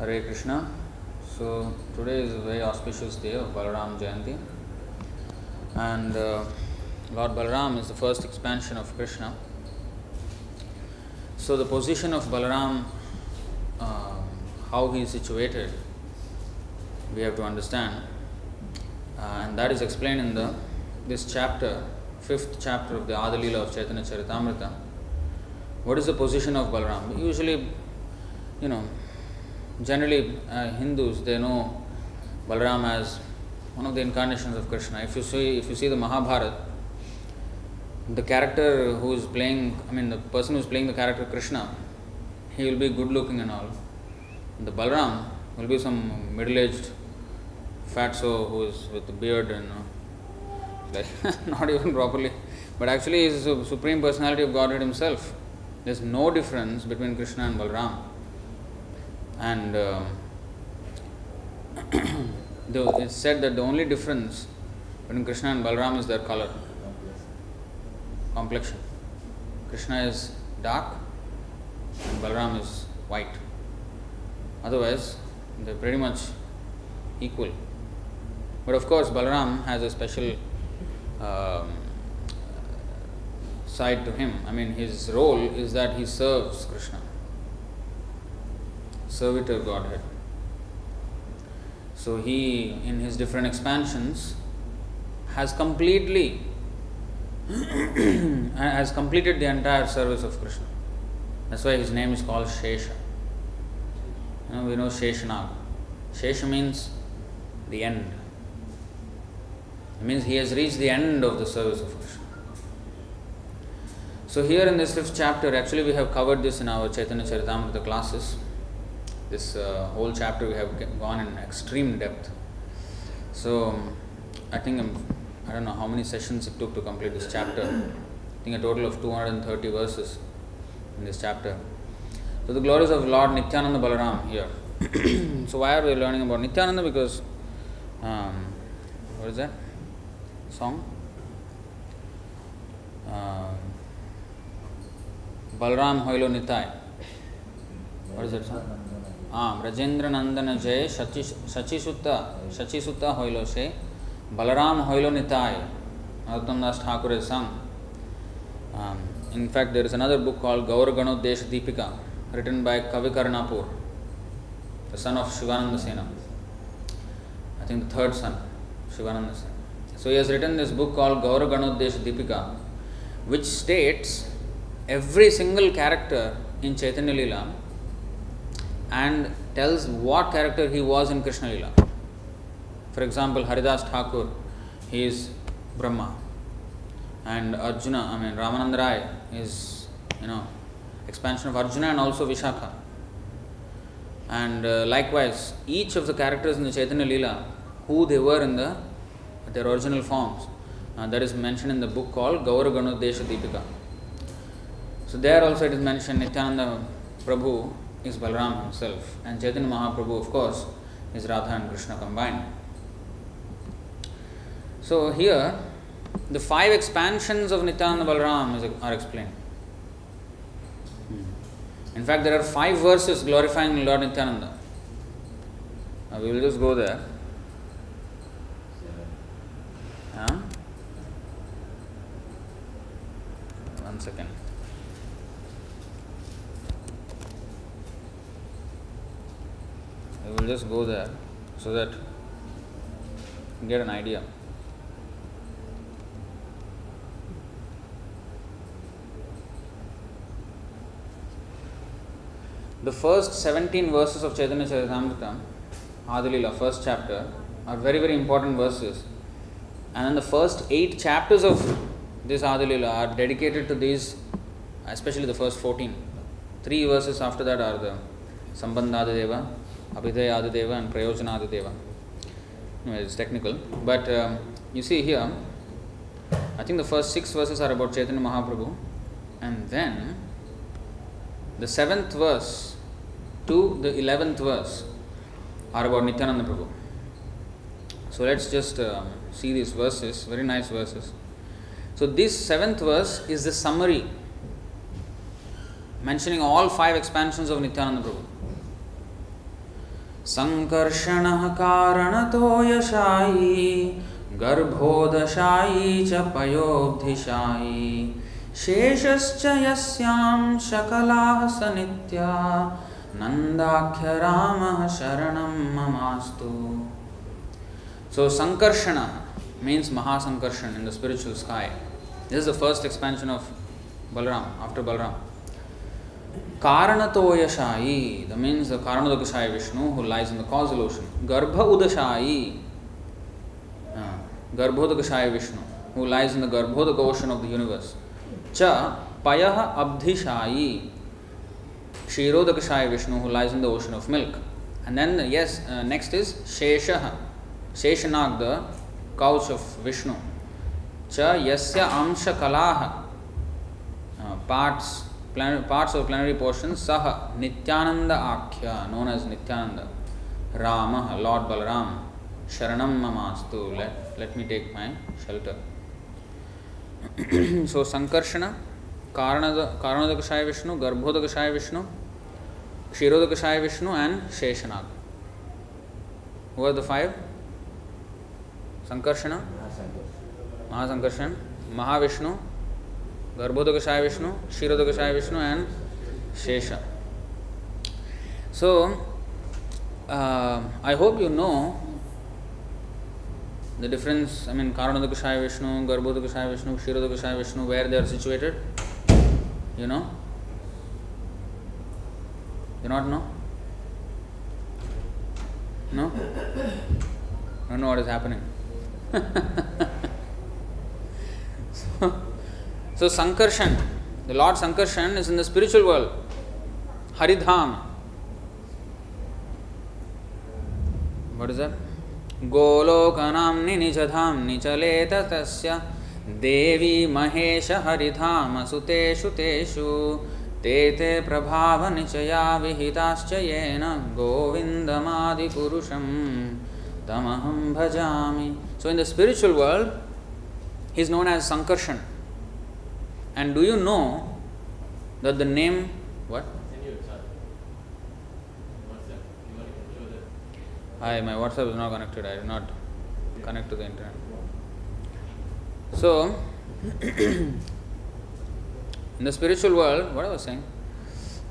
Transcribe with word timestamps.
Hare 0.00 0.22
Krishna. 0.22 0.66
So 1.36 1.74
today 1.94 2.22
is 2.22 2.32
a 2.32 2.38
very 2.38 2.62
auspicious 2.62 3.16
day 3.16 3.34
of 3.34 3.48
Balaram 3.48 3.98
Jayanti, 4.00 4.38
and 5.74 6.16
uh, 6.16 6.42
Lord 7.12 7.32
Balaram 7.32 7.78
is 7.78 7.88
the 7.88 7.94
first 7.94 8.24
expansion 8.24 8.78
of 8.78 8.96
Krishna. 8.96 9.34
So 11.36 11.58
the 11.58 11.66
position 11.66 12.14
of 12.14 12.24
Balaram, 12.28 12.84
uh, 13.78 14.14
how 14.70 14.90
he 14.92 15.02
is 15.02 15.10
situated, 15.10 15.70
we 17.14 17.20
have 17.20 17.36
to 17.36 17.42
understand, 17.42 18.02
uh, 19.18 19.42
and 19.42 19.58
that 19.58 19.70
is 19.70 19.82
explained 19.82 20.20
in 20.20 20.34
the 20.34 20.54
this 21.08 21.30
chapter, 21.30 21.84
fifth 22.22 22.58
chapter 22.58 22.96
of 22.96 23.06
the 23.06 23.12
Adilila 23.12 23.66
of 23.66 23.74
Chaitanya 23.74 24.02
Charitamrita. 24.02 24.72
What 25.84 25.98
is 25.98 26.06
the 26.06 26.14
position 26.14 26.56
of 26.56 26.68
Balaram? 26.68 27.18
Usually, 27.18 27.68
you 28.62 28.68
know, 28.70 28.82
generally 29.82 30.38
uh, 30.50 30.70
Hindus 30.72 31.22
they 31.24 31.38
know 31.38 31.82
Balaram 32.48 32.84
as 32.84 33.18
one 33.74 33.86
of 33.86 33.94
the 33.94 34.00
incarnations 34.00 34.56
of 34.56 34.68
Krishna. 34.68 35.00
If 35.00 35.16
you 35.16 35.22
see 35.22 35.58
if 35.58 35.68
you 35.68 35.74
see 35.74 35.88
the 35.88 35.96
Mahabharata, 35.96 36.54
the 38.08 38.22
character 38.22 38.94
who 38.94 39.12
is 39.14 39.24
playing, 39.26 39.78
I 39.88 39.92
mean 39.92 40.10
the 40.10 40.18
person 40.18 40.54
who 40.54 40.60
is 40.60 40.66
playing 40.66 40.86
the 40.86 40.92
character 40.92 41.24
Krishna, 41.24 41.74
he 42.56 42.64
will 42.64 42.78
be 42.78 42.88
good 42.88 43.08
looking 43.08 43.40
and 43.40 43.50
all. 43.50 43.70
The 44.58 44.72
Balaram 44.72 45.24
will 45.56 45.66
be 45.66 45.78
some 45.78 46.36
middle 46.36 46.58
aged 46.58 46.90
fatso 47.94 48.48
who 48.50 48.64
is 48.64 48.88
with 48.92 49.08
a 49.08 49.12
beard 49.12 49.50
and 49.50 49.68
uh, 49.70 50.94
like 50.94 51.46
not 51.46 51.70
even 51.70 51.92
properly, 51.92 52.32
but 52.78 52.88
actually 52.88 53.20
he 53.20 53.26
is 53.26 53.44
the 53.44 53.64
supreme 53.64 54.00
personality 54.02 54.42
of 54.42 54.52
Godhead 54.52 54.80
himself. 54.80 55.32
There 55.84 55.92
is 55.92 56.02
no 56.02 56.30
difference 56.30 56.84
between 56.84 57.16
Krishna 57.16 57.44
and 57.44 57.58
Balaram 57.58 58.09
and 59.40 59.74
uh, 59.74 60.02
the, 62.68 62.88
it's 62.98 63.16
said 63.16 63.40
that 63.40 63.56
the 63.56 63.62
only 63.62 63.84
difference 63.84 64.46
between 65.06 65.24
Krishna 65.24 65.50
and 65.50 65.64
Balaram 65.64 65.98
is 65.98 66.06
their 66.06 66.18
color, 66.18 66.50
complexion. 68.34 68.76
Krishna 69.70 70.02
is 70.04 70.32
dark 70.62 70.94
and 72.06 72.22
Balaram 72.22 72.60
is 72.60 72.84
white. 73.08 73.34
Otherwise, 74.62 75.16
they're 75.64 75.74
pretty 75.74 75.96
much 75.96 76.18
equal. 77.20 77.50
But 78.66 78.74
of 78.74 78.86
course, 78.86 79.08
Balaram 79.08 79.64
has 79.64 79.82
a 79.82 79.90
special 79.90 80.36
um, 81.20 81.72
side 83.66 84.04
to 84.04 84.12
him. 84.12 84.34
I 84.46 84.52
mean, 84.52 84.72
his 84.74 85.10
role 85.10 85.40
is 85.54 85.72
that 85.72 85.96
he 85.96 86.04
serves 86.04 86.66
Krishna 86.66 86.99
servitor 89.10 89.58
Godhead. 89.58 90.00
So 91.94 92.16
he, 92.16 92.70
in 92.84 93.00
his 93.00 93.16
different 93.16 93.46
expansions, 93.46 94.34
has 95.34 95.52
completely 95.52 96.40
has 98.56 98.92
completed 98.92 99.40
the 99.40 99.46
entire 99.46 99.86
service 99.86 100.22
of 100.22 100.40
Krishna. 100.40 100.64
That's 101.48 101.64
why 101.64 101.76
his 101.76 101.90
name 101.90 102.12
is 102.12 102.22
called 102.22 102.46
Shesha. 102.46 102.90
You 104.48 104.56
know, 104.56 104.64
we 104.64 104.76
know 104.76 104.86
Sheshanag. 104.86 105.48
Shesha 106.14 106.48
means 106.48 106.90
the 107.68 107.82
end. 107.82 108.10
It 110.00 110.04
means 110.06 110.24
he 110.24 110.36
has 110.36 110.54
reached 110.54 110.78
the 110.78 110.90
end 110.90 111.24
of 111.24 111.38
the 111.38 111.46
service 111.46 111.80
of 111.80 111.88
Krishna. 111.98 112.20
So 114.28 114.46
here 114.46 114.66
in 114.66 114.76
this 114.76 114.94
fifth 114.94 115.14
chapter, 115.16 115.54
actually 115.56 115.82
we 115.82 115.92
have 115.94 116.12
covered 116.12 116.42
this 116.42 116.60
in 116.60 116.68
our 116.68 116.88
Chaitanya 116.88 117.24
Charitamrita 117.24 117.82
classes 117.82 118.36
this 119.30 119.54
uh, 119.54 119.88
whole 119.94 120.12
chapter 120.12 120.48
we 120.48 120.54
have 120.54 120.98
gone 120.98 121.20
in 121.20 121.38
extreme 121.38 121.98
depth. 121.98 122.30
So 123.32 123.80
I 124.52 124.58
think 124.58 124.80
I'm, 124.80 125.06
I 125.48 125.52
don't 125.52 125.64
know 125.64 125.72
how 125.72 125.86
many 125.86 126.02
sessions 126.04 126.46
it 126.48 126.58
took 126.58 126.74
to 126.74 126.82
complete 126.82 127.14
this 127.14 127.30
chapter. 127.32 127.62
I 127.62 128.44
think 128.44 128.56
a 128.56 128.58
total 128.58 128.86
of 128.86 129.00
230 129.00 129.70
verses 129.70 130.18
in 130.98 131.04
this 131.04 131.20
chapter. 131.20 131.56
So 132.46 132.54
the 132.54 132.60
glories 132.60 132.90
of 132.90 133.06
Lord 133.06 133.30
Nityananda 133.32 133.78
Balaram 133.78 134.28
here. 134.28 134.48
so 135.46 135.58
why 135.58 135.78
are 135.78 135.86
we 135.86 135.94
learning 135.94 136.22
about 136.22 136.40
Nityananda? 136.40 136.82
Because 136.82 137.22
um, 138.02 138.52
what 139.18 139.28
is 139.28 139.36
that 139.36 139.50
song? 140.48 140.84
Uh, 143.08 143.50
Balaram 145.58 146.04
Hoilo 146.04 146.28
Nitai. 146.28 146.72
What 148.14 148.26
is 148.26 148.32
that 148.32 148.44
song? 148.44 148.79
हाँ 149.32 149.60
ब्रजेंद्र 149.60 150.08
नंदन 150.08 150.56
जय 150.58 150.88
शचि 150.98 151.22
शचिसुता 151.22 152.16
शचिसुता 152.56 153.10
होइलो 153.18 153.44
से 153.44 153.72
Balram 154.38 154.80
होइलो 154.88 155.10
Nitai. 155.10 155.56
Um, 156.32 156.46
in 159.34 159.48
fact, 159.48 159.72
there 159.72 159.84
is 159.84 159.94
another 159.94 160.16
book 160.16 160.40
called 160.40 160.64
Gaur 160.64 160.86
Ganodesh 160.92 161.42
Deepika, 161.42 161.90
written 162.32 162.62
by 162.62 162.82
Kavi 162.82 163.10
Karnapur, 163.10 163.66
the 164.92 164.96
son 164.96 165.16
of 165.16 165.36
Shivananda 165.36 165.76
Sena. 165.76 166.06
I 167.60 167.64
think 167.64 167.88
the 167.88 167.94
third 167.96 168.14
son, 168.14 168.36
Shivananda 168.94 169.34
Sena. 169.34 169.50
So 169.96 170.10
he 170.10 170.14
has 170.14 170.30
written 170.30 170.56
this 170.56 170.70
book 170.70 170.94
called 170.94 171.20
Gaur 171.20 171.40
Ganodesh 171.40 171.98
Deepika, 171.98 172.54
which 173.26 173.44
states 173.44 174.30
every 174.88 175.30
single 175.30 175.72
character 175.72 176.36
in 176.62 176.76
Chaitanya 176.76 177.12
Lila 177.12 177.52
and 178.90 179.32
tells 179.54 179.86
what 179.86 180.32
character 180.32 180.68
he 180.68 180.80
was 180.80 181.10
in 181.10 181.22
Krishna 181.22 181.48
Lila. 181.48 181.72
For 182.92 183.02
example, 183.02 183.44
Haridas 183.44 183.82
Thakur, 183.84 184.28
he 184.90 185.04
is 185.04 185.30
Brahma, 185.78 186.16
and 187.24 187.54
Arjuna, 187.54 188.10
I 188.12 188.18
mean 188.18 188.36
Ramananda 188.36 188.78
Rai 188.78 189.02
is 189.40 189.86
you 190.20 190.26
know 190.26 190.46
expansion 191.06 191.48
of 191.50 191.56
Arjuna 191.56 191.88
and 191.88 192.00
also 192.00 192.26
Vishakha. 192.26 192.70
And 194.28 194.64
uh, 194.64 194.86
likewise, 194.86 195.54
each 195.66 195.96
of 195.96 196.06
the 196.06 196.14
characters 196.14 196.56
in 196.56 196.64
the 196.64 196.72
Chaitanya 196.72 197.04
Lila, 197.04 197.44
who 197.86 198.06
they 198.06 198.18
were 198.18 198.42
in 198.42 198.56
the 198.56 198.76
their 199.52 199.66
original 199.66 200.02
forms, 200.02 200.46
uh, 200.96 201.06
that 201.08 201.22
is 201.22 201.34
mentioned 201.34 201.72
in 201.72 201.80
the 201.80 201.86
book 201.86 202.12
called 202.12 202.44
Gaura 202.44 202.70
Ganodesha 202.70 203.24
Deepika. 203.24 203.62
So 205.06 205.18
there 205.18 205.42
also 205.42 205.66
it 205.66 205.72
is 205.72 205.80
mentioned 205.80 206.20
Nityananda 206.20 206.84
Prabhu 207.24 207.72
is 208.04 208.16
Balaram 208.16 208.62
himself, 208.64 209.16
and 209.24 209.40
Chaitanya 209.40 209.68
Mahaprabhu, 209.68 210.20
of 210.20 210.30
course, 210.30 210.66
is 211.14 211.28
Radha 211.28 211.50
and 211.50 211.68
Krishna 211.68 211.96
combined. 211.98 212.44
So 214.80 215.12
here, 215.12 215.58
the 216.30 216.40
five 216.40 216.72
expansions 216.72 217.52
of 217.52 217.62
Nityananda 217.64 218.04
Balaram 218.04 218.56
is, 218.56 218.70
are 218.82 218.92
explained. 218.92 219.32
In 221.94 222.04
fact, 222.04 222.24
there 222.24 222.38
are 222.38 222.42
five 222.42 222.78
verses 222.78 223.22
glorifying 223.22 223.84
Lord 223.84 224.00
Nityananda. 224.00 224.56
Now 226.10 226.20
we 226.20 226.32
will 226.32 226.40
just 226.40 226.58
go 226.58 226.74
there. 226.74 227.00
Huh? 230.14 230.38
One 233.82 234.00
second. 234.00 234.28
We 240.30 240.36
will 240.36 240.46
just 240.46 240.68
go 240.68 240.84
there 240.84 241.10
so 241.58 241.72
that 241.72 241.92
get 243.66 243.80
an 243.80 243.90
idea. 243.90 244.22
The 252.84 252.92
first 252.92 253.42
17 253.42 253.90
verses 253.90 254.22
of 254.22 254.36
Chaitanya 254.36 254.66
Charitamrita, 254.66 255.36
Adilila, 256.08 256.56
first 256.56 256.84
chapter, 256.84 257.30
are 257.66 257.76
very, 257.76 257.98
very 257.98 258.14
important 258.14 258.56
verses. 258.56 259.02
And 259.94 260.06
then 260.06 260.14
the 260.14 260.22
first 260.22 260.64
eight 260.70 260.98
chapters 260.98 261.42
of 261.42 261.60
this 262.24 262.42
Adilila 262.42 262.88
are 262.88 263.14
dedicated 263.16 263.66
to 263.68 263.74
these, 263.74 264.16
especially 264.86 265.26
the 265.26 265.34
first 265.34 265.58
14. 265.58 265.92
Three 266.62 266.84
verses 266.86 267.20
after 267.20 267.42
that 267.44 267.60
are 267.60 267.78
the 267.78 267.98
Sambandhadadeva, 268.54 269.46
Abhidayadadeva 269.94 270.78
and 270.78 270.92
Prayojanadadeva. 270.92 271.72
Anyway, 272.86 273.02
it's 273.02 273.14
technical. 273.14 273.54
But 273.84 274.08
um, 274.08 274.38
you 274.72 274.82
see 274.82 275.02
here, 275.02 275.30
I 276.58 276.64
think 276.64 276.76
the 276.78 276.84
first 276.84 277.12
six 277.12 277.32
verses 277.32 277.60
are 277.60 277.72
about 277.72 277.92
Chaitanya 277.92 278.20
Mahaprabhu, 278.20 278.74
and 279.40 279.68
then 279.68 280.16
the 281.58 281.66
seventh 281.66 282.12
verse 282.14 282.76
to 283.46 283.78
the 283.82 283.98
eleventh 283.98 284.38
verse 284.38 284.84
are 285.74 285.86
about 285.86 286.04
Nityananda 286.04 286.44
Prabhu. 286.44 286.68
So 288.10 288.24
let's 288.24 288.50
just 288.50 288.78
um, 288.80 289.08
see 289.32 289.52
these 289.52 289.72
verses, 289.72 290.24
very 290.24 290.42
nice 290.42 290.68
verses. 290.68 291.12
So, 291.94 292.06
this 292.06 292.38
seventh 292.38 292.80
verse 292.80 293.28
is 293.28 293.44
the 293.44 293.52
summary 293.52 294.04
mentioning 296.02 296.40
all 296.40 296.68
five 296.68 296.96
expansions 296.96 297.50
of 297.50 297.60
Nityananda 297.60 298.08
Prabhu. 298.08 298.24
सङ्कर्षणः 300.34 301.42
कारणतो 301.60 302.48
यशायी 302.64 303.62
गर्भोदशायी 304.42 305.86
च 306.10 306.20
पयोधिशायीषश्च 306.34 307.32
यस्यां 309.64 310.58
शकलाः 310.68 311.40
स 311.56 311.72
नित्या 311.76 312.34
नन्दाख्य 313.22 314.14
रामः 314.24 314.78
so 318.14 318.28
Sankarshana 318.36 318.98
means 319.64 319.92
Mahasankarshana 319.98 320.70
in 320.78 320.86
the 320.86 320.90
spiritual 320.98 321.40
sky 321.42 321.70
expansion 322.90 323.34
of 323.38 323.50
Balaram 324.14 324.48
after 324.68 324.86
Balaram 324.90 325.29
कारणतोयशायी 326.62 328.26
the 328.30 328.38
means 328.38 328.70
the 328.72 328.76
Karanodakashayi 328.84 329.48
Vishnu 329.48 329.90
who 329.94 330.02
lies 330.02 330.30
in 330.32 330.42
the 330.42 330.44
causal 330.50 330.72
ocean 330.78 331.26
गर्भ 331.26 331.60
उदशायी 331.60 332.40
Garbhodakashayi 334.58 335.28
Vishnu 335.30 335.62
who 335.96 336.04
lies 336.06 336.36
in 336.36 336.46
the 336.46 336.50
Garbhodaka 336.52 337.00
ocean 337.00 337.30
of 337.30 337.42
the 337.42 337.50
universe 337.52 337.94
च, 338.54 338.62
पय 339.24 339.42
अब्धिशायी, 339.42 340.68
Kshirodakashayi 342.06 342.86
Vishnu 342.88 343.18
who 343.20 343.28
lies 343.28 343.52
in 343.54 343.62
the 343.62 343.66
ocean 343.66 343.94
of 343.94 344.10
milk 344.10 344.36
and 344.86 344.98
then 344.98 345.20
yes 345.32 345.60
next 345.84 346.14
is 346.14 346.34
Shesha 346.54 346.90
Sheshanaga 347.82 348.38
the 348.42 348.56
couch 349.18 349.50
of 349.50 349.78
Vishnu 349.84 350.14
च, 351.12 351.34
यस्य 351.46 351.80
अंश 351.80 352.28
कलाह 352.40 352.84
parts 354.48 354.90
parts 355.34 355.94
of 355.94 356.06
plenary 356.06 356.34
portions 356.34 356.78
saha 356.88 357.36
nityananda 357.38 358.16
akhya 358.34 358.90
known 358.90 359.08
as 359.08 359.24
nityananda 359.24 359.86
rama 360.54 361.16
lord 361.20 361.42
balaram 361.42 361.98
sharanam 362.48 363.00
mamastu 363.00 363.76
let, 363.76 364.18
let 364.18 364.36
me 364.36 364.44
take 364.44 364.74
my 364.74 364.90
shelter 365.24 365.54
so 367.66 367.84
sankarshana 367.84 368.54
karanada 369.14 369.78
karanodakashaya 369.80 370.44
vishnu 370.50 370.76
garbhodakashaya 370.84 371.52
vishnu 371.52 371.86
kshirodakashaya 372.92 373.60
vishnu 373.62 373.90
and 373.92 374.22
sheshanag 374.30 374.84
who 376.56 376.64
are 376.64 376.72
the 376.72 376.82
five 376.82 377.14
sankarshana 378.88 379.40
mahasankarshan 380.70 381.36
mahavishnu 381.80 382.36
Garbhodakashaya 383.40 384.02
Vishnu, 384.02 384.34
Kshirodakashaya 384.50 385.14
Vishnu, 385.14 385.38
and 385.38 385.66
Shesha. 386.34 386.78
So, 388.52 389.00
uh, 390.06 390.62
I 390.82 390.94
hope 390.94 391.18
you 391.18 391.30
know 391.30 391.80
the 393.78 393.88
difference. 393.88 394.46
I 394.46 394.52
mean, 394.52 394.74
Karanodakashaya 394.74 395.40
Vishnu, 395.40 395.86
Garbhodakashaya 395.86 396.50
Vishnu, 396.50 396.76
Kshirodakashaya 396.76 397.38
Vishnu, 397.38 397.64
where 397.64 397.88
they 397.88 397.96
are 397.96 398.04
situated. 398.04 398.56
You 399.78 399.86
know? 399.86 400.10
You 402.82 402.90
not 402.90 403.08
know? 403.08 403.24
No? 405.92 406.12
I 406.14 407.70
Don't 407.70 407.80
know 407.80 407.88
what 407.88 408.00
is 408.00 408.06
happening. 408.06 408.42
so, 411.72 412.29
so 413.00 413.06
Sankarshan, 413.06 413.80
the 414.26 414.34
Lord 414.34 414.56
Sankarshan 414.56 415.16
is 415.16 415.30
in 415.30 415.36
the 415.36 415.44
spiritual 415.44 415.86
world. 415.86 416.12
Haridham. 417.16 417.78
What 421.38 421.48
is 421.48 421.56
that? 421.56 421.70
गोलोकनाम्नि 422.44 423.76
निजधाम्नि 423.76 424.58
चलेत 424.58 425.12
तस्य 425.32 425.80
देवी 426.44 427.06
महेश 427.16 427.70
हरिधाम 427.86 428.64
सुतेषु 428.70 429.30
तेषु 429.40 429.88
ते 430.62 430.76
ते 430.98 431.10
प्रभावनिचया 431.30 432.44
विहिताश्च 432.62 433.32
येन 433.32 433.84
गोविन्दमादिपुरुषं 434.20 436.06
तमहं 437.08 437.58
भजामि 437.74 438.48
So 438.78 438.88
in 438.90 438.96
the 438.96 439.06
spiritual 439.06 439.54
world, 439.54 439.90
he 440.92 441.00
is 441.00 441.08
known 441.08 441.26
as 441.28 441.48
Sankarshan. 441.48 441.98
And 443.40 443.54
do 443.54 443.62
you 443.62 443.76
know 443.78 444.38
that 445.22 445.38
the 445.38 445.46
name 445.46 445.88
what? 446.28 446.44
Hi, 451.00 451.22
my 451.22 451.32
WhatsApp 451.32 451.70
is 451.70 451.76
not 451.76 451.90
connected. 451.90 452.26
I 452.26 452.34
did 452.36 452.44
not 452.44 452.68
connect 453.42 453.70
to 453.70 453.76
the 453.76 453.86
internet. 453.86 454.12
So, 455.94 456.38
in 457.00 457.62
the 459.20 459.32
spiritual 459.32 459.74
world, 459.74 460.14
what 460.14 460.26
I 460.26 460.28
was 460.28 460.42
saying? 460.42 460.62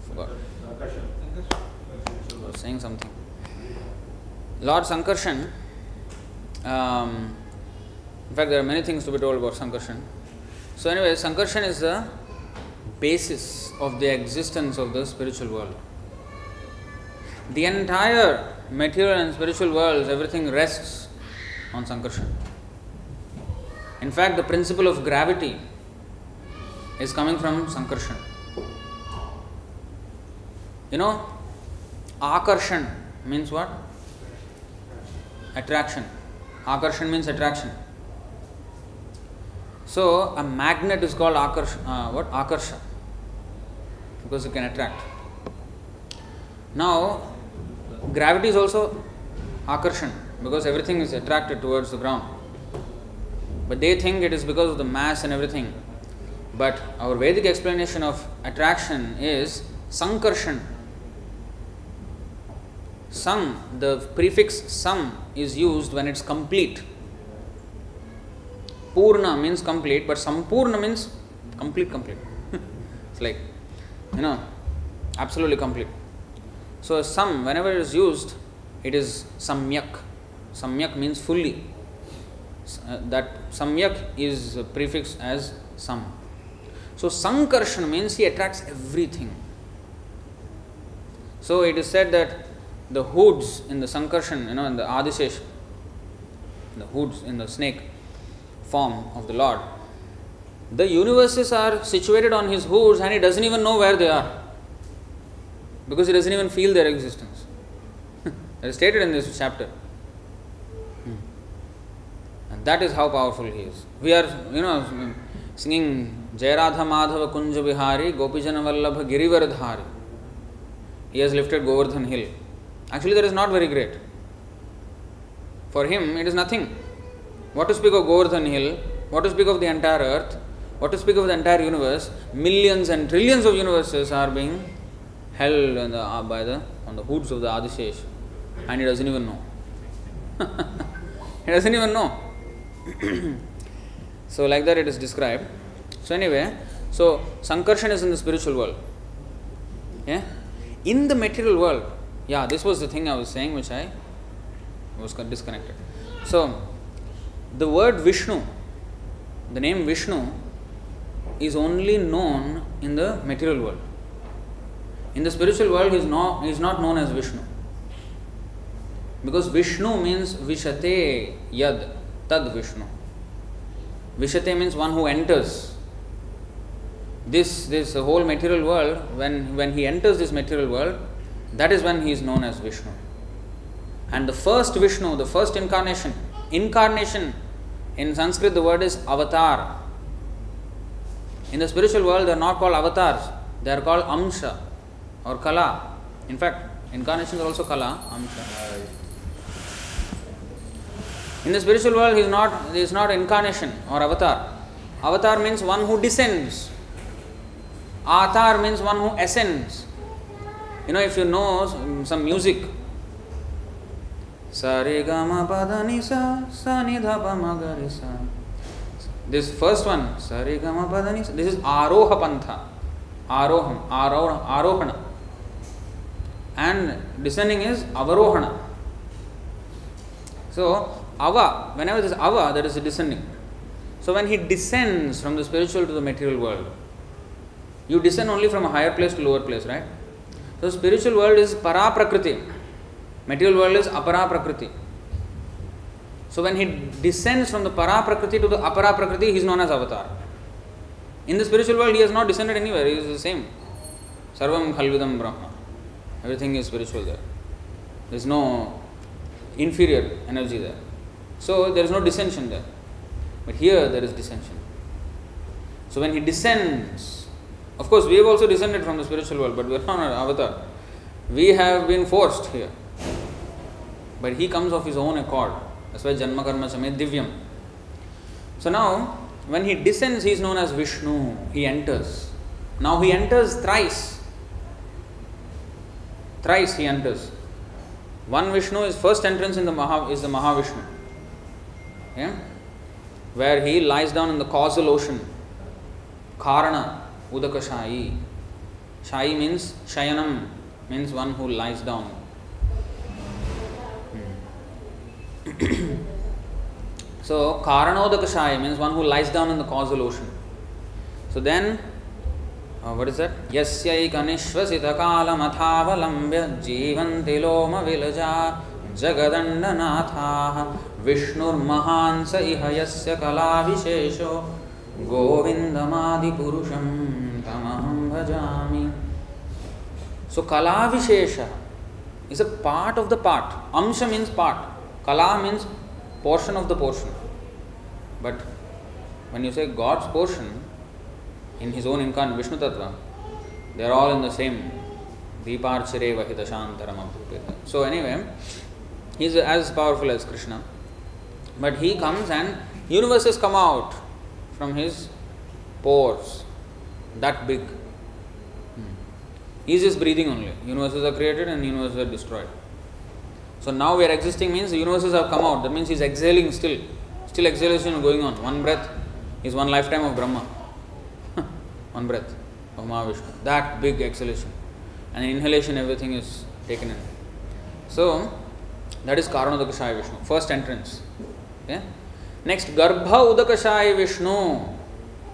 Forgot. 0.07 0.29
I 0.79 2.45
was 2.51 2.61
saying 2.61 2.79
something. 2.81 3.09
Lord 4.61 4.83
Sankarshan, 4.83 5.49
um, 6.63 7.35
in 8.29 8.35
fact, 8.35 8.51
there 8.51 8.59
are 8.59 8.69
many 8.71 8.83
things 8.83 9.05
to 9.05 9.11
be 9.11 9.17
told 9.17 9.37
about 9.37 9.53
Sankarshan. 9.53 9.99
So, 10.79 10.89
anyway, 10.89 11.11
Sankarshan 11.11 11.67
is 11.67 11.81
the 11.81 12.05
basis 13.01 13.73
of 13.81 13.99
the 13.99 14.07
existence 14.07 14.77
of 14.77 14.93
the 14.93 15.05
spiritual 15.05 15.49
world. 15.49 15.75
The 17.49 17.65
entire 17.65 18.55
material 18.71 19.19
and 19.19 19.33
spiritual 19.33 19.73
worlds, 19.73 20.07
everything 20.07 20.49
rests 20.49 21.09
on 21.73 21.83
Sankarshan. 21.83 22.31
In 23.99 24.09
fact, 24.09 24.37
the 24.37 24.43
principle 24.43 24.87
of 24.87 25.03
gravity 25.03 25.59
is 27.01 27.11
coming 27.11 27.37
from 27.37 27.67
Sankarshan. 27.67 28.15
You 30.91 30.99
know, 30.99 31.25
Akarshan 32.21 32.89
means 33.25 33.51
what? 33.51 33.69
Attraction. 35.57 36.05
Akarshan 36.65 37.09
means 37.09 37.27
attraction. 37.27 37.69
So, 39.89 40.35
a 40.37 40.43
magnet 40.43 41.03
is 41.03 41.15
called 41.15 41.35
Akarsha, 41.35 41.77
uh, 41.83 42.11
what? 42.11 42.31
Akarsha. 42.31 42.77
Because 44.21 44.45
it 44.45 44.53
can 44.53 44.65
attract. 44.65 45.01
Now, 46.75 47.21
gravity 48.13 48.49
is 48.49 48.55
also 48.55 49.03
akarshan 49.67 50.11
because 50.43 50.67
everything 50.67 51.01
is 51.01 51.13
attracted 51.13 51.63
towards 51.63 51.89
the 51.89 51.97
ground. 51.97 52.23
But 53.67 53.79
they 53.79 53.99
think 53.99 54.21
it 54.21 54.31
is 54.31 54.43
because 54.43 54.69
of 54.69 54.77
the 54.77 54.83
mass 54.83 55.23
and 55.23 55.33
everything. 55.33 55.73
But 56.53 56.79
our 56.99 57.15
Vedic 57.15 57.47
explanation 57.47 58.03
of 58.03 58.27
attraction 58.43 59.17
is 59.19 59.63
sankarshan. 59.89 60.59
Sam, 63.09 63.57
the 63.79 64.07
prefix 64.13 64.71
sam 64.71 65.17
is 65.35 65.57
used 65.57 65.93
when 65.93 66.07
it's 66.07 66.21
complete. 66.21 66.83
Purna 68.93 69.37
means 69.37 69.61
complete, 69.61 70.07
but 70.07 70.17
sampurna 70.17 70.79
means 70.81 71.09
complete, 71.57 71.91
complete. 71.91 72.17
it's 73.11 73.21
like, 73.21 73.37
you 74.15 74.21
know, 74.21 74.39
absolutely 75.17 75.57
complete. 75.57 75.87
So, 76.81 77.01
sam, 77.01 77.45
whenever 77.45 77.71
it 77.71 77.77
is 77.77 77.93
used, 77.93 78.33
it 78.83 78.95
is 78.95 79.25
samyak. 79.37 79.99
Samyak 80.53 80.95
means 80.95 81.21
fully. 81.21 81.63
Uh, 82.87 82.99
that 83.09 83.51
samyak 83.51 83.97
is 84.17 84.57
prefixed 84.73 85.19
as 85.21 85.53
sam. 85.75 86.05
So, 86.95 87.09
sankarshan 87.09 87.89
means 87.89 88.17
he 88.17 88.25
attracts 88.25 88.61
everything. 88.67 89.35
So, 91.41 91.61
it 91.63 91.77
is 91.77 91.87
said 91.87 92.11
that 92.11 92.47
the 92.89 93.03
hoods 93.03 93.61
in 93.69 93.79
the 93.79 93.85
sankarshan, 93.85 94.47
you 94.47 94.55
know, 94.55 94.65
in 94.65 94.77
the 94.77 94.83
Adishesh, 94.83 95.39
the 96.77 96.85
hoods 96.87 97.23
in 97.23 97.37
the 97.37 97.47
snake 97.47 97.81
form 98.69 99.05
of 99.15 99.27
the 99.27 99.33
Lord, 99.33 99.59
the 100.71 100.87
universes 100.87 101.51
are 101.51 101.83
situated 101.83 102.33
on 102.33 102.49
his 102.49 102.65
hoods 102.65 102.99
and 102.99 103.11
he 103.13 103.19
doesn't 103.19 103.43
even 103.43 103.63
know 103.63 103.77
where 103.77 103.95
they 103.95 104.09
are 104.09 104.43
because 105.87 106.07
he 106.07 106.13
doesn't 106.13 106.31
even 106.31 106.49
feel 106.49 106.73
their 106.73 106.87
existence. 106.87 107.45
it 108.25 108.33
is 108.61 108.75
stated 108.75 109.01
in 109.01 109.11
this 109.11 109.37
chapter. 109.37 109.65
Hmm. 111.03 111.15
And 112.51 112.65
that 112.65 112.83
is 112.83 112.93
how 112.93 113.09
powerful 113.09 113.45
he 113.45 113.61
is. 113.61 113.85
We 114.01 114.13
are, 114.13 114.27
you 114.51 114.61
know, 114.61 115.13
singing 115.55 116.27
Jayradha 116.37 116.85
Madhava 116.93 117.33
Kunja 117.33 117.63
Bihari 117.63 118.13
Gopijana 118.13 118.63
Vallabha 118.63 119.03
Girivardhari. 119.09 119.83
He 121.11 121.19
has 121.19 121.33
lifted 121.33 121.65
Govardhan 121.65 122.05
hill. 122.05 122.27
Actually, 122.91 123.15
that 123.15 123.25
is 123.25 123.33
not 123.33 123.49
very 123.49 123.67
great. 123.67 123.97
For 125.71 125.85
him, 125.85 126.17
it 126.17 126.27
is 126.27 126.33
nothing. 126.35 126.75
What 127.53 127.67
to 127.67 127.73
speak 127.73 127.93
of 127.93 128.05
Govardhan 128.05 128.45
hill, 128.45 128.77
what 129.09 129.23
to 129.23 129.31
speak 129.31 129.47
of 129.47 129.59
the 129.59 129.65
entire 129.65 129.99
earth, 129.99 130.37
what 130.79 130.91
to 130.91 130.97
speak 130.97 131.17
of 131.17 131.27
the 131.27 131.33
entire 131.33 131.61
universe, 131.61 132.11
millions 132.33 132.89
and 132.89 133.09
trillions 133.09 133.45
of 133.45 133.55
universes 133.55 134.11
are 134.11 134.29
being 134.29 134.63
held 135.33 135.75
the, 135.77 135.97
uh, 135.97 136.23
by 136.23 136.43
the 136.43 136.61
on 136.85 136.95
the 136.95 137.03
hoods 137.03 137.31
of 137.31 137.41
the 137.41 137.47
Adishesh. 137.47 137.99
and 138.67 138.81
he 138.81 138.85
doesn't 138.85 139.07
even 139.07 139.25
know. 139.25 139.39
he 141.45 141.51
doesn't 141.51 141.73
even 141.73 141.93
know. 141.93 142.19
so, 144.27 144.45
like 144.45 144.65
that, 144.65 144.77
it 144.77 144.87
is 144.87 144.97
described. 144.97 145.45
So, 146.03 146.15
anyway, 146.15 146.55
so 146.91 147.21
Sankarshan 147.41 147.89
is 147.89 148.03
in 148.03 148.09
the 148.09 148.17
spiritual 148.17 148.55
world. 148.57 148.75
Yeah? 150.05 150.21
In 150.85 151.07
the 151.07 151.15
material 151.15 151.57
world, 151.59 151.83
yeah, 152.27 152.45
this 152.45 152.63
was 152.63 152.79
the 152.79 152.87
thing 152.87 153.09
I 153.09 153.15
was 153.15 153.29
saying, 153.29 153.53
which 153.53 153.71
I 153.71 153.91
was 154.99 155.13
disconnected. 155.13 155.75
So, 156.25 156.61
the 157.57 157.67
word 157.67 157.99
Vishnu, 157.99 158.41
the 159.53 159.59
name 159.59 159.85
Vishnu, 159.85 160.27
is 161.39 161.55
only 161.55 161.97
known 161.97 162.65
in 162.81 162.95
the 162.95 163.17
material 163.23 163.63
world. 163.63 163.81
In 165.15 165.23
the 165.23 165.31
spiritual 165.31 165.71
world, 165.71 165.91
he 165.91 165.97
is, 165.97 166.05
no, 166.05 166.41
he 166.41 166.49
is 166.49 166.59
not 166.59 166.81
known 166.81 166.97
as 166.97 167.11
Vishnu. 167.11 167.41
Because 169.25 169.47
Vishnu 169.47 170.01
means 170.01 170.33
Vishate 170.35 171.35
Yad, 171.51 171.89
Tad 172.27 172.53
Vishnu. 172.53 172.85
Vishate 174.19 174.57
means 174.57 174.75
one 174.75 174.91
who 174.91 175.07
enters. 175.07 175.75
This, 177.27 177.67
this 177.67 177.93
whole 177.93 178.23
material 178.23 178.65
world, 178.65 179.17
when, 179.17 179.55
when 179.55 179.73
he 179.73 179.85
enters 179.85 180.17
this 180.17 180.31
material 180.31 180.69
world, 180.69 180.99
that 181.53 181.71
is 181.71 181.83
when 181.83 182.01
he 182.05 182.11
is 182.11 182.21
known 182.21 182.43
as 182.43 182.59
Vishnu. 182.59 182.91
And 184.11 184.27
the 184.27 184.33
first 184.33 184.75
Vishnu, 184.75 185.15
the 185.15 185.25
first 185.25 185.55
incarnation, 185.55 186.13
incarnation 186.51 187.33
in 187.97 188.15
Sanskrit 188.15 188.53
the 188.53 188.61
word 188.61 188.81
is 188.83 188.97
avatar. 189.07 189.77
In 191.51 191.59
the 191.59 191.67
spiritual 191.67 192.03
world 192.05 192.27
they 192.27 192.31
are 192.31 192.43
not 192.47 192.57
called 192.57 192.73
avatars, 192.73 193.21
they 193.63 193.71
are 193.71 193.81
called 193.81 194.03
amsha 194.05 194.57
or 195.25 195.37
kala. 195.37 195.95
In 196.27 196.37
fact, 196.37 196.69
incarnations 196.93 197.41
are 197.41 197.45
also 197.45 197.63
kala, 197.63 197.99
amsha. 198.11 198.85
In 201.45 201.53
the 201.53 201.61
spiritual 201.61 201.93
world 201.93 202.15
he 202.15 202.21
is 202.23 202.27
not 202.29 202.73
he 202.73 202.81
is 202.81 202.91
not 202.91 203.11
incarnation 203.11 203.71
or 203.89 204.03
avatar. 204.03 204.53
Avatar 205.01 205.39
means 205.39 205.63
one 205.63 205.85
who 205.85 206.01
descends. 206.01 206.69
Atar 208.05 208.61
means 208.61 208.81
one 208.81 208.97
who 208.97 209.09
ascends. 209.17 209.85
You 210.87 210.93
know, 210.93 210.99
if 210.99 211.15
you 211.17 211.25
know 211.25 212.03
some 212.03 212.25
music, 212.25 212.57
सारी 214.53 215.01
आरोह 221.65 222.15
पंथ 222.15 222.49
आरोह 223.31 223.67
आरोह, 223.95 224.31
आरोहण। 224.31 224.91
Is 227.61 227.83
अवरोहण। 227.97 228.45
So 230.55 230.73
अव 231.21 231.39
when 231.77 231.89
ever 231.89 232.01
this 232.01 232.13
अव 232.13 232.39
is 232.65 232.79
descending 232.79 233.21
so 234.05 234.13
when 234.13 234.27
he 234.27 234.37
descends 234.37 235.23
the 235.37 235.43
spiritual 235.43 235.85
to 235.85 235.99
the 235.99 236.03
material 236.03 236.37
world 236.37 237.91
you 237.91 237.99
descend 237.99 238.29
only 238.29 238.47
from 238.47 238.67
higher 238.67 238.89
place 238.91 239.17
to 239.17 239.23
lower 239.23 239.39
place 239.39 239.67
right 239.67 240.61
so 240.61 240.71
spiritual 240.71 241.15
world 241.15 241.39
is 241.39 241.55
परा 241.55 241.89
प्रकृति 241.89 242.33
Material 243.29 243.59
world 243.59 243.75
is 243.75 243.87
apara 243.87 244.27
prakriti. 244.27 244.69
So 246.29 246.41
when 246.41 246.55
he 246.55 246.65
descends 247.03 247.51
from 247.51 247.63
the 247.63 247.69
para 247.69 248.01
prakriti 248.03 248.39
to 248.39 248.47
the 248.47 248.57
apara 248.57 248.95
prakriti, 248.95 249.31
he 249.31 249.37
is 249.37 249.43
known 249.43 249.59
as 249.59 249.69
avatar. 249.69 250.09
In 251.27 251.37
the 251.37 251.45
spiritual 251.45 251.77
world, 251.77 251.93
he 251.93 252.01
has 252.01 252.11
not 252.11 252.27
descended 252.27 252.57
anywhere. 252.57 252.87
He 252.87 252.93
is 252.93 253.05
the 253.05 253.19
same. 253.19 253.45
Sarvam 254.35 254.73
khalvidam 254.73 255.19
brahma. 255.19 255.51
Everything 256.23 256.55
is 256.55 256.65
spiritual 256.65 257.03
there. 257.03 257.19
There 258.09 258.17
is 258.17 258.25
no 258.25 258.81
inferior 259.57 260.17
energy 260.27 260.57
there. 260.57 260.79
So 261.37 261.71
there 261.71 261.83
is 261.83 261.91
no 261.91 261.99
dissension 261.99 262.49
there. 262.49 262.63
But 263.45 263.55
here 263.55 263.87
there 263.89 264.03
is 264.03 264.11
dissension. 264.11 264.57
So 265.89 266.01
when 266.01 266.13
he 266.13 266.19
descends, 266.19 267.27
of 267.77 267.89
course 267.89 268.05
we 268.05 268.15
have 268.15 268.25
also 268.25 268.47
descended 268.47 268.83
from 268.83 268.97
the 268.97 269.03
spiritual 269.03 269.37
world, 269.37 269.55
but 269.55 269.67
we 269.67 269.75
are 269.75 269.85
not 269.85 269.99
an 269.99 270.13
avatar. 270.13 270.63
We 271.29 271.49
have 271.49 271.87
been 271.87 272.07
forced 272.07 272.47
here. 272.47 272.69
But 274.21 274.33
he 274.33 274.47
comes 274.47 274.73
of 274.73 274.85
his 274.85 274.97
own 274.97 275.17
accord. 275.17 275.53
That's 275.91 276.03
why 276.03 276.13
Janma 276.13 276.43
Karma 276.43 276.67
Chame 276.67 276.97
Divyam. 276.97 277.31
So 278.59 278.69
now, 278.69 279.17
when 279.47 279.65
he 279.65 279.75
descends, 279.75 280.23
he 280.23 280.31
is 280.31 280.39
known 280.39 280.57
as 280.57 280.71
Vishnu. 280.71 281.35
He 281.53 281.65
enters. 281.65 282.29
Now 282.79 283.01
he 283.01 283.11
enters 283.11 283.55
thrice. 283.61 284.21
Thrice 286.41 286.75
he 286.75 286.85
enters. 286.85 287.31
One 288.27 288.51
Vishnu 288.51 288.79
is 288.83 288.95
first 288.95 289.25
entrance 289.25 289.57
in 289.57 289.65
the 289.65 289.71
Maha 289.71 290.11
is 290.11 290.21
the 290.21 290.27
Mahavishnu. 290.27 290.83
Yeah? 292.15 292.35
Where 293.33 293.65
he 293.65 293.81
lies 293.81 294.11
down 294.11 294.29
in 294.29 294.37
the 294.37 294.45
causal 294.45 294.89
ocean. 294.89 295.19
Karana, 296.37 297.01
Udaka 297.31 297.61
Shai. 297.67 298.11
Shai 299.03 299.33
means 299.33 299.73
Shayanam, 299.87 300.47
means 300.89 301.11
one 301.11 301.33
who 301.33 301.47
lies 301.47 301.81
down. 301.81 302.18
So, 307.21 307.61
Karanodakashaya 307.65 308.61
means 308.61 308.77
one 308.77 308.93
who 308.93 309.03
lies 309.03 309.29
down 309.29 309.49
in 309.49 309.57
the 309.57 309.63
causal 309.63 310.01
ocean. 310.01 310.29
So 311.29 311.39
then, 311.39 311.79
uh, 312.83 312.93
what 312.93 313.07
is 313.07 313.15
that? 313.17 313.31
यस्यैकनिश्वसितकालमथावलम्ब्य 313.51 316.41
जीवन्ति 316.67 317.37
लोमविलजा 317.43 318.33
जगदण्डनाथाः 319.01 320.55
विष्णुर्महान् 321.05 322.25
स 322.31 322.33
इह 322.53 322.61
यस्य 322.79 323.09
कलाविशेषो 323.21 324.33
गोविन्दमादिपुरुषं 325.11 326.87
तमहं 327.45 327.99
भजामि 328.09 328.85
So 330.29 330.43
Kalavishesha 330.43 331.49
is 332.29 332.39
a 332.39 332.45
part 332.45 332.99
of 332.99 333.09
the 333.09 333.17
part. 333.17 333.51
Amsha 333.73 334.09
means 334.09 334.29
part. 334.29 334.68
Kala 335.05 335.41
means 335.43 335.65
portion 336.23 336.55
of 336.55 336.67
the 336.67 336.75
portion. 336.75 337.09
But 338.21 338.35
when 339.31 339.43
you 339.43 339.51
say 339.51 339.67
God's 339.67 340.07
portion 340.07 340.63
in 341.59 341.71
his 341.71 341.85
own 341.85 341.99
incarnate 342.01 342.37
Vishnu 342.37 342.57
Tattva, 342.57 342.93
they 343.75 343.83
are 343.83 343.93
all 343.93 344.15
in 344.15 344.21
the 344.21 344.31
same 344.31 344.71
Deeparchare 345.45 346.15
Vahita 346.15 347.55
So 347.65 347.83
anyway, 347.83 348.25
he 349.17 349.25
is 349.25 349.35
as 349.35 349.71
powerful 349.71 350.11
as 350.11 350.25
Krishna. 350.25 350.61
But 351.59 351.77
he 351.77 351.95
comes 351.95 352.29
and 352.29 352.57
universes 352.87 353.37
come 353.37 353.55
out 353.55 353.93
from 354.57 354.75
his 354.75 355.09
pores, 355.81 356.43
that 357.19 357.47
big. 357.47 357.61
Hmm. 357.61 358.93
He 359.65 359.75
is 359.75 359.81
just 359.83 359.99
breathing 359.99 360.29
only. 360.29 360.51
Universes 360.65 361.03
are 361.03 361.11
created 361.11 361.47
and 361.47 361.65
universes 361.65 361.97
are 361.97 362.05
destroyed. 362.05 362.47
So 363.61 363.71
now 363.71 363.97
we 363.97 364.05
are 364.05 364.11
existing 364.11 364.53
means 364.53 364.71
the 364.71 364.77
universes 364.77 365.13
have 365.13 365.29
come 365.29 365.43
out. 365.43 365.63
That 365.63 365.71
means 365.71 365.89
he 365.89 365.93
is 365.93 366.01
exhaling 366.01 366.51
still. 366.51 366.79
Still 367.27 367.45
exhalation 367.45 368.01
going 368.01 368.23
on. 368.23 368.41
One 368.41 368.63
breath 368.63 368.89
is 369.43 369.53
one 369.53 369.69
lifetime 369.69 370.05
of 370.05 370.15
Brahma. 370.15 370.39
one 371.91 372.07
breath 372.07 372.33
of 372.77 372.85
Mahavishnu. 372.85 373.43
That 373.43 373.81
big 373.81 374.01
exhalation. 374.01 374.51
And 375.13 375.25
inhalation 375.25 375.77
everything 375.77 376.13
is 376.13 376.45
taken 376.67 376.91
in. 376.91 376.97
So 377.89 378.31
that 379.05 379.19
is 379.19 379.27
Karanodakashaya 379.27 380.01
Vishnu. 380.01 380.17
First 380.23 380.51
entrance. 380.51 381.01
Okay? 381.65 381.81
Next, 382.45 382.67
Garbha 382.67 383.35
Udakashaya 383.35 383.95
Vishnu. 383.97 384.59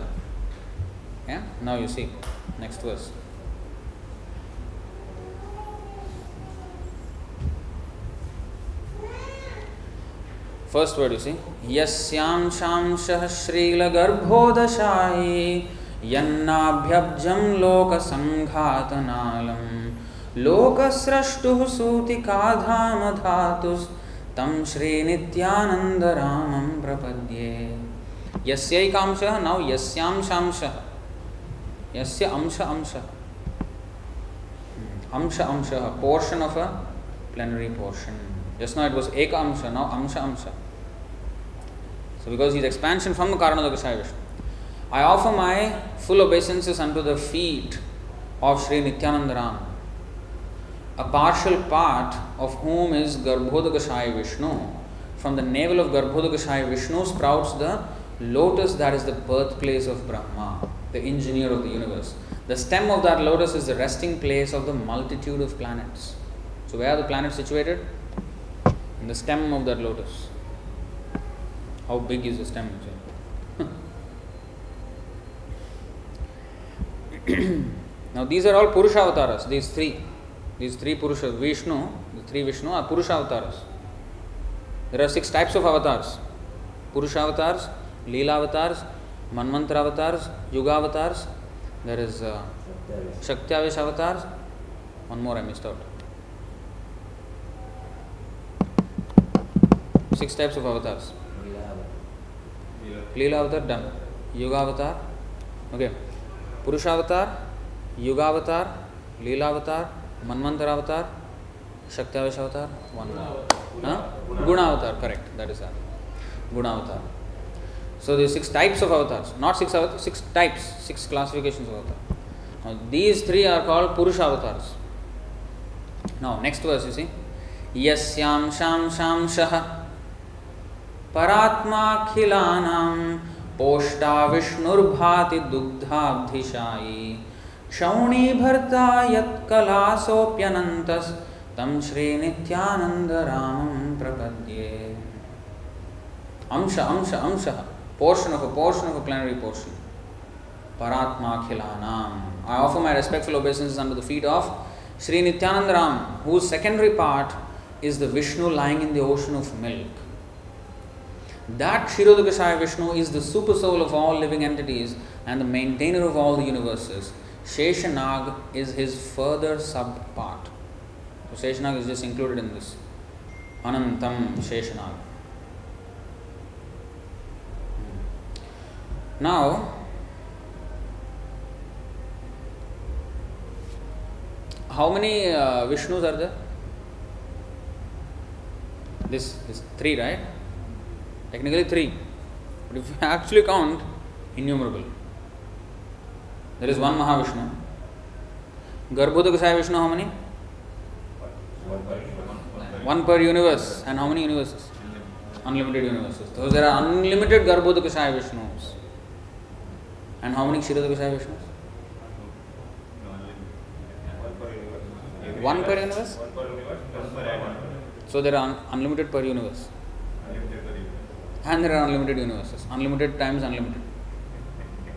Yeah? 1.27 1.43
Now 1.62 1.75
you 1.75 1.88
see. 1.88 2.10
Next 2.60 2.82
verse. 2.82 3.12
First 10.68 10.98
word 10.98 11.12
you 11.12 11.18
see. 11.18 11.37
Yasyam 11.68 12.50
shamshah 12.50 13.29
श्रीलगर्भोदशायी 13.40 15.38
यन्नाभ्यब्जं 16.12 17.42
लोकसङ्घातनालं 17.61 19.12
लोकस्रष्टुः 20.46 21.61
सूतिकाधामधातुस् 21.77 23.07
तं 24.37 24.53
श्रीनित्यानन्दरामं 24.72 26.66
प्रपद्ये 26.83 27.53
यस्यैकांशः 28.46 29.35
नौ 29.46 29.59
यस्यांशांशः 29.70 30.74
यस्य 31.96 32.24
अंश 32.38 32.57
अंशः 32.61 33.05
अंश 35.18 35.37
अंशः 35.40 35.83
portion 36.00 36.40
of 36.42 36.57
a 36.57 36.66
plenary 37.35 37.70
portion 37.81 38.28
just 38.60 38.76
now 38.76 38.86
it 38.86 38.93
was 38.93 39.08
eka 39.10 39.38
amsha 39.43 39.72
now 39.78 39.86
amsha 39.98 40.22
amsha 40.28 40.52
so 42.24 42.32
because 42.32 42.54
his 42.54 42.63
expansion 42.63 43.13
from 43.13 43.32
the 43.32 43.38
karanodakashaya 43.38 43.98
vishnu 44.02 44.17
i 44.91 45.04
offer 45.13 45.32
my 45.45 45.56
full 46.08 46.22
obeisances 46.28 46.80
unto 46.88 47.02
the 47.10 47.17
feet 47.32 47.80
of 48.41 48.63
sri 48.65 48.80
nityananda 48.89 49.36
ram 49.41 49.58
a 51.00 51.04
partial 51.06 51.63
part 51.63 52.13
of 52.38 52.54
whom 52.56 52.93
is 52.93 53.15
Garbhodakashaya 53.15 54.13
Vishnu. 54.15 54.52
From 55.15 55.38
the 55.38 55.41
navel 55.41 55.80
of 55.80 55.91
Garbhodakashaya 55.91 56.67
Vishnu 56.69 57.06
sprouts 57.06 57.54
the 57.54 57.82
lotus 58.19 58.74
that 58.74 58.93
is 58.93 59.06
the 59.06 59.13
birthplace 59.13 59.88
of 59.88 60.06
Brahma, 60.10 60.67
the 60.91 61.00
engineer 61.00 61.52
of 61.52 61.63
the 61.63 61.69
universe. 61.69 62.15
The 62.48 62.58
stem 62.58 62.91
of 62.91 63.04
that 63.04 63.22
lotus 63.22 63.56
is 63.56 63.67
the 63.67 63.76
resting 63.76 64.19
place 64.19 64.52
of 64.52 64.65
the 64.65 64.74
multitude 64.74 65.39
of 65.39 65.58
planets. 65.58 66.15
So, 66.67 66.78
where 66.78 66.93
are 66.93 66.98
the 66.98 67.08
planets 67.08 67.38
situated? 67.38 67.80
The 69.10 69.15
stem 69.15 69.52
of 69.54 69.65
that 69.65 69.80
lotus. 69.80 70.28
How 71.88 71.98
big 71.98 72.28
is 72.28 72.38
the 72.38 72.45
stem? 72.45 72.69
now, 78.13 78.26
these 78.26 78.45
are 78.45 78.54
all 78.54 78.67
Purusha 78.67 79.00
avatars, 79.00 79.48
these 79.48 79.69
three. 79.69 79.95
These 80.60 80.76
three 80.76 80.93
Purusha, 80.93 81.32
Vishnu, 81.32 81.88
the 82.17 82.22
three 82.28 82.43
Vishnu 82.43 82.69
are 82.69 82.88
Purusha 82.88 83.13
avatars. 83.13 83.56
There 84.91 85.02
are 85.04 85.10
six 85.10 85.32
types 85.32 85.56
of 85.56 85.65
avatars 85.65 86.19
Purusha 86.93 87.22
avatars, 87.22 87.67
Leela 88.06 88.34
avatars, 88.38 88.84
Manmantra 89.34 89.78
avatars, 89.78 90.30
Yuga 90.52 90.74
avatars, 90.74 91.26
there 91.84 91.98
is 91.98 92.22
uh, 92.22 92.43
Shaktiavesh 93.22 93.76
avatars, 93.76 94.22
one 95.08 95.19
more 95.19 95.36
I 95.36 95.41
missed 95.41 95.65
out. 95.65 95.88
Six 100.19 100.36
types 100.36 100.58
of 100.58 100.65
avatars. 100.65 101.13
Leela 103.15 103.38
avatar 103.41 103.62
done. 103.62 103.86
Yuga 104.36 104.58
avatar, 104.58 104.95
okay. 105.73 105.91
Purusha 106.63 106.89
avatar, 106.89 107.38
Yuga 107.97 108.23
avatar, 108.23 108.65
Leela 109.21 109.45
avatar, 109.51 109.89
Manmantra 110.27 110.67
avatar, 110.73 111.08
Shaktiavesh 111.89 112.38
avatar, 112.38 112.67
one 112.93 113.15
more. 113.15 113.45
Huh? 113.82 114.10
Guna 114.45 114.62
avatar, 114.73 114.99
correct, 114.99 115.38
that 115.38 115.49
is 115.49 115.60
that. 115.62 115.73
Guna 116.53 116.73
avatar. 116.75 117.01
So 117.99 118.17
there 118.17 118.25
are 118.25 118.29
six 118.29 118.49
types 118.49 118.82
of 118.82 118.91
avatars, 118.91 119.34
not 119.39 119.58
six 119.58 119.73
avatars, 119.73 120.01
six 120.01 120.21
types, 120.34 120.62
six 120.84 121.08
classifications 121.08 121.67
of 121.69 121.75
avatar. 121.75 121.97
Now 122.65 122.79
these 122.91 123.23
three 123.23 123.45
are 123.47 123.65
called 123.65 123.95
Purusha 123.95 124.23
avatars. 124.23 124.73
Now 126.19 126.39
next 126.41 126.60
verse 126.60 126.86
you 126.86 126.91
see. 126.91 127.10
Yasyam 127.73 128.51
sham 128.55 128.89
sham 128.91 129.27
shah 129.27 129.79
परात्माखिलानां 131.15 132.98
पोष्टा 133.58 134.26
विष्णुर्भाति 134.26 135.39
दुग्धाब्धिशायी। 135.52 137.02
क्षौणीभर्ता 137.69 138.88
यत्कलासोऽप्यनन्तस् 139.12 141.12
तं 141.58 141.72
श्रीनित्यानन्दरामं 141.82 143.98
प्रपद्ये। 144.00 144.95
अंश 146.52 146.80
अंश 146.80 147.13
अंश। 147.13 147.48
Portion 148.00 148.34
of 148.34 148.41
portion 148.56 148.88
of 148.88 149.04
plenary 149.06 149.34
portion 149.41 149.72
परात्माखिलानाम 150.80 152.12
I 152.50 152.58
offer 152.58 152.80
my 152.82 152.93
respectful 152.93 153.36
the 153.95 154.02
feet 154.04 154.26
of 154.26 154.45
Shri 155.06 155.22
Nityananda 155.22 155.69
Ram 155.72 155.98
whose 156.26 156.41
secondary 156.43 156.89
part 157.02 157.86
is 157.86 158.04
the 158.04 158.08
Vishnu 158.13 158.50
lying 158.52 158.82
in 158.82 158.93
the 158.93 159.00
ocean 159.12 159.36
of 159.36 159.54
milk 159.62 159.95
That 161.57 161.88
Kshirodakashaya 161.88 162.59
Vishnu 162.59 162.93
is 162.93 163.12
the 163.12 163.21
super 163.21 163.53
soul 163.53 163.81
of 163.81 163.93
all 163.93 164.19
living 164.19 164.43
entities 164.43 164.95
and 165.25 165.41
the 165.41 165.45
maintainer 165.45 166.03
of 166.03 166.15
all 166.15 166.35
the 166.35 166.43
universes. 166.43 167.12
Sheshanag 167.43 168.35
is 168.53 168.73
his 168.73 169.12
further 169.13 169.59
sub 169.59 170.15
part. 170.15 170.49
So 171.33 171.47
Sheshanag 171.47 171.77
is 171.77 171.88
just 171.88 172.03
included 172.03 172.38
in 172.38 172.53
this. 172.53 172.75
Anantam 173.63 174.38
Sheshanag. 174.38 174.93
Now, 179.19 179.73
how 184.69 184.93
many 184.93 185.29
uh, 185.33 185.65
Vishnus 185.67 186.03
are 186.03 186.15
there? 186.15 186.31
This 189.09 189.35
is 189.49 189.62
three, 189.77 189.99
right? 189.99 190.19
Technically 191.32 191.63
three. 191.63 191.94
But 192.68 192.78
if 192.78 192.89
you 192.89 192.96
actually 193.02 193.44
count, 193.44 193.82
innumerable. 194.36 194.84
There 196.60 196.70
is 196.70 196.78
one 196.78 196.98
Mahavishnu. 196.98 197.50
Garbhodakasaya 198.94 199.58
Vishnu, 199.58 199.76
how 199.78 199.88
many? 199.88 200.06
One 202.84 203.06
per 203.06 203.20
universe. 203.20 203.84
And 203.86 204.00
how 204.00 204.08
many 204.08 204.22
universes? 204.24 204.70
Unlimited 205.46 205.84
universes. 205.86 206.28
So 206.36 206.50
there 206.50 206.68
are 206.68 206.86
unlimited 206.86 207.44
Garbhodakasaya 207.44 208.20
Vishnus. 208.20 208.74
And 210.22 210.36
how 210.36 210.46
many 210.46 210.60
Kshirodakasaya 210.60 211.18
Vishnus? 211.18 211.46
One 215.42 215.63
per 215.63 215.76
universe? 215.80 216.18
So 218.08 218.22
there 218.22 218.36
are 218.36 218.50
un- 218.50 218.58
unlimited 218.72 219.12
per 219.12 219.24
universe. 219.24 219.70
And 221.45 221.63
there 221.63 221.75
are 221.75 221.86
unlimited 221.86 222.17
universes. 222.17 222.65
Unlimited 222.69 223.17
times 223.17 223.43
unlimited. 223.43 223.82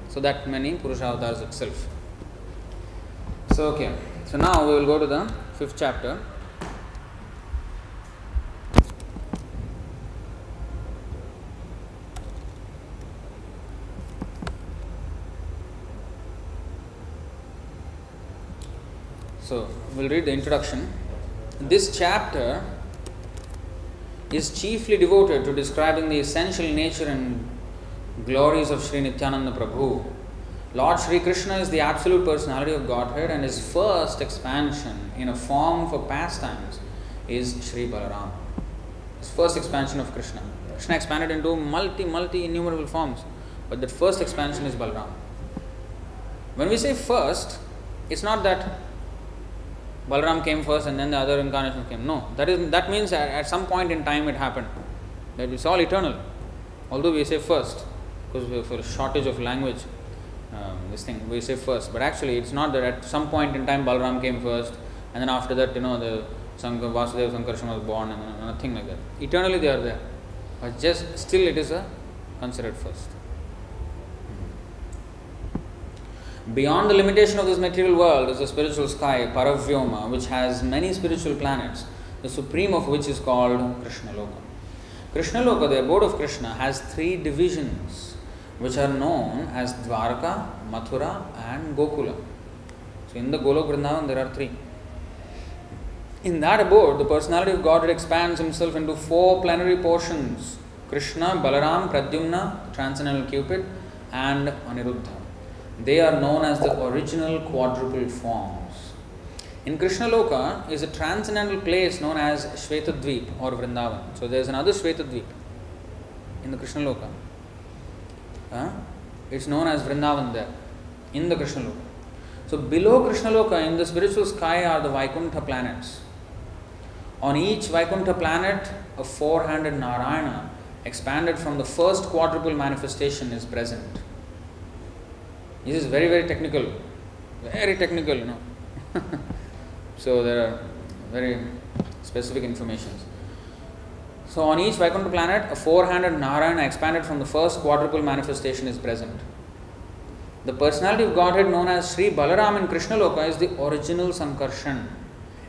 So 0.08 0.20
that 0.20 0.48
many 0.48 0.74
Purusha 0.74 1.04
avatars 1.04 1.40
itself. 1.40 1.88
So 3.52 3.68
okay. 3.74 3.94
So 4.26 4.38
now 4.38 4.66
we 4.66 4.74
will 4.74 4.86
go 4.86 4.98
to 4.98 5.06
the 5.06 5.32
fifth 5.54 5.76
chapter. 5.76 6.18
So 19.42 19.68
we'll 19.94 20.08
read 20.08 20.24
the 20.24 20.32
introduction. 20.32 20.90
This 21.60 21.96
chapter 21.96 22.62
is 24.32 24.58
chiefly 24.58 24.96
devoted 24.96 25.44
to 25.44 25.54
describing 25.54 26.08
the 26.08 26.18
essential 26.18 26.66
nature 26.66 27.06
and 27.06 27.48
glories 28.24 28.70
of 28.70 28.82
Sri 28.82 29.00
Nityananda 29.00 29.52
Prabhu. 29.52 30.04
Lord 30.74 30.98
Sri 30.98 31.20
Krishna 31.20 31.58
is 31.58 31.68
the 31.68 31.80
absolute 31.80 32.24
personality 32.24 32.72
of 32.72 32.86
Godhead, 32.86 33.30
and 33.30 33.42
his 33.42 33.72
first 33.72 34.22
expansion 34.22 35.12
in 35.18 35.28
a 35.28 35.36
form 35.36 35.90
for 35.90 36.06
pastimes 36.06 36.80
is 37.28 37.62
Sri 37.62 37.86
Balaram. 37.86 38.30
His 39.18 39.30
first 39.30 39.56
expansion 39.56 40.00
of 40.00 40.10
Krishna. 40.12 40.42
Krishna 40.72 40.96
expanded 40.96 41.30
into 41.30 41.54
multi, 41.54 42.04
multi 42.04 42.44
innumerable 42.46 42.86
forms, 42.86 43.20
but 43.68 43.80
that 43.82 43.90
first 43.90 44.22
expansion 44.22 44.64
is 44.64 44.74
Balaram. 44.74 45.10
When 46.54 46.70
we 46.70 46.76
say 46.76 46.94
first, 46.94 47.58
it's 48.08 48.22
not 48.22 48.42
that 48.42 48.78
Balaram 50.08 50.44
came 50.44 50.64
first 50.64 50.86
and 50.86 50.98
then 50.98 51.10
the 51.10 51.18
other 51.18 51.38
incarnations 51.38 51.88
came. 51.88 52.06
No, 52.06 52.28
that 52.36 52.48
is 52.48 52.70
that 52.70 52.90
means 52.90 53.12
at, 53.12 53.28
at 53.28 53.48
some 53.48 53.66
point 53.66 53.92
in 53.92 54.04
time 54.04 54.28
it 54.28 54.34
happened. 54.34 54.66
That 55.36 55.50
it's 55.50 55.64
all 55.64 55.80
eternal. 55.80 56.14
Although 56.90 57.12
we 57.12 57.24
say 57.24 57.38
first, 57.38 57.84
because 58.32 58.66
for 58.66 58.74
a 58.74 58.82
shortage 58.82 59.26
of 59.26 59.40
language, 59.40 59.82
um, 60.52 60.78
this 60.90 61.04
thing 61.04 61.28
we 61.28 61.40
say 61.40 61.56
first, 61.56 61.92
but 61.92 62.02
actually 62.02 62.36
it's 62.36 62.52
not 62.52 62.72
that 62.72 62.82
at 62.82 63.04
some 63.04 63.30
point 63.30 63.54
in 63.54 63.64
time 63.64 63.84
Balaram 63.84 64.20
came 64.20 64.42
first, 64.42 64.74
and 65.14 65.22
then 65.22 65.28
after 65.28 65.54
that 65.54 65.74
you 65.74 65.80
know 65.80 65.98
the 65.98 66.24
Sankar, 66.58 66.92
Vasudeva 66.92 67.30
Sankarshan 67.30 67.68
was 67.74 67.82
born 67.84 68.10
and 68.10 68.40
nothing 68.40 68.74
like 68.74 68.86
that. 68.86 68.98
Eternally 69.20 69.58
they 69.58 69.68
are 69.68 69.80
there, 69.80 69.98
but 70.60 70.78
just 70.78 71.18
still 71.18 71.46
it 71.46 71.56
is 71.56 71.70
a 71.70 71.84
considered 72.40 72.76
first. 72.76 73.08
Beyond 76.42 76.90
the 76.90 76.94
limitation 76.94 77.38
of 77.38 77.46
this 77.46 77.56
material 77.56 77.96
world 77.96 78.28
is 78.28 78.40
the 78.40 78.48
spiritual 78.48 78.88
sky, 78.88 79.30
Paravyoma, 79.32 80.10
which 80.10 80.26
has 80.26 80.64
many 80.64 80.92
spiritual 80.92 81.36
planets, 81.36 81.84
the 82.20 82.28
supreme 82.28 82.74
of 82.74 82.88
which 82.88 83.06
is 83.06 83.20
called 83.20 83.80
Krishna 83.80 84.12
Loka. 84.12 84.40
Krishna 85.12 85.44
Loka, 85.44 85.68
the 85.70 85.78
abode 85.78 86.02
of 86.02 86.16
Krishna, 86.16 86.52
has 86.54 86.80
three 86.80 87.16
divisions 87.16 88.16
which 88.58 88.76
are 88.76 88.92
known 88.92 89.50
as 89.54 89.72
Dwarka, 89.74 90.48
Mathura, 90.68 91.22
and 91.46 91.76
Gokula. 91.76 92.16
So, 93.12 93.20
in 93.20 93.30
the 93.30 93.38
Golok 93.38 93.70
Vrindavan, 93.70 94.08
there 94.08 94.18
are 94.18 94.34
three. 94.34 94.50
In 96.24 96.40
that 96.40 96.58
abode, 96.58 96.98
the 96.98 97.04
personality 97.04 97.52
of 97.52 97.62
God 97.62 97.88
expands 97.88 98.40
himself 98.40 98.74
into 98.74 98.96
four 98.96 99.40
plenary 99.42 99.76
portions 99.76 100.58
Krishna, 100.88 101.26
Balaram, 101.36 101.88
Pradyumna, 101.88 102.74
transcendental 102.74 103.30
Cupid, 103.30 103.64
and 104.12 104.48
Aniruddha. 104.68 105.21
They 105.80 106.00
are 106.00 106.20
known 106.20 106.44
as 106.44 106.60
the 106.60 106.84
original 106.84 107.40
quadruple 107.40 108.08
forms. 108.08 108.92
In 109.64 109.78
Krishna 109.78 110.08
Loka 110.08 110.70
is 110.70 110.82
a 110.82 110.86
transcendental 110.88 111.60
place 111.60 112.00
known 112.00 112.16
as 112.16 112.46
Shvetadvip 112.46 113.28
or 113.40 113.52
Vrindavan. 113.52 114.16
So 114.18 114.26
there 114.28 114.40
is 114.40 114.48
another 114.48 114.72
Shvetadvip 114.72 115.24
in 116.44 116.50
the 116.50 116.56
Krishna 116.56 116.82
Loka. 116.82 117.08
Huh? 118.50 118.70
It's 119.30 119.46
known 119.46 119.66
as 119.66 119.82
Vrindavan 119.82 120.32
there 120.32 120.48
in 121.12 121.28
the 121.28 121.36
Krishna 121.36 121.62
Loka. 121.62 121.92
So 122.52 122.58
below 122.58 123.08
Krishnaloka 123.08 123.66
in 123.66 123.78
the 123.78 123.86
spiritual 123.86 124.26
sky 124.26 124.66
are 124.66 124.82
the 124.82 124.90
Vaikuntha 124.90 125.40
planets. 125.40 126.00
On 127.22 127.34
each 127.34 127.68
Vaikuntha 127.68 128.12
planet, 128.12 128.70
a 128.98 129.04
four 129.04 129.46
handed 129.46 129.74
Narayana 129.80 130.50
expanded 130.84 131.38
from 131.38 131.56
the 131.56 131.64
first 131.64 132.04
quadruple 132.04 132.52
manifestation 132.52 133.32
is 133.32 133.46
present. 133.46 134.00
This 135.64 135.76
is 135.76 135.86
very, 135.86 136.08
very 136.08 136.26
technical. 136.26 136.72
Very 137.42 137.76
technical, 137.76 138.16
you 138.16 138.24
know. 138.24 138.38
so 139.96 140.22
there 140.22 140.46
are 140.46 140.58
very 141.12 141.38
specific 142.02 142.42
informations. 142.42 143.04
So 144.26 144.42
on 144.42 144.58
each 144.58 144.74
Vaikuntha 144.76 145.10
planet, 145.10 145.52
a 145.52 145.56
four-handed 145.56 146.18
Narayana 146.18 146.62
expanded 146.62 147.04
from 147.04 147.18
the 147.18 147.26
first 147.26 147.60
quadruple 147.60 148.02
manifestation 148.02 148.66
is 148.66 148.78
present. 148.78 149.20
The 150.44 150.52
personality 150.52 151.04
of 151.04 151.14
Godhead 151.14 151.48
known 151.48 151.68
as 151.68 151.94
Sri 151.94 152.10
Balaram 152.10 152.60
in 152.60 152.66
Krishna 152.66 152.96
Loka 152.96 153.28
is 153.28 153.36
the 153.36 153.50
original 153.62 154.08
Sankarshan, 154.08 154.86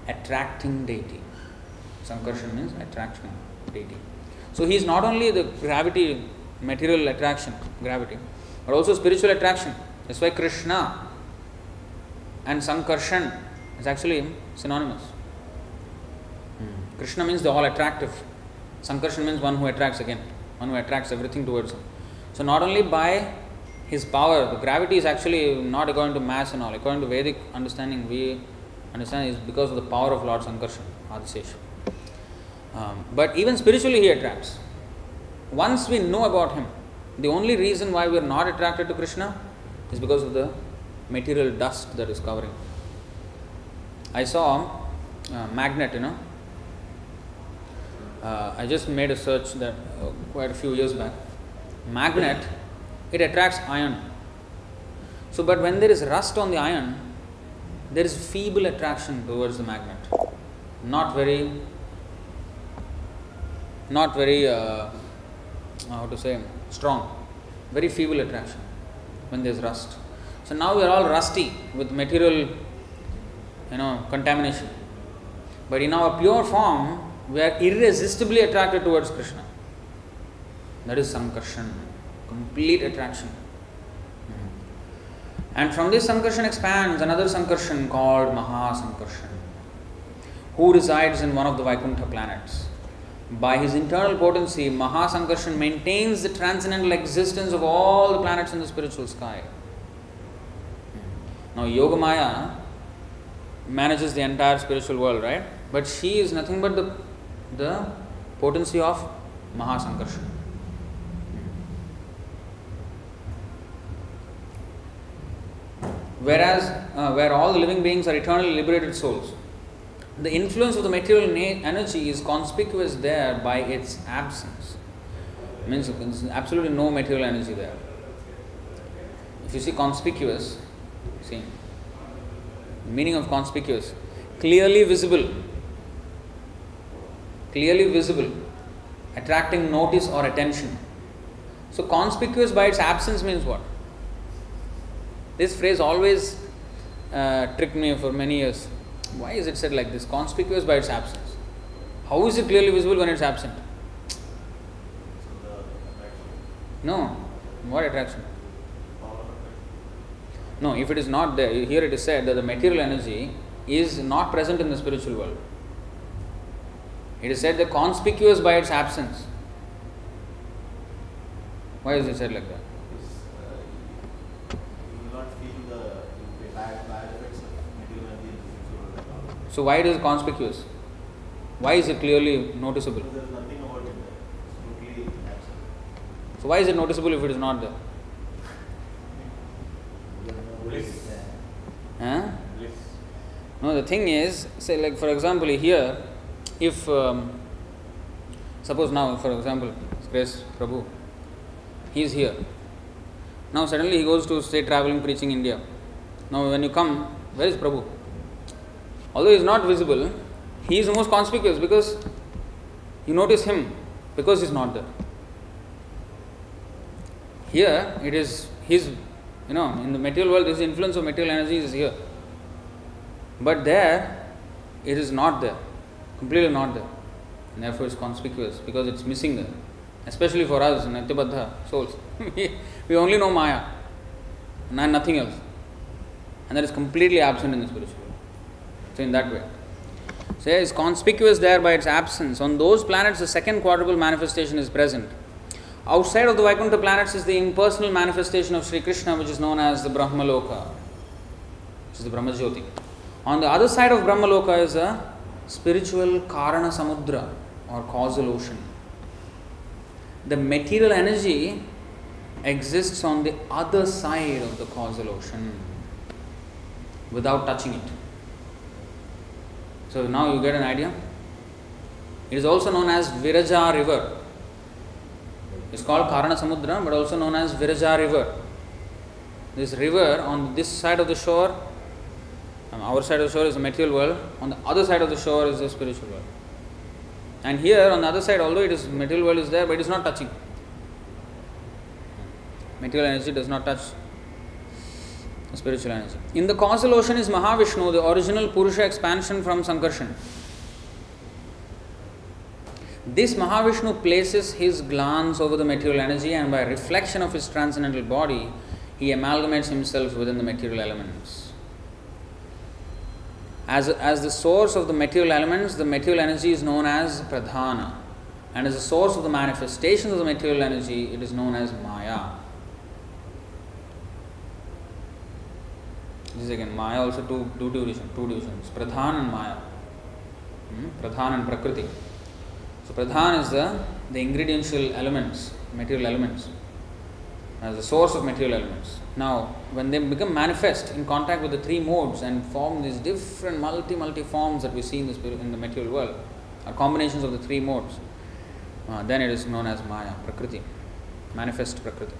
attracting 0.07 0.85
deity. 0.85 1.21
Sankarshan 2.03 2.53
means 2.53 2.73
attraction 2.73 3.29
deity. 3.73 3.97
So 4.51 4.65
he 4.65 4.75
is 4.75 4.85
not 4.85 5.03
only 5.03 5.31
the 5.31 5.43
gravity, 5.61 6.25
material 6.61 7.07
attraction, 7.07 7.53
gravity, 7.81 8.19
but 8.65 8.75
also 8.75 8.93
spiritual 8.93 9.31
attraction. 9.31 9.73
That's 10.07 10.19
why 10.19 10.31
Krishna 10.31 11.07
and 12.45 12.61
Sankarshan 12.61 13.39
is 13.79 13.87
actually 13.87 14.27
synonymous. 14.55 15.01
Hmm. 16.57 16.97
Krishna 16.97 17.23
means 17.23 17.41
the 17.41 17.51
all 17.51 17.65
attractive. 17.65 18.11
Sankarshan 18.81 19.25
means 19.25 19.39
one 19.39 19.55
who 19.57 19.67
attracts 19.67 19.99
again, 19.99 20.19
one 20.57 20.69
who 20.69 20.75
attracts 20.75 21.11
everything 21.11 21.45
towards 21.45 21.71
him. 21.71 21.79
So 22.33 22.43
not 22.43 22.61
only 22.61 22.81
by 22.81 23.33
his 23.87 24.03
power, 24.03 24.49
the 24.49 24.57
gravity 24.57 24.97
is 24.97 25.05
actually 25.05 25.61
not 25.61 25.89
according 25.89 26.13
to 26.15 26.19
mass 26.19 26.53
and 26.53 26.61
all. 26.61 26.73
According 26.73 27.01
to 27.01 27.07
Vedic 27.07 27.37
understanding, 27.53 28.09
we 28.09 28.41
understand 28.93 29.29
is 29.29 29.37
because 29.37 29.69
of 29.69 29.75
the 29.75 29.83
power 29.83 30.11
of 30.11 30.23
Lord 30.23 30.41
Sankarshan, 30.41 30.81
Adisesha. 31.11 31.55
Um, 32.75 33.05
but 33.15 33.37
even 33.37 33.55
spiritually, 33.55 34.01
he 34.01 34.09
attracts. 34.09 34.57
Once 35.51 35.87
we 35.87 35.99
know 35.99 36.25
about 36.25 36.53
him, 36.55 36.65
the 37.19 37.27
only 37.27 37.55
reason 37.55 37.91
why 37.91 38.07
we 38.07 38.17
are 38.17 38.29
not 38.35 38.47
attracted 38.47 38.87
to 38.87 38.93
Krishna 38.95 39.35
is 39.93 39.99
because 39.99 40.23
of 40.23 40.33
the 40.33 40.49
material 41.09 41.51
dust 41.63 41.95
that 41.97 42.09
is 42.09 42.19
covering. 42.19 42.53
I 44.13 44.23
saw 44.23 44.87
a 45.31 45.47
magnet, 45.53 45.93
you 45.93 45.99
know. 45.99 46.17
Uh, 48.21 48.53
I 48.57 48.65
just 48.67 48.87
made 48.87 49.11
a 49.11 49.15
search 49.15 49.53
that 49.53 49.75
uh, 50.01 50.11
quite 50.31 50.51
a 50.51 50.53
few 50.53 50.73
years 50.73 50.93
back. 50.93 51.13
Magnet, 51.91 52.47
it 53.11 53.21
attracts 53.21 53.59
iron. 53.67 53.95
So, 55.31 55.43
but 55.43 55.61
when 55.61 55.79
there 55.79 55.91
is 55.91 56.03
rust 56.03 56.37
on 56.37 56.51
the 56.51 56.57
iron, 56.57 56.95
there 57.91 58.05
is 58.05 58.15
feeble 58.31 58.65
attraction 58.65 59.25
towards 59.27 59.57
the 59.57 59.63
magnet. 59.63 59.97
Not 60.83 61.13
very, 61.15 61.51
not 63.89 64.15
very, 64.15 64.47
uh, 64.47 64.89
how 65.89 66.05
to 66.07 66.17
say, 66.17 66.39
strong. 66.69 67.09
Very 67.71 67.89
feeble 67.89 68.19
attraction 68.19 68.62
when 69.33 69.41
there 69.41 69.51
is 69.51 69.61
rust. 69.61 69.97
So 70.45 70.53
now 70.53 70.77
we 70.77 70.83
are 70.83 70.89
all 70.89 71.09
rusty 71.09 71.51
with 71.73 71.91
material, 71.91 72.49
you 73.71 73.77
know, 73.77 74.05
contamination. 74.11 74.69
But 75.71 75.81
in 75.81 75.91
our 75.91 76.19
pure 76.19 76.43
form, 76.43 77.11
we 77.29 77.41
are 77.41 77.57
irresistibly 77.59 78.41
attracted 78.41 78.83
towards 78.83 79.09
Krishna. 79.09 79.43
That 80.85 80.99
is 80.99 81.11
Sankarshan, 81.11 81.71
complete 82.27 82.83
attraction. 82.83 83.29
Mm-hmm. 83.29 84.47
And 85.55 85.73
from 85.73 85.89
this 85.89 86.07
Sankarshan 86.07 86.45
expands 86.45 87.01
another 87.01 87.25
Sankarshan 87.25 87.89
called 87.89 88.35
Maha 88.35 88.79
Sankarshan, 88.79 89.31
who 90.57 90.73
resides 90.73 91.21
in 91.21 91.33
one 91.33 91.47
of 91.47 91.57
the 91.57 91.63
Vaikuntha 91.63 92.05
planets. 92.05 92.62
By 93.39 93.57
his 93.57 93.73
internal 93.73 94.17
potency, 94.17 94.69
Maha 94.69 95.07
Sankarshan 95.07 95.57
maintains 95.57 96.23
the 96.23 96.29
transcendental 96.29 96.91
existence 96.91 97.51
of 97.53 97.63
all 97.63 98.13
the 98.13 98.19
planets 98.19 98.53
in 98.53 98.59
the 98.59 98.67
spiritual 98.67 99.07
sky. 99.07 99.43
Now, 101.55 101.65
Yogamaya 101.65 102.55
manages 103.67 104.13
the 104.13 104.21
entire 104.21 104.59
spiritual 104.59 104.97
world, 104.97 105.23
right? 105.23 105.43
But 105.71 105.87
she 105.87 106.19
is 106.19 106.33
nothing 106.33 106.61
but 106.61 106.75
the, 106.75 106.95
the 107.57 107.91
potency 108.39 108.79
of 108.79 109.09
Mahasankarshan. 109.57 110.29
Whereas, 116.19 116.63
uh, 116.95 117.13
where 117.13 117.33
all 117.33 117.51
the 117.51 117.59
living 117.59 117.83
beings 117.83 118.07
are 118.07 118.15
eternally 118.15 118.53
liberated 118.53 118.95
souls, 118.95 119.33
the 120.21 120.31
influence 120.31 120.75
of 120.75 120.83
the 120.83 120.89
material 120.89 121.29
energy 121.65 122.09
is 122.09 122.21
conspicuous 122.21 122.95
there 122.95 123.39
by 123.43 123.57
its 123.59 123.99
absence. 124.07 124.77
Means 125.67 125.87
there's 125.87 126.23
absolutely 126.25 126.69
no 126.69 126.91
material 126.91 127.25
energy 127.25 127.53
there. 127.53 127.75
If 129.45 129.53
you 129.53 129.59
see 129.59 129.71
conspicuous, 129.71 130.57
see, 131.21 131.41
meaning 132.85 133.15
of 133.15 133.27
conspicuous, 133.29 133.93
clearly 134.39 134.83
visible, 134.83 135.29
clearly 137.51 137.91
visible, 137.91 138.31
attracting 139.15 139.71
notice 139.71 140.07
or 140.07 140.25
attention. 140.25 140.77
So, 141.71 141.83
conspicuous 141.83 142.51
by 142.51 142.65
its 142.65 142.77
absence 142.77 143.23
means 143.23 143.43
what? 143.45 143.61
This 145.37 145.57
phrase 145.57 145.79
always 145.79 146.39
uh, 147.11 147.47
tricked 147.57 147.75
me 147.75 147.95
for 147.97 148.11
many 148.11 148.37
years. 148.37 148.67
Why 149.17 149.33
is 149.33 149.47
it 149.47 149.57
said 149.57 149.73
like 149.73 149.91
this? 149.91 150.05
Conspicuous 150.05 150.63
by 150.63 150.75
its 150.75 150.89
absence. 150.89 151.35
How 152.09 152.25
is 152.27 152.37
it 152.37 152.47
clearly 152.47 152.71
visible 152.71 152.97
when 152.97 153.09
it's 153.09 153.21
absent? 153.21 153.53
No. 156.83 157.15
What 157.69 157.85
attraction? 157.85 158.21
No, 160.59 160.75
if 160.75 160.89
it 160.91 160.97
is 160.97 161.07
not 161.07 161.35
there, 161.35 161.53
here 161.53 161.83
it 161.83 161.93
is 161.93 162.03
said 162.03 162.25
that 162.25 162.35
the 162.35 162.41
material 162.41 162.81
energy 162.81 163.31
is 163.67 163.99
not 163.99 164.31
present 164.31 164.61
in 164.61 164.69
the 164.69 164.77
spiritual 164.77 165.15
world. 165.15 165.37
It 167.21 167.31
is 167.31 167.39
said 167.39 167.57
that 167.57 167.69
conspicuous 167.69 168.39
by 168.39 168.55
its 168.55 168.69
absence. 168.69 169.25
Why 171.83 171.95
is 171.95 172.07
it 172.07 172.17
said 172.17 172.33
like 172.33 172.47
that? 172.49 172.59
So 179.53 179.61
why 179.61 179.75
it 179.77 179.85
is 179.85 179.97
conspicuous? 179.97 180.63
Why 181.59 181.73
is 181.73 181.87
it 181.87 181.99
clearly 181.99 182.53
noticeable? 182.55 183.01
There's 183.01 183.29
nothing 183.29 183.59
about 183.59 183.83
it 183.83 183.85
there. 183.85 184.89
It's 184.89 184.95
totally 184.95 185.13
absent. 185.27 186.41
So 186.41 186.47
why 186.47 186.57
is 186.57 186.67
it 186.69 186.75
noticeable 186.75 187.13
if 187.13 187.23
it 187.23 187.29
is 187.29 187.37
not 187.37 187.61
there? 187.61 187.73
Bliss. 190.63 191.07
Huh? 191.99 192.31
Bliss. 192.57 192.71
No, 193.61 193.75
the 193.75 193.83
thing 193.83 194.07
is, 194.07 194.47
say 194.57 194.81
like 194.81 194.97
for 194.97 195.09
example 195.09 195.47
here, 195.47 195.97
if 196.59 196.89
um, 196.89 197.39
suppose 198.63 198.91
now 198.91 199.15
for 199.17 199.37
example, 199.37 199.71
Grace 200.11 200.43
Prabhu, 200.57 200.83
he 201.93 202.01
is 202.01 202.11
here. 202.11 202.35
Now 203.53 203.67
suddenly 203.67 203.99
he 203.99 204.03
goes 204.03 204.25
to 204.25 204.41
say 204.41 204.63
traveling 204.63 205.03
preaching 205.03 205.31
India. 205.31 205.61
Now 206.31 206.49
when 206.49 206.63
you 206.63 206.69
come, 206.69 207.03
where 207.35 207.47
is 207.47 207.55
Prabhu? 207.55 207.83
Although 209.15 209.29
he 209.29 209.35
is 209.35 209.43
not 209.43 209.65
visible, 209.65 210.11
he 210.67 210.79
is 210.79 210.87
the 210.87 210.93
most 210.93 211.09
conspicuous 211.09 211.59
because 211.59 211.97
you 213.05 213.13
notice 213.13 213.43
him 213.43 213.71
because 214.15 214.39
he 214.39 214.47
is 214.47 214.51
not 214.51 214.73
there. 214.73 214.85
Here 217.51 217.99
it 218.03 218.13
is 218.13 218.47
his, 218.67 218.89
you 219.47 219.53
know, 219.53 219.73
in 219.83 219.93
the 219.93 219.99
material 219.99 220.33
world, 220.33 220.47
this 220.47 220.59
influence 220.59 220.95
of 220.95 221.03
material 221.03 221.35
energy 221.35 221.57
is 221.57 221.71
here. 221.71 221.93
But 223.39 223.63
there, 223.65 224.25
it 224.85 224.97
is 224.97 225.11
not 225.11 225.41
there, 225.41 225.55
completely 226.17 226.49
not 226.49 226.73
there. 226.73 226.87
And 227.55 227.63
therefore, 227.63 227.85
it's 227.85 227.95
conspicuous 227.95 228.57
because 228.57 228.87
it's 228.87 229.03
missing 229.03 229.35
there. 229.35 229.47
Especially 230.05 230.45
for 230.45 230.61
us, 230.61 230.85
Nityabadha 230.85 231.51
souls. 231.69 231.95
we, 232.87 232.95
only 232.95 233.17
know 233.17 233.29
Maya 233.29 233.63
and 234.69 234.91
nothing 234.91 235.17
else. 235.17 235.33
And 236.49 236.57
that 236.57 236.63
is 236.63 236.71
completely 236.71 237.21
absent 237.21 237.53
in 237.53 237.61
the 237.61 237.67
spiritual. 237.67 238.02
So, 238.95 239.03
in 239.03 239.11
that 239.11 239.31
way. 239.31 239.41
So, 240.39 240.49
it's 240.49 240.71
conspicuous 240.71 241.39
there 241.39 241.59
by 241.59 241.73
its 241.73 241.87
absence. 241.87 242.41
On 242.41 242.57
those 242.57 242.83
planets, 242.83 243.19
the 243.19 243.27
second 243.27 243.61
quadruple 243.61 243.97
manifestation 243.97 244.57
is 244.57 244.69
present. 244.69 245.09
Outside 245.85 246.27
of 246.27 246.37
the 246.37 246.43
Vaikuntha 246.43 246.77
planets 246.77 247.15
is 247.15 247.25
the 247.25 247.37
impersonal 247.37 247.91
manifestation 247.91 248.55
of 248.55 248.65
Sri 248.65 248.81
Krishna, 248.81 249.17
which 249.17 249.29
is 249.29 249.39
known 249.39 249.59
as 249.59 249.83
the 249.83 249.89
Brahmaloka, 249.89 250.67
which 251.89 251.99
is 251.99 252.05
the 252.05 252.09
Brahmajyoti. 252.09 252.63
On 253.25 253.41
the 253.41 253.47
other 253.47 253.67
side 253.67 253.91
of 253.91 253.99
Brahmaloka 253.99 254.63
is 254.63 254.75
a 254.75 255.13
spiritual 255.47 256.21
Karana 256.21 256.71
Samudra 256.71 257.29
or 257.69 257.83
causal 257.83 258.29
ocean. 258.33 258.57
The 260.27 260.37
material 260.37 260.93
energy 260.93 261.61
exists 262.45 263.03
on 263.03 263.23
the 263.23 263.35
other 263.51 263.85
side 263.85 264.41
of 264.41 264.57
the 264.57 264.65
causal 264.65 265.09
ocean. 265.09 265.51
without 267.13 267.45
touching 267.45 267.73
it. 267.73 267.81
So 269.93 270.07
now 270.07 270.33
you 270.33 270.41
get 270.41 270.55
an 270.55 270.63
idea. 270.63 270.91
It 272.31 272.37
is 272.39 272.45
also 272.45 272.71
known 272.71 272.89
as 272.89 273.11
Viraja 273.11 273.71
river. 273.75 274.17
It's 275.71 275.83
called 275.83 276.09
Karana 276.09 276.35
Samudra, 276.35 276.83
but 276.83 276.93
also 276.93 277.15
known 277.15 277.35
as 277.35 277.53
Viraja 277.53 277.99
river. 277.99 278.33
This 279.55 279.75
river 279.75 280.19
on 280.21 280.55
this 280.55 280.67
side 280.67 280.99
of 280.99 281.07
the 281.07 281.13
shore, 281.13 281.55
um, 282.71 282.81
our 282.81 283.03
side 283.03 283.19
of 283.19 283.31
the 283.31 283.37
shore 283.37 283.45
is 283.45 283.53
the 283.53 283.59
material 283.59 283.93
world, 283.93 284.17
on 284.41 284.49
the 284.49 284.57
other 284.65 284.83
side 284.83 285.03
of 285.03 285.11
the 285.11 285.15
shore 285.15 285.45
is 285.45 285.59
the 285.59 285.69
spiritual 285.69 286.09
world. 286.09 286.23
And 287.43 287.59
here 287.59 287.91
on 287.91 288.01
the 288.01 288.07
other 288.07 288.21
side, 288.21 288.39
although 288.39 288.61
it 288.61 288.71
is 288.71 288.87
material 288.87 289.27
world 289.27 289.37
is 289.37 289.51
there, 289.51 289.67
but 289.67 289.73
it 289.73 289.81
is 289.81 289.89
not 289.89 290.03
touching. 290.03 290.29
Material 292.81 293.11
energy 293.11 293.31
does 293.31 293.47
not 293.47 293.63
touch 293.63 293.81
spiritual 295.53 295.91
energy. 295.91 296.17
In 296.33 296.47
the 296.47 296.55
causal 296.55 296.93
ocean 296.93 297.17
is 297.17 297.29
Mahavishnu, 297.29 297.91
the 297.91 298.05
original 298.05 298.47
Purusha 298.47 298.83
expansion 298.83 299.43
from 299.43 299.63
Sankarshan. 299.63 300.13
This 303.05 303.33
Mahavishnu 303.35 304.01
places 304.01 304.53
his 304.53 304.81
glance 304.81 305.39
over 305.39 305.57
the 305.57 305.65
material 305.65 305.99
energy 306.01 306.33
and 306.33 306.49
by 306.49 306.61
reflection 306.61 307.21
of 307.21 307.33
his 307.33 307.49
transcendental 307.49 308.01
body, 308.01 308.47
he 308.97 309.09
amalgamates 309.09 309.67
himself 309.67 310.15
within 310.15 310.37
the 310.37 310.43
material 310.43 310.79
elements. 310.79 311.51
As, 313.67 313.89
as 313.89 314.21
the 314.21 314.31
source 314.31 314.75
of 314.75 314.87
the 314.87 314.93
material 314.93 315.31
elements, 315.31 315.75
the 315.75 315.85
material 315.85 316.21
energy 316.21 316.51
is 316.51 316.63
known 316.63 316.85
as 316.85 317.21
Pradhana. 317.21 317.93
And 318.55 318.67
as 318.67 318.75
the 318.75 318.81
source 318.81 319.17
of 319.17 319.23
the 319.23 319.29
manifestations 319.29 320.13
of 320.13 320.19
the 320.19 320.25
material 320.25 320.63
energy, 320.63 321.13
it 321.13 321.21
is 321.21 321.33
known 321.33 321.55
as 321.55 321.73
Maya. 321.73 322.29
This 326.43 326.49
is 326.49 326.59
again 326.59 326.75
Maya 326.75 326.99
also 326.99 327.21
two, 327.25 327.49
two 327.57 327.71
divisions, 327.71 328.11
two 328.15 328.27
divisions, 328.27 328.69
Pradhan 328.75 329.21
and 329.21 329.31
Maya. 329.31 329.55
Hmm? 330.75 330.89
Pradhan 331.01 331.35
and 331.35 331.47
Prakriti. 331.47 331.85
So 332.85 332.93
Pradhan 332.93 333.39
is 333.39 333.51
the, 333.51 333.79
the 334.11 334.19
ingrediential 334.19 334.93
elements, 334.93 335.53
material 335.73 336.07
elements, 336.07 336.49
as 337.61 337.77
the 337.77 337.81
source 337.81 338.13
of 338.15 338.25
material 338.25 338.55
elements. 338.55 338.99
Now, 339.15 339.55
when 339.71 339.89
they 339.89 339.99
become 339.99 340.33
manifest 340.33 340.93
in 340.93 341.05
contact 341.05 341.41
with 341.41 341.51
the 341.51 341.59
three 341.59 341.79
modes 341.79 342.23
and 342.23 342.45
form 342.47 342.81
these 342.83 342.97
different 342.97 343.61
multi 343.61 343.95
multi 343.95 344.23
forms 344.23 344.63
that 344.63 344.73
we 344.73 344.81
see 344.81 344.99
in 344.99 345.07
the 345.07 345.13
spirit, 345.13 345.39
in 345.39 345.53
the 345.53 345.57
material 345.57 345.93
world, 345.93 346.13
are 346.65 346.73
combinations 346.73 347.23
of 347.23 347.31
the 347.31 347.39
three 347.39 347.61
modes, 347.61 348.01
uh, 348.89 349.01
then 349.03 349.21
it 349.21 349.29
is 349.29 349.45
known 349.45 349.65
as 349.65 349.81
Maya, 349.85 350.11
Prakriti, 350.25 350.61
manifest 351.35 351.81
Prakriti. 351.81 352.15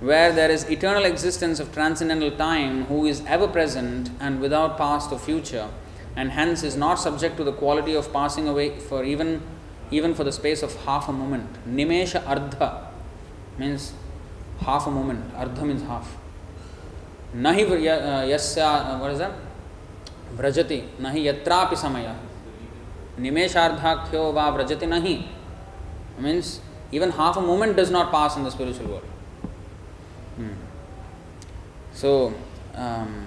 where 0.00 0.32
there 0.32 0.50
is 0.50 0.68
eternal 0.70 1.04
existence 1.04 1.58
of 1.60 1.72
transcendental 1.72 2.30
time, 2.32 2.84
who 2.84 3.06
is 3.06 3.22
ever 3.26 3.48
present 3.48 4.10
and 4.20 4.40
without 4.40 4.76
past 4.76 5.10
or 5.12 5.18
future, 5.18 5.68
and 6.14 6.32
hence 6.32 6.62
is 6.62 6.76
not 6.76 6.96
subject 6.96 7.36
to 7.36 7.44
the 7.44 7.52
quality 7.52 7.94
of 7.94 8.12
passing 8.12 8.46
away 8.48 8.78
for 8.78 9.04
even 9.04 9.42
even 9.92 10.14
for 10.14 10.22
the 10.22 10.32
space 10.32 10.62
of 10.62 10.74
half 10.84 11.08
a 11.08 11.12
moment. 11.12 11.48
Nimesha 11.68 12.22
ardha 12.22 12.86
means 13.58 13.92
half 14.60 14.86
a 14.86 14.90
moment. 14.90 15.34
Ardha 15.34 15.64
means 15.64 15.82
half. 15.82 16.16
Nahi 17.34 17.64
uh, 17.66 18.22
yasya, 18.24 18.94
uh, 18.94 18.98
what 18.98 19.10
is 19.10 19.18
that? 19.18 19.32
Vrajati. 20.36 20.84
Nahi 21.00 21.24
yatrapi 21.24 21.76
samaya. 21.76 22.14
Nimesharthakyo 23.18 24.32
va 24.32 24.52
vrajati 24.52 24.86
nahi. 24.86 25.26
Means 26.18 26.60
even 26.92 27.10
half 27.10 27.36
a 27.36 27.40
moment 27.40 27.76
does 27.76 27.90
not 27.90 28.10
pass 28.10 28.36
in 28.36 28.44
the 28.44 28.50
spiritual 28.50 28.88
world. 28.88 29.04
Hmm. 30.36 30.52
So, 31.92 32.34
um, 32.74 33.26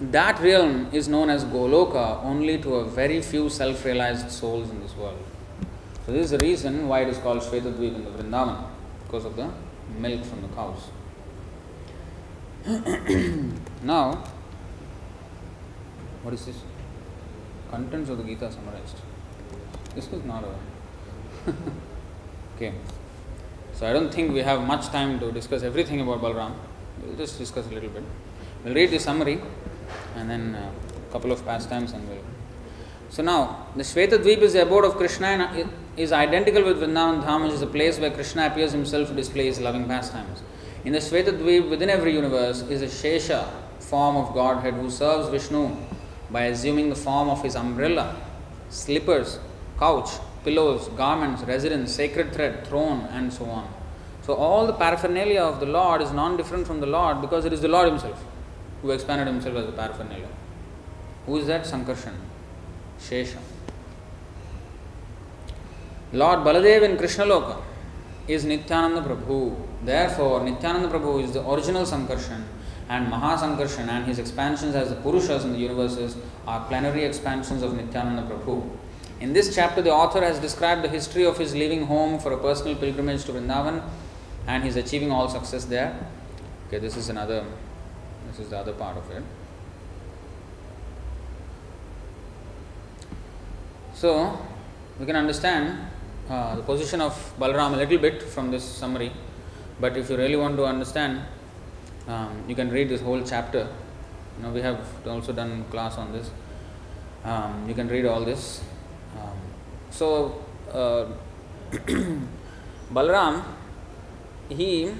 that 0.00 0.40
realm 0.40 0.88
is 0.92 1.08
known 1.08 1.30
as 1.30 1.44
Goloka 1.44 2.22
only 2.24 2.58
to 2.58 2.76
a 2.76 2.84
very 2.84 3.20
few 3.20 3.48
self 3.48 3.84
realized 3.84 4.30
souls 4.30 4.70
in 4.70 4.80
this 4.80 4.96
world. 4.96 5.18
So, 6.06 6.12
this 6.12 6.24
is 6.26 6.30
the 6.32 6.38
reason 6.38 6.88
why 6.88 7.02
it 7.02 7.08
is 7.08 7.18
called 7.18 7.42
Shvetadvip 7.42 7.94
in 7.94 8.04
the 8.04 8.10
Vrindavan 8.10 8.64
because 9.04 9.24
of 9.24 9.36
the 9.36 9.48
milk 9.98 10.24
from 10.24 10.42
the 10.42 10.48
cows. 10.48 10.90
now, 13.82 14.24
what 16.22 16.34
is 16.34 16.46
this? 16.46 16.56
Contents 17.70 18.10
of 18.10 18.18
the 18.18 18.24
Gita 18.24 18.50
summarized. 18.50 18.96
This 19.94 20.10
was 20.10 20.22
not 20.24 20.44
a. 20.44 21.50
okay. 22.56 22.74
So 23.72 23.86
I 23.86 23.92
don't 23.92 24.12
think 24.12 24.32
we 24.32 24.40
have 24.40 24.64
much 24.66 24.88
time 24.88 25.18
to 25.20 25.32
discuss 25.32 25.62
everything 25.62 26.00
about 26.00 26.20
Balram. 26.20 26.54
We'll 27.02 27.16
just 27.16 27.38
discuss 27.38 27.66
a 27.66 27.70
little 27.70 27.90
bit. 27.90 28.04
We'll 28.64 28.74
read 28.74 28.90
the 28.90 28.98
summary 28.98 29.40
and 30.14 30.30
then 30.30 30.54
a 30.54 31.12
couple 31.12 31.32
of 31.32 31.44
pastimes 31.44 31.92
and 31.92 32.08
we'll. 32.08 32.18
So 33.10 33.22
now, 33.22 33.66
the 33.76 33.82
Shvetadvip 33.82 34.38
is 34.38 34.52
the 34.54 34.62
abode 34.62 34.84
of 34.84 34.96
Krishna 34.96 35.26
and 35.26 35.70
is 35.96 36.12
identical 36.12 36.64
with 36.64 36.80
Vrindavan 36.80 37.22
Dham, 37.22 37.44
which 37.44 37.52
is 37.52 37.62
a 37.62 37.66
place 37.66 37.98
where 37.98 38.10
Krishna 38.10 38.46
appears 38.46 38.72
himself 38.72 39.08
to 39.08 39.14
display 39.14 39.46
his 39.46 39.60
loving 39.60 39.86
pastimes. 39.86 40.42
In 40.84 40.92
the 40.92 40.98
Shvetadvip, 40.98 41.68
within 41.68 41.90
every 41.90 42.14
universe, 42.14 42.62
is 42.62 42.80
a 42.80 42.86
Shesha 42.86 43.46
form 43.80 44.16
of 44.16 44.32
Godhead 44.32 44.74
who 44.74 44.90
serves 44.90 45.28
Vishnu 45.28 45.76
by 46.32 46.44
assuming 46.44 46.88
the 46.88 46.96
form 46.96 47.28
of 47.28 47.42
his 47.42 47.54
umbrella, 47.54 48.16
slippers, 48.70 49.38
couch, 49.78 50.10
pillows, 50.44 50.88
garments, 50.96 51.42
residence, 51.42 51.92
sacred 51.92 52.32
thread, 52.32 52.66
throne, 52.66 53.00
and 53.12 53.32
so 53.32 53.44
on. 53.44 53.72
So, 54.22 54.34
all 54.34 54.66
the 54.66 54.72
paraphernalia 54.72 55.42
of 55.42 55.60
the 55.60 55.66
Lord 55.66 56.00
is 56.00 56.12
non 56.12 56.36
different 56.36 56.66
from 56.66 56.80
the 56.80 56.86
Lord 56.86 57.20
because 57.20 57.44
it 57.44 57.52
is 57.52 57.60
the 57.60 57.68
Lord 57.68 57.88
Himself 57.88 58.24
who 58.80 58.90
expanded 58.90 59.26
Himself 59.26 59.56
as 59.56 59.66
the 59.66 59.72
paraphernalia. 59.72 60.28
Who 61.26 61.36
is 61.36 61.46
that? 61.46 61.64
Sankarshan, 61.64 62.14
Shesha. 62.98 63.38
Lord 66.12 66.40
Baladev 66.40 66.82
in 66.82 66.96
Krishna 66.96 67.24
Loka 67.24 67.60
is 68.28 68.44
Nityananda 68.44 69.00
Prabhu. 69.00 69.56
Therefore, 69.82 70.44
Nityananda 70.44 70.88
Prabhu 70.88 71.24
is 71.24 71.32
the 71.32 71.48
original 71.48 71.84
Sankarshan 71.84 72.42
and 72.88 73.06
Mahasankarshan 73.12 73.88
and 73.88 74.04
his 74.06 74.18
expansions 74.18 74.74
as 74.74 74.90
the 74.90 74.96
Purushas 74.96 75.44
in 75.44 75.52
the 75.52 75.58
universes 75.58 76.16
are 76.46 76.66
plenary 76.66 77.04
expansions 77.04 77.62
of 77.62 77.74
Nityananda 77.74 78.22
Prabhu. 78.22 78.68
In 79.20 79.32
this 79.32 79.54
chapter, 79.54 79.80
the 79.80 79.92
author 79.92 80.20
has 80.20 80.38
described 80.40 80.82
the 80.82 80.88
history 80.88 81.24
of 81.24 81.38
his 81.38 81.54
leaving 81.54 81.86
home 81.86 82.18
for 82.18 82.32
a 82.32 82.38
personal 82.38 82.74
pilgrimage 82.74 83.24
to 83.26 83.32
Vrindavan 83.32 83.82
and 84.46 84.64
his 84.64 84.76
achieving 84.76 85.12
all 85.12 85.28
success 85.28 85.64
there. 85.64 85.96
Okay, 86.66 86.78
this 86.78 86.96
is 86.96 87.08
another, 87.08 87.44
this 88.28 88.40
is 88.40 88.48
the 88.48 88.58
other 88.58 88.72
part 88.72 88.96
of 88.96 89.08
it. 89.10 89.22
So, 93.94 94.36
we 94.98 95.06
can 95.06 95.14
understand 95.14 95.78
uh, 96.28 96.56
the 96.56 96.62
position 96.62 97.00
of 97.00 97.34
Balaram 97.38 97.74
a 97.74 97.76
little 97.76 97.98
bit 97.98 98.22
from 98.22 98.50
this 98.50 98.64
summary, 98.64 99.12
but 99.80 99.96
if 99.96 100.10
you 100.10 100.16
really 100.16 100.36
want 100.36 100.56
to 100.56 100.64
understand, 100.64 101.20
um, 102.08 102.44
you 102.48 102.54
can 102.54 102.70
read 102.70 102.88
this 102.88 103.00
whole 103.00 103.22
chapter. 103.22 103.68
You 104.36 104.42
know, 104.42 104.50
we 104.50 104.60
have 104.62 104.80
also 105.06 105.32
done 105.32 105.64
class 105.70 105.98
on 105.98 106.12
this. 106.12 106.30
Um, 107.24 107.66
you 107.68 107.74
can 107.74 107.88
read 107.88 108.06
all 108.06 108.24
this. 108.24 108.62
Um, 109.20 109.38
so, 109.90 110.42
uh, 110.72 111.06
Balaram, 112.92 113.42
he, 114.48 114.92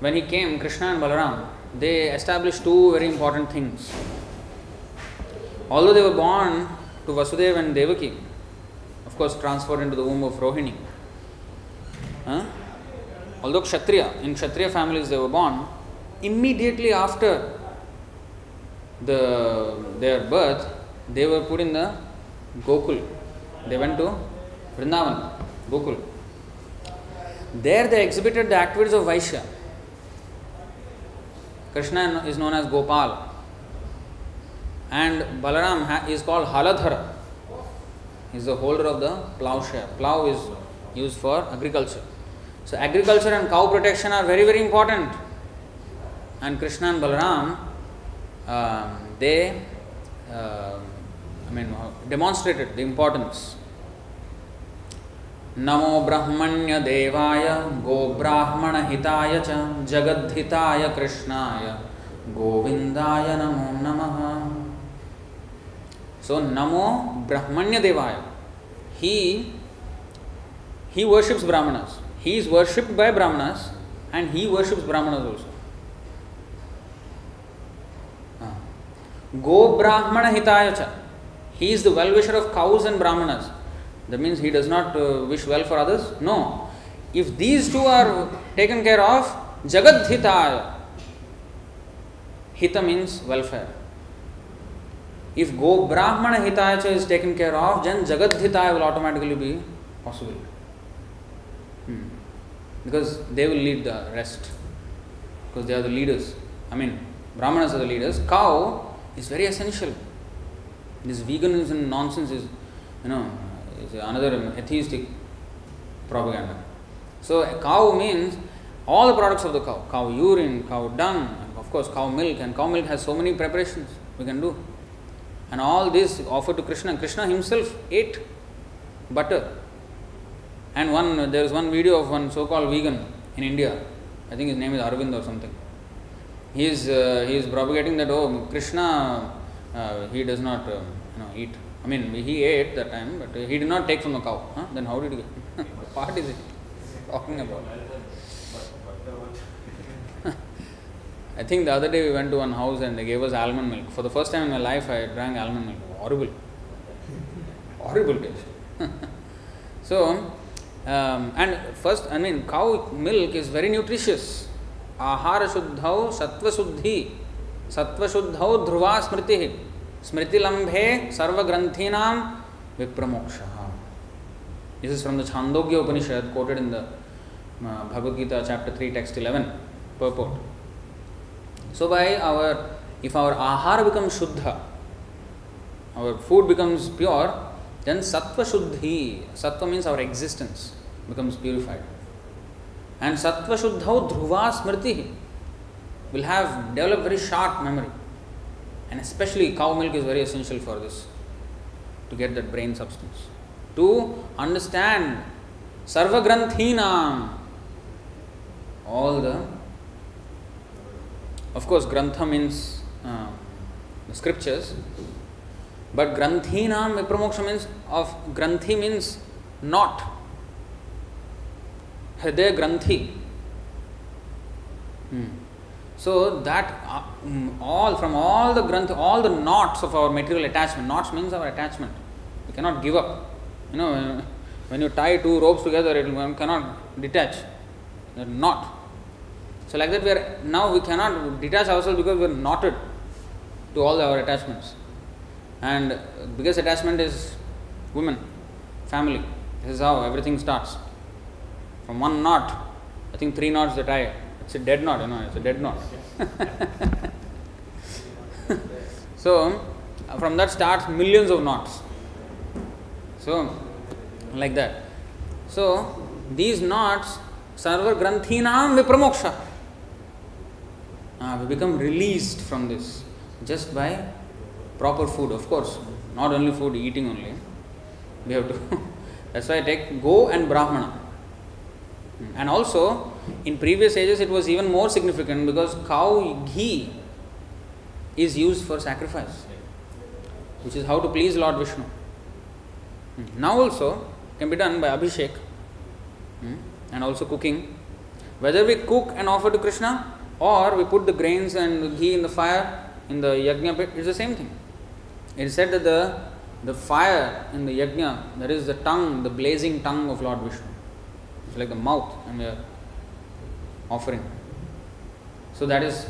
when 0.00 0.14
he 0.14 0.22
came, 0.22 0.58
Krishna 0.58 0.86
and 0.94 1.02
Balaram, 1.02 1.46
they 1.78 2.10
established 2.10 2.64
two 2.64 2.92
very 2.92 3.06
important 3.06 3.50
things. 3.50 3.92
Although 5.70 5.92
they 5.92 6.02
were 6.02 6.14
born 6.14 6.68
to 7.06 7.12
Vasudeva 7.12 7.58
and 7.58 7.74
Devaki, 7.74 8.12
of 9.06 9.16
course, 9.16 9.38
transferred 9.38 9.80
into 9.80 9.96
the 9.96 10.04
womb 10.04 10.22
of 10.22 10.34
Rohini. 10.34 10.74
Huh? 12.24 12.44
Although 13.42 13.62
Kshatriya, 13.62 14.12
in 14.22 14.34
Kshatriya 14.34 14.70
families 14.70 15.08
they 15.08 15.18
were 15.18 15.28
born, 15.28 15.66
immediately 16.22 16.92
after 16.92 17.58
the, 19.04 19.84
their 19.98 20.24
birth, 20.30 20.66
they 21.12 21.26
were 21.26 21.44
put 21.44 21.60
in 21.60 21.72
the 21.72 21.94
Gokul. 22.60 23.04
They 23.68 23.76
went 23.76 23.98
to 23.98 24.16
Vrindavan, 24.78 25.32
Gokul. 25.70 26.00
There 27.54 27.88
they 27.88 28.04
exhibited 28.04 28.48
the 28.48 28.56
activities 28.56 28.94
of 28.94 29.04
Vaishya. 29.04 29.42
Krishna 31.72 32.24
is 32.26 32.38
known 32.38 32.52
as 32.54 32.66
Gopal 32.66 33.30
and 34.90 35.42
Balaram 35.42 36.08
is 36.08 36.22
called 36.22 36.46
Haladhara. 36.46 37.12
He 38.30 38.38
is 38.38 38.44
the 38.44 38.56
holder 38.56 38.86
of 38.86 39.00
the 39.00 39.16
plowshare. 39.38 39.88
Plow 39.98 40.26
is 40.26 40.38
used 40.94 41.16
for 41.16 41.46
agriculture. 41.50 42.02
So, 42.64 42.76
agriculture 42.76 43.34
and 43.34 43.48
cow 43.48 43.66
protection 43.68 44.12
are 44.12 44.24
very, 44.24 44.44
very 44.44 44.62
important. 44.62 45.10
And 46.40 46.58
Krishna 46.58 46.88
and 46.88 47.02
Balaram, 47.02 47.56
um, 48.48 49.16
they, 49.18 49.60
uh, 50.30 50.78
I 51.48 51.50
mean, 51.52 51.74
demonstrated 52.08 52.76
the 52.76 52.82
importance. 52.82 53.56
नमो 55.58 56.00
ब्रह्मण्य 56.04 56.78
देवाय 56.80 57.46
गो 57.84 57.96
ब्राह्मण 58.18 58.76
हिताय 58.90 59.38
च 59.46 59.56
जगद्धिताय 59.90 60.88
कृष्णाय 60.96 61.66
गोविंदाय 62.36 63.36
नमो 63.42 63.70
नमः 63.82 64.16
सो 66.26 66.40
नमो 66.40 66.86
ब्रह्मण्य 67.28 67.80
देवाय 67.86 68.16
he 69.02 69.52
he 70.94 71.04
worships 71.12 71.44
brahmanas 71.50 71.98
he 72.24 72.36
is 72.38 72.48
worshipped 72.48 72.96
by 72.96 73.10
brahmanas 73.10 73.70
and 74.12 74.30
he 74.30 74.46
worships 74.46 74.82
brahmanas 74.82 75.24
also. 75.30 75.48
Ah. 78.40 78.54
go 79.46 79.76
brahmana 79.76 80.30
hitaya 80.38 80.76
cha. 80.76 80.88
He 81.58 81.72
is 81.72 81.82
the 81.82 81.90
well 81.90 82.14
wisher 82.14 82.36
of 82.36 82.52
cows 82.52 82.84
and 82.84 82.98
brahmanas. 82.98 83.50
That 84.08 84.20
means 84.20 84.38
he 84.38 84.50
does 84.50 84.68
not 84.68 84.96
uh, 84.96 85.24
wish 85.24 85.46
well 85.46 85.64
for 85.64 85.78
others. 85.78 86.20
No. 86.20 86.68
If 87.14 87.36
these 87.36 87.70
two 87.72 87.84
are 87.96 88.28
taken 88.56 88.84
care 88.84 89.00
of 89.00 89.26
jagat 89.66 90.06
hitaya 90.06 90.74
hita 92.56 92.84
means 92.84 93.20
welfare. 93.22 93.68
If 95.34 95.58
go 95.58 95.86
brahmana 95.88 96.38
hitaya 96.46 96.80
cha 96.82 96.88
is 97.00 97.04
taken 97.06 97.34
care 97.34 97.56
of 97.56 97.82
then 97.82 98.04
jagat 98.04 98.40
hitaya 98.46 98.74
will 98.74 98.82
automatically 98.84 99.34
be 99.34 99.52
possible. 100.04 100.51
Because 102.84 103.24
they 103.28 103.46
will 103.46 103.56
lead 103.56 103.84
the 103.84 104.10
rest. 104.14 104.50
Because 105.48 105.66
they 105.66 105.74
are 105.74 105.82
the 105.82 105.88
leaders. 105.88 106.34
I 106.70 106.76
mean 106.76 106.98
brahmanas 107.36 107.74
are 107.74 107.78
the 107.78 107.86
leaders. 107.86 108.20
Cow 108.28 108.96
is 109.16 109.28
very 109.28 109.46
essential. 109.46 109.94
This 111.04 111.20
veganism 111.20 111.88
nonsense 111.88 112.30
is 112.30 112.44
you 113.02 113.10
know 113.10 113.30
is 113.82 113.94
another 113.94 114.52
atheistic 114.56 115.06
propaganda. 116.08 116.62
So 117.20 117.42
a 117.42 117.60
cow 117.62 117.92
means 117.92 118.36
all 118.86 119.06
the 119.08 119.14
products 119.14 119.44
of 119.44 119.52
the 119.52 119.60
cow. 119.60 119.84
Cow 119.90 120.08
urine 120.08 120.66
cow 120.68 120.88
dung 120.88 121.54
of 121.56 121.70
course 121.70 121.88
cow 121.88 122.08
milk. 122.08 122.38
And 122.40 122.54
cow 122.56 122.66
milk 122.66 122.86
has 122.86 123.02
so 123.02 123.14
many 123.14 123.34
preparations 123.34 123.88
we 124.18 124.24
can 124.24 124.40
do. 124.40 124.56
And 125.50 125.60
all 125.60 125.90
this 125.90 126.20
offered 126.28 126.56
to 126.56 126.62
krishna. 126.62 126.96
Krishna 126.96 127.26
himself 127.26 127.76
ate 127.90 128.18
butter 129.10 129.61
and 130.74 130.92
one 130.92 131.30
there 131.30 131.44
is 131.44 131.52
one 131.52 131.70
video 131.70 132.00
of 132.00 132.10
one 132.10 132.30
so-called 132.30 132.70
vegan 132.70 132.98
in 133.36 133.44
India. 133.44 133.72
I 134.30 134.36
think 134.36 134.48
his 134.48 134.58
name 134.58 134.74
is 134.74 134.80
Arvind 134.80 135.12
or 135.18 135.22
something. 135.22 135.52
He 136.54 136.66
is 136.66 136.88
uh, 136.88 137.24
he 137.28 137.36
is 137.36 137.46
propagating 137.46 137.96
that 137.98 138.10
oh 138.10 138.46
Krishna 138.50 139.32
uh, 139.74 140.08
he 140.08 140.24
does 140.24 140.40
not 140.40 140.68
uh, 140.68 140.80
you 141.14 141.18
know 141.22 141.30
eat. 141.34 141.54
I 141.84 141.88
mean 141.88 142.12
he 142.14 142.44
ate 142.44 142.74
that 142.76 142.90
time, 142.90 143.18
but 143.18 143.34
he 143.34 143.58
did 143.58 143.68
not 143.68 143.86
take 143.86 144.02
from 144.02 144.12
the 144.14 144.20
cow. 144.20 144.38
Huh? 144.54 144.66
Then 144.74 144.86
how 144.86 145.00
did 145.00 145.12
he? 145.12 145.18
what 145.94 146.16
is 146.16 146.28
it 146.30 146.36
talking 147.10 147.40
about? 147.40 147.62
I 151.36 151.44
think 151.44 151.64
the 151.64 151.72
other 151.72 151.90
day 151.90 152.06
we 152.06 152.12
went 152.14 152.30
to 152.30 152.38
one 152.38 152.52
house 152.52 152.80
and 152.82 152.98
they 152.98 153.04
gave 153.04 153.22
us 153.22 153.32
almond 153.32 153.70
milk. 153.70 153.90
For 153.90 154.02
the 154.02 154.10
first 154.10 154.32
time 154.32 154.44
in 154.44 154.50
my 154.50 154.58
life, 154.58 154.88
I 154.88 155.06
drank 155.06 155.36
almond 155.38 155.66
milk. 155.66 155.78
Horrible, 155.98 156.28
horrible 157.78 158.20
taste. 158.20 158.44
so, 159.82 160.32
um, 160.86 161.32
and 161.36 161.58
first, 161.76 162.08
I 162.10 162.18
mean, 162.18 162.46
cow 162.46 162.90
milk 162.92 163.34
is 163.34 163.48
very 163.48 163.68
nutritious. 163.68 164.48
आहार 165.00 165.46
शुद्धौ 165.52 166.10
सत्व 166.18 166.50
शुद्धि 166.56 166.96
सत्व 167.74 168.06
शुद्धौ 168.08 168.56
ध्रुवा 168.66 168.92
स्मृति 169.06 169.38
स्मृतिलंभे 170.08 170.84
सर्वग्रंथीनां 171.16 172.14
विप्रमोक्ष 172.78 173.40
is 174.82 175.02
from 175.02 175.16
the 175.16 175.22
Chandogya 175.22 175.84
Upanishad 175.84 176.32
quoted 176.32 176.58
in 176.58 176.70
the 176.70 176.80
uh, 176.80 177.84
Bhagavad 177.84 178.16
Gita 178.16 178.44
chapter 178.46 178.74
3 178.74 178.90
text 178.92 179.16
11 179.16 179.50
purport. 179.98 180.32
So 181.72 181.88
by 181.88 182.16
our 182.16 182.70
if 183.02 183.14
our 183.14 183.32
ahara 183.34 183.84
becomes 183.84 184.18
shuddha, 184.18 184.60
our 185.96 186.18
food 186.18 186.48
becomes 186.48 186.88
pure, 186.88 187.32
then 187.84 187.98
sattva 187.98 188.44
shuddhi, 188.44 189.22
sattva 189.34 189.68
means 189.68 189.86
our 189.86 190.00
existence 190.00 190.72
becomes 191.08 191.36
purified. 191.36 191.82
And 193.00 193.16
sattva 193.16 193.56
shuddhau 193.62 194.10
dhruva 194.10 194.52
smriti 194.52 195.12
will 196.12 196.22
have 196.22 196.74
developed 196.74 197.02
very 197.02 197.18
sharp 197.18 197.64
memory. 197.64 197.90
And 198.90 199.00
especially 199.00 199.56
cow 199.56 199.74
milk 199.74 199.94
is 199.94 200.04
very 200.04 200.20
essential 200.20 200.58
for 200.58 200.78
this 200.78 201.06
to 202.10 202.16
get 202.16 202.34
that 202.34 202.52
brain 202.52 202.74
substance. 202.74 203.26
To 203.76 204.22
understand 204.38 205.24
sarva 205.86 206.22
granthinam, 206.24 207.30
all 208.86 209.20
the 209.20 209.46
of 211.54 211.66
course 211.66 211.86
grantha 211.86 212.28
means 212.28 212.82
uh, 213.04 213.28
the 214.08 214.14
scriptures 214.14 214.74
but 215.94 216.14
granthinam 216.14 216.98
vipramoksha 216.98 217.44
means 217.46 217.66
of 217.88 218.08
granthi 218.34 218.78
means 218.78 219.18
not. 219.60 220.02
Hriday 222.20 222.56
granthi. 222.58 223.10
Hmm. 225.10 225.26
so 225.98 226.40
that 226.40 226.68
uh, 226.86 227.02
all 227.60 227.96
from 227.96 228.14
all 228.14 228.54
the 228.54 228.62
granthi 228.62 228.96
all 228.96 229.20
the 229.20 229.28
knots 229.28 229.82
of 229.82 229.94
our 229.94 230.08
material 230.08 230.46
attachment 230.50 230.88
knots 230.88 231.12
means 231.12 231.32
our 231.32 231.48
attachment. 231.48 231.92
We 232.46 232.54
cannot 232.54 232.82
give 232.82 232.96
up. 232.96 233.34
You 233.72 233.78
know 233.78 234.22
when 234.68 234.80
you 234.80 234.88
tie 234.88 235.18
two 235.18 235.38
ropes 235.40 235.62
together 235.62 235.96
it 235.96 236.06
cannot 236.38 237.00
detach. 237.00 237.36
They're 238.16 238.24
knot 238.26 238.78
so 239.72 239.78
like 239.78 239.90
that 239.90 240.04
we 240.04 240.10
are 240.10 240.38
now 240.44 240.70
we 240.72 240.80
cannot 240.80 241.40
detach 241.40 241.68
ourselves 241.68 241.96
because 241.96 242.18
we 242.18 242.26
are 242.26 242.36
knotted 242.46 242.74
to 243.74 243.80
all 243.80 244.00
our 244.06 244.18
attachments 244.18 244.74
and 245.62 245.98
biggest 246.36 246.58
attachment 246.58 247.00
is 247.00 247.34
women 247.94 248.18
family. 248.86 249.22
This 249.62 249.74
is 249.74 249.80
how 249.80 250.02
everything 250.02 250.38
starts. 250.38 250.76
From 251.86 252.00
one 252.00 252.22
knot 252.22 252.68
i 253.14 253.16
think 253.16 253.34
three 253.34 253.50
knots 253.50 253.76
that 253.76 253.86
tie 253.86 254.14
it's 254.40 254.54
a 254.54 254.58
dead 254.58 254.82
knot 254.82 255.00
you 255.00 255.06
know 255.06 255.20
it's 255.26 255.36
a 255.36 255.40
dead 255.40 255.60
knot. 255.60 255.78
So 259.22 259.64
from 260.18 260.36
that 260.36 260.50
starts 260.50 260.88
millions 260.88 261.30
of 261.30 261.44
knots. 261.44 261.78
So 263.20 263.56
like 264.34 264.56
that. 264.56 264.82
So 265.46 265.64
these 266.34 266.60
knots 266.60 267.18
sarva 267.56 267.94
granthinam 268.00 268.74
vipramoksha. 268.82 269.32
Uh, 271.20 271.38
we 271.40 271.46
become 271.54 271.78
released 271.78 272.40
from 272.40 272.66
this 272.66 273.04
just 273.44 273.72
by 273.72 273.90
proper 274.82 275.06
food 275.06 275.30
of 275.38 275.48
course. 275.48 275.78
Not 276.16 276.32
only 276.36 276.52
food 276.60 276.74
eating 276.76 277.08
only. 277.12 277.34
We 278.26 278.34
have 278.34 278.48
to 278.48 278.80
that's 279.32 279.48
why 279.48 279.58
i 279.58 279.62
take 279.68 280.02
go 280.02 280.16
and 280.28 280.48
brahmana. 280.52 280.88
Hmm. 282.18 282.32
And 282.36 282.50
also 282.54 282.82
in 283.44 283.58
previous 283.64 283.96
ages 284.02 284.20
it 284.26 284.32
was 284.36 284.48
even 284.54 284.70
more 284.76 284.88
significant 284.96 285.46
because 285.50 285.76
cow 285.90 286.08
ghee 286.54 286.90
is 288.24 288.36
used 288.36 288.64
for 288.70 288.78
sacrifice 288.86 289.36
which 290.64 290.76
is 290.80 290.84
how 290.90 290.98
to 291.04 291.08
please 291.16 291.36
lord 291.44 291.60
vishnu. 291.62 291.84
Hmm. 293.16 293.28
Now 293.46 293.52
also 293.60 293.90
can 294.40 294.50
be 294.54 294.58
done 294.64 294.80
by 294.80 294.88
abhishek 294.96 295.38
hmm, 296.40 296.56
and 296.92 297.04
also 297.04 297.24
cooking. 297.34 297.62
Whether 298.40 298.64
we 298.70 298.74
cook 298.92 299.12
and 299.14 299.28
offer 299.28 299.50
to 299.56 299.58
krishna 299.66 299.92
or 300.40 300.76
we 300.76 300.84
put 300.96 301.06
the 301.06 301.16
grains 301.22 301.54
and 301.54 301.96
ghee 301.98 302.14
in 302.14 302.22
the 302.22 302.32
fire 302.40 302.64
in 303.08 303.20
the 303.20 303.32
yajna 303.46 303.76
pit 303.76 303.90
it's 303.96 304.10
the 304.12 304.18
same 304.22 304.34
thing 304.40 304.50
it 305.36 305.44
is 305.44 305.54
said 305.54 305.70
that 305.70 305.84
the 305.84 306.20
the 306.64 306.74
fire 306.74 307.46
in 307.52 307.66
the 307.66 307.78
yajna 307.80 308.38
that 308.38 308.50
is 308.50 308.66
the 308.66 308.74
tongue 308.74 309.22
the 309.22 309.30
blazing 309.30 309.82
tongue 309.82 310.10
of 310.10 310.20
lord 310.22 310.38
vishnu. 310.40 310.66
It's 311.48 311.58
like 311.58 311.68
the 311.68 311.74
mouth 311.74 312.14
and 312.28 312.40
the 312.40 312.56
offering. 313.90 314.22
So 315.54 315.66
that 315.66 315.82
is 315.82 316.06